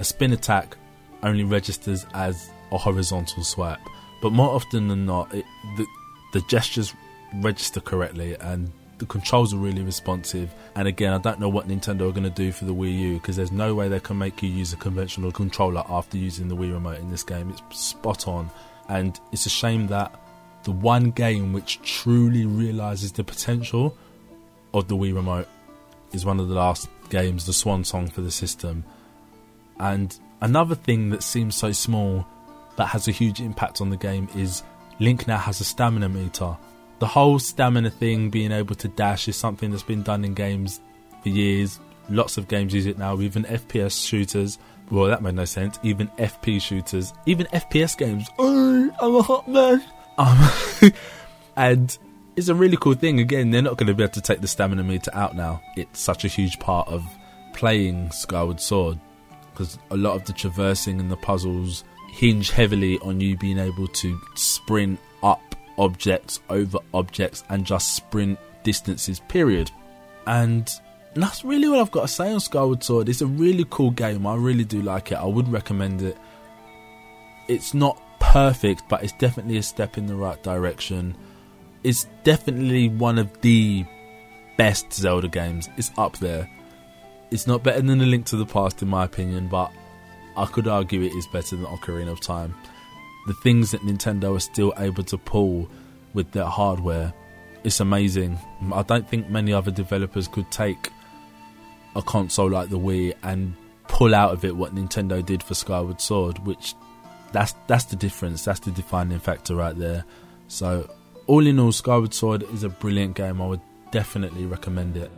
[0.00, 0.76] a spin attack
[1.22, 3.80] only registers as a horizontal swipe.
[4.20, 5.44] But more often than not, it,
[5.76, 5.86] the,
[6.32, 6.94] the gestures
[7.34, 10.54] register correctly and the controls are really responsive.
[10.76, 13.14] And again, I don't know what Nintendo are going to do for the Wii U
[13.14, 16.56] because there's no way they can make you use a conventional controller after using the
[16.56, 17.50] Wii remote in this game.
[17.50, 18.50] It's spot on.
[18.88, 20.14] And it's a shame that
[20.64, 23.96] the one game which truly realizes the potential
[24.72, 25.48] of the Wii remote
[26.12, 28.84] is one of the last games, the swan song for the system.
[29.78, 32.26] And another thing that seems so small
[32.76, 34.62] that has a huge impact on the game is
[35.00, 36.56] Link now has a stamina meter.
[36.98, 40.80] The whole stamina thing, being able to dash, is something that's been done in games
[41.22, 41.80] for years.
[42.08, 44.58] Lots of games use it now, even FPS shooters.
[44.90, 45.78] Well, that made no sense.
[45.82, 48.28] Even FP shooters, even FPS games.
[48.38, 49.82] Oh, I'm a hot man.
[50.18, 50.92] Um,
[51.56, 51.98] and
[52.36, 53.18] it's a really cool thing.
[53.18, 55.62] Again, they're not going to be able to take the stamina meter out now.
[55.76, 57.04] It's such a huge part of
[57.54, 59.00] playing Skyward Sword
[59.50, 61.84] because a lot of the traversing and the puzzles
[62.14, 68.38] hinge heavily on you being able to sprint up objects, over objects, and just sprint
[68.62, 69.70] distances, period.
[70.26, 70.70] And
[71.14, 73.08] that's really all I've got to say on Skyward Sword.
[73.08, 74.26] It's a really cool game.
[74.26, 75.16] I really do like it.
[75.16, 76.16] I would recommend it.
[77.48, 81.16] It's not perfect, but it's definitely a step in the right direction.
[81.82, 83.84] It's definitely one of the
[84.56, 85.68] best Zelda games.
[85.76, 86.48] It's up there.
[87.32, 89.72] It's not better than A Link to the Past, in my opinion, but
[90.36, 92.54] I could argue it is better than Ocarina of Time.
[93.26, 95.68] The things that Nintendo are still able to pull
[96.12, 97.12] with their hardware,
[97.62, 98.38] it's amazing.
[98.72, 100.90] I don't think many other developers could take
[101.96, 103.54] a console like the Wii and
[103.88, 106.74] pull out of it what Nintendo did for Skyward Sword, which
[107.32, 108.44] that's that's the difference.
[108.44, 110.04] That's the defining factor right there.
[110.48, 110.90] So,
[111.26, 113.40] all in all, Skyward Sword is a brilliant game.
[113.40, 115.10] I would definitely recommend it.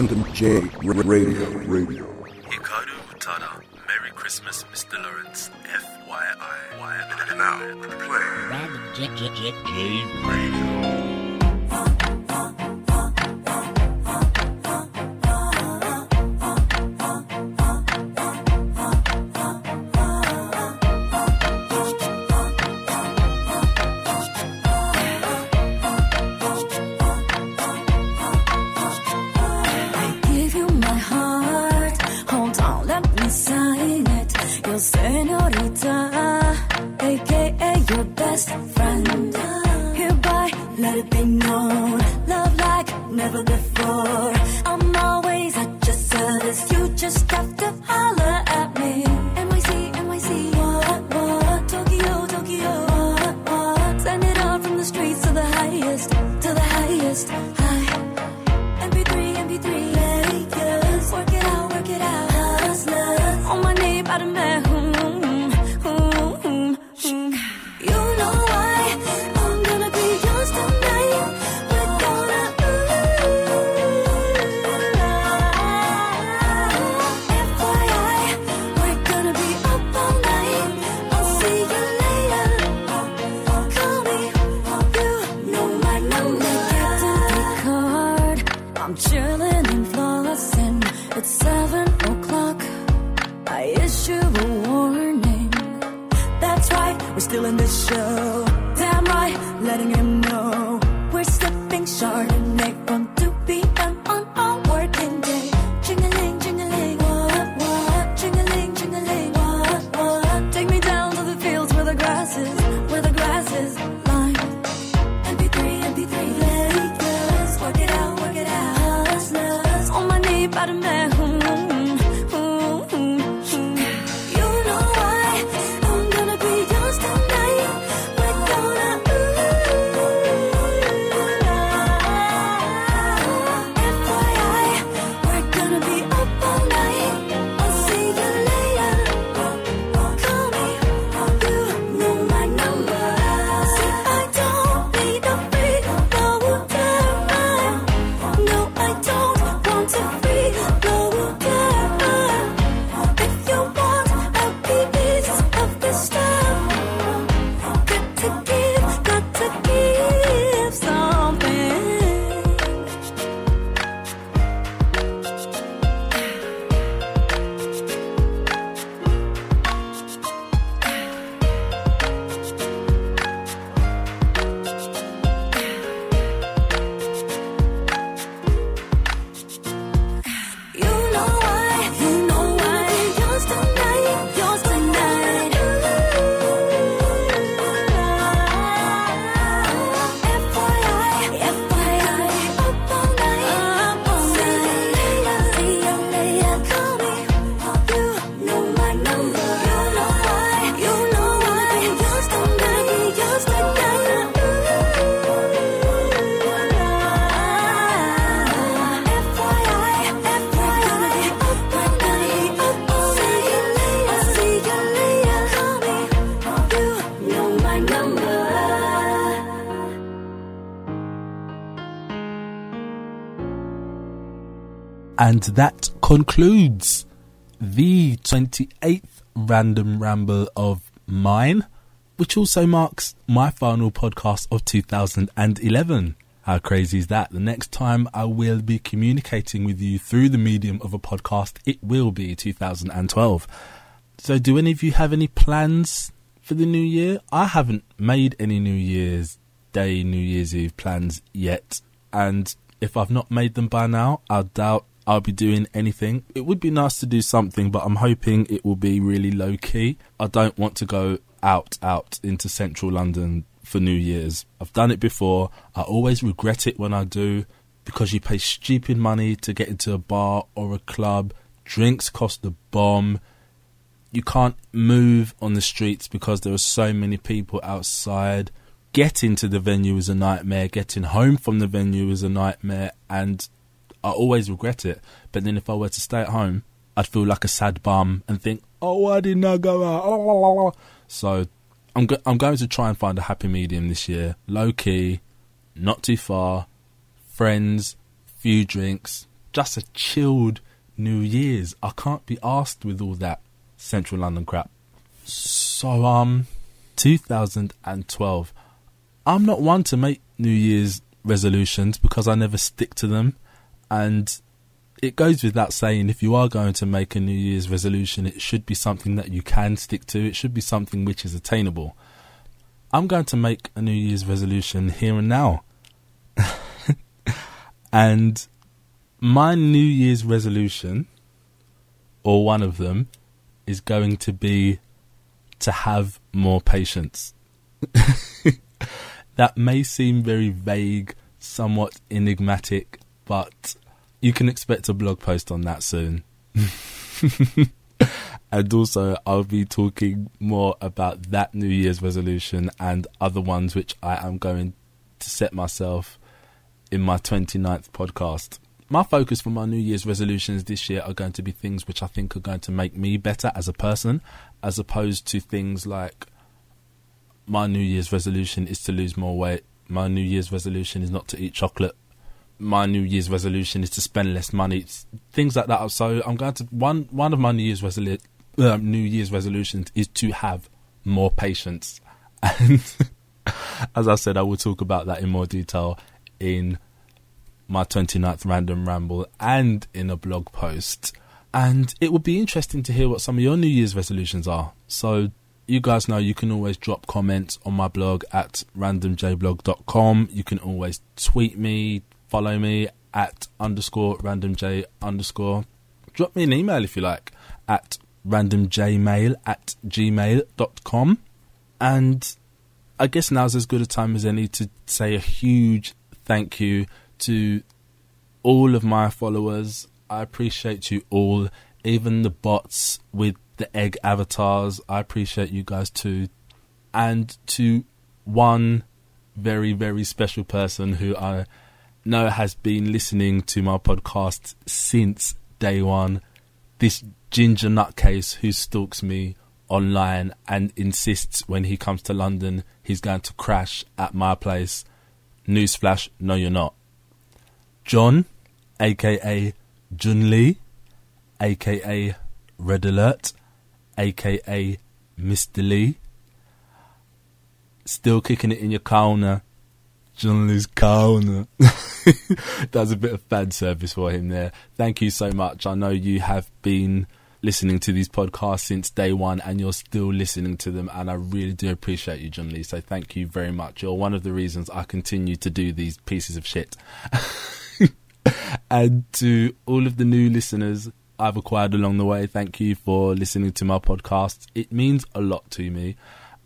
[0.00, 1.44] Random J Radio.
[1.68, 2.06] Radio.
[2.48, 3.60] Hikaru Utada.
[3.86, 4.94] Merry Christmas, Mr.
[4.94, 5.50] Lawrence.
[5.66, 7.36] FYI.
[7.36, 7.58] Now
[8.06, 8.48] play.
[8.48, 10.69] Random J J J J
[43.20, 44.39] never before.
[225.52, 227.06] That concludes
[227.60, 231.66] the 28th random ramble of mine,
[232.16, 236.16] which also marks my final podcast of 2011.
[236.42, 237.30] How crazy is that?
[237.30, 241.58] The next time I will be communicating with you through the medium of a podcast,
[241.66, 243.46] it will be 2012.
[244.18, 247.20] So, do any of you have any plans for the new year?
[247.30, 249.38] I haven't made any New Year's
[249.72, 251.80] Day, New Year's Eve plans yet,
[252.12, 256.22] and if I've not made them by now, I doubt I'll be doing anything.
[256.36, 259.56] It would be nice to do something, but I'm hoping it will be really low
[259.56, 259.98] key.
[260.20, 264.46] I don't want to go out, out into central London for New Year's.
[264.60, 265.50] I've done it before.
[265.74, 267.44] I always regret it when I do
[267.84, 271.34] because you pay stupid money to get into a bar or a club.
[271.64, 273.18] Drinks cost a bomb.
[274.12, 278.52] You can't move on the streets because there are so many people outside.
[278.92, 280.68] Getting to the venue is a nightmare.
[280.68, 282.92] Getting home from the venue is a nightmare.
[283.08, 283.48] And
[284.02, 285.00] I always regret it.
[285.32, 286.64] But then if I were to stay at home,
[286.96, 290.76] I'd feel like a sad bum and think, oh, why didn't I go out?
[291.08, 291.46] So
[291.94, 294.36] I'm, go- I'm going to try and find a happy medium this year.
[294.46, 295.20] Low key,
[295.74, 296.66] not too far,
[297.28, 297.96] friends,
[298.38, 300.60] few drinks, just a chilled
[300.96, 301.74] New Year's.
[301.82, 303.40] I can't be asked with all that
[303.76, 304.70] Central London crap.
[305.24, 306.46] So, um,
[306.96, 308.52] 2012.
[309.26, 313.36] I'm not one to make New Year's resolutions because I never stick to them.
[313.90, 314.40] And
[315.02, 318.40] it goes without saying if you are going to make a New Year's resolution, it
[318.40, 320.26] should be something that you can stick to.
[320.26, 321.96] It should be something which is attainable.
[322.92, 325.64] I'm going to make a New Year's resolution here and now.
[327.92, 328.46] and
[329.20, 331.06] my New Year's resolution,
[332.22, 333.08] or one of them,
[333.66, 334.80] is going to be
[335.60, 337.32] to have more patience.
[339.36, 343.74] that may seem very vague, somewhat enigmatic, but
[344.20, 346.24] you can expect a blog post on that soon.
[348.52, 353.94] and also, I'll be talking more about that New Year's resolution and other ones which
[354.02, 354.74] I am going
[355.18, 356.18] to set myself
[356.90, 358.58] in my 29th podcast.
[358.88, 362.02] My focus for my New Year's resolutions this year are going to be things which
[362.02, 364.20] I think are going to make me better as a person,
[364.64, 366.26] as opposed to things like
[367.46, 369.64] my New Year's resolution is to lose more weight.
[369.86, 371.96] My New Year's resolution is not to eat chocolate.
[372.60, 374.84] My New Year's resolution is to spend less money.
[375.32, 375.90] Things like that.
[375.90, 378.20] So I'm going to one one of my New Year's resolu-
[378.58, 380.68] uh, New Year's resolutions is to have
[381.04, 382.00] more patience.
[382.42, 382.82] And
[383.94, 385.98] as I said, I will talk about that in more detail
[386.38, 386.78] in
[387.68, 391.12] my 29th random ramble and in a blog post.
[391.52, 394.72] And it would be interesting to hear what some of your New Year's resolutions are.
[394.88, 395.30] So
[395.66, 400.28] you guys know you can always drop comments on my blog at randomjblog.com.
[400.32, 405.64] You can always tweet me, follow me at underscore randomj underscore.
[406.14, 407.32] Drop me an email if you like
[407.68, 411.18] at randomjmail at gmail.com.
[411.80, 412.36] And
[412.98, 415.94] I guess now's as good a time as any to say a huge
[416.24, 416.86] thank you
[417.20, 417.62] to
[418.42, 421.48] all of my followers I appreciate you all,
[421.84, 424.80] even the bots with the egg avatars.
[424.88, 426.28] I appreciate you guys too.
[426.92, 427.84] And to
[428.24, 428.82] one
[429.36, 431.46] very, very special person who I
[432.04, 436.20] know has been listening to my podcast since day one,
[436.78, 439.36] this ginger nutcase who stalks me
[439.68, 444.84] online and insists when he comes to London he's going to crash at my place.
[445.46, 446.74] Newsflash, no, you're not.
[447.84, 448.24] John,
[448.80, 449.54] aka
[449.94, 450.58] Jun Lee,
[451.40, 452.16] aka
[452.58, 453.32] Red Alert,
[453.96, 454.78] aka
[455.18, 455.68] Mr.
[455.68, 455.98] Lee.
[457.84, 459.42] Still kicking it in your corner.
[460.24, 461.46] Lee's corner.
[462.70, 464.52] That's a bit of fan service for him there.
[464.76, 465.66] Thank you so much.
[465.66, 467.06] I know you have been
[467.42, 471.14] listening to these podcasts since day one and you're still listening to them and I
[471.14, 474.32] really do appreciate you John Lee so thank you very much you're one of the
[474.32, 476.76] reasons I continue to do these pieces of shit
[478.70, 483.14] and to all of the new listeners I've acquired along the way thank you for
[483.14, 485.96] listening to my podcasts it means a lot to me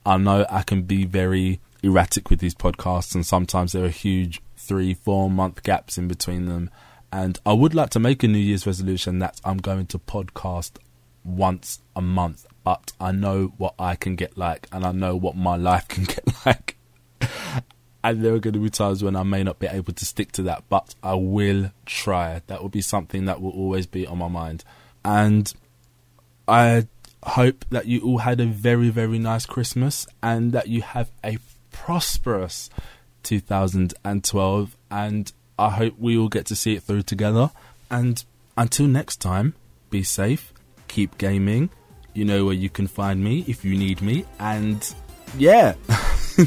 [0.06, 4.42] I know I can be very erratic with these podcasts and sometimes there are huge
[4.56, 6.70] three four month gaps in between them
[7.14, 10.78] and I would like to make a New Year's resolution that I'm going to podcast
[11.24, 15.36] once a month, but I know what I can get like, and I know what
[15.36, 16.76] my life can get like.
[18.02, 20.32] and there are going to be times when I may not be able to stick
[20.32, 22.42] to that, but I will try.
[22.48, 24.64] That will be something that will always be on my mind.
[25.04, 25.52] And
[26.48, 26.88] I
[27.22, 31.38] hope that you all had a very, very nice Christmas and that you have a
[31.74, 32.70] prosperous
[33.24, 34.76] 2012.
[34.90, 37.50] And I hope we all get to see it through together.
[37.90, 38.24] And
[38.56, 39.54] until next time,
[39.90, 40.52] be safe,
[40.88, 41.70] keep gaming.
[42.14, 44.24] You know where you can find me if you need me.
[44.38, 44.94] And
[45.36, 45.74] yeah.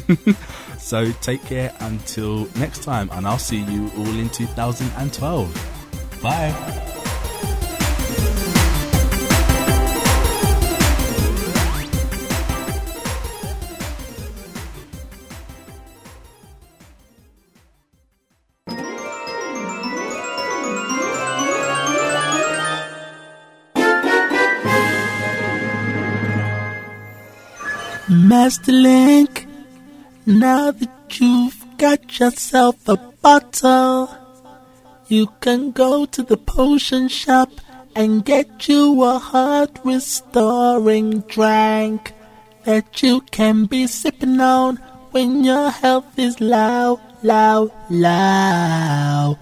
[0.78, 3.10] so take care until next time.
[3.12, 6.22] And I'll see you all in 2012.
[6.22, 6.94] Bye.
[28.28, 29.48] Master Link,
[30.26, 34.10] now that you've got yourself a bottle,
[35.08, 37.50] you can go to the potion shop
[37.96, 42.12] and get you a heart restoring drink
[42.66, 44.76] that you can be sipping on
[45.12, 49.38] when your health is low, low, low.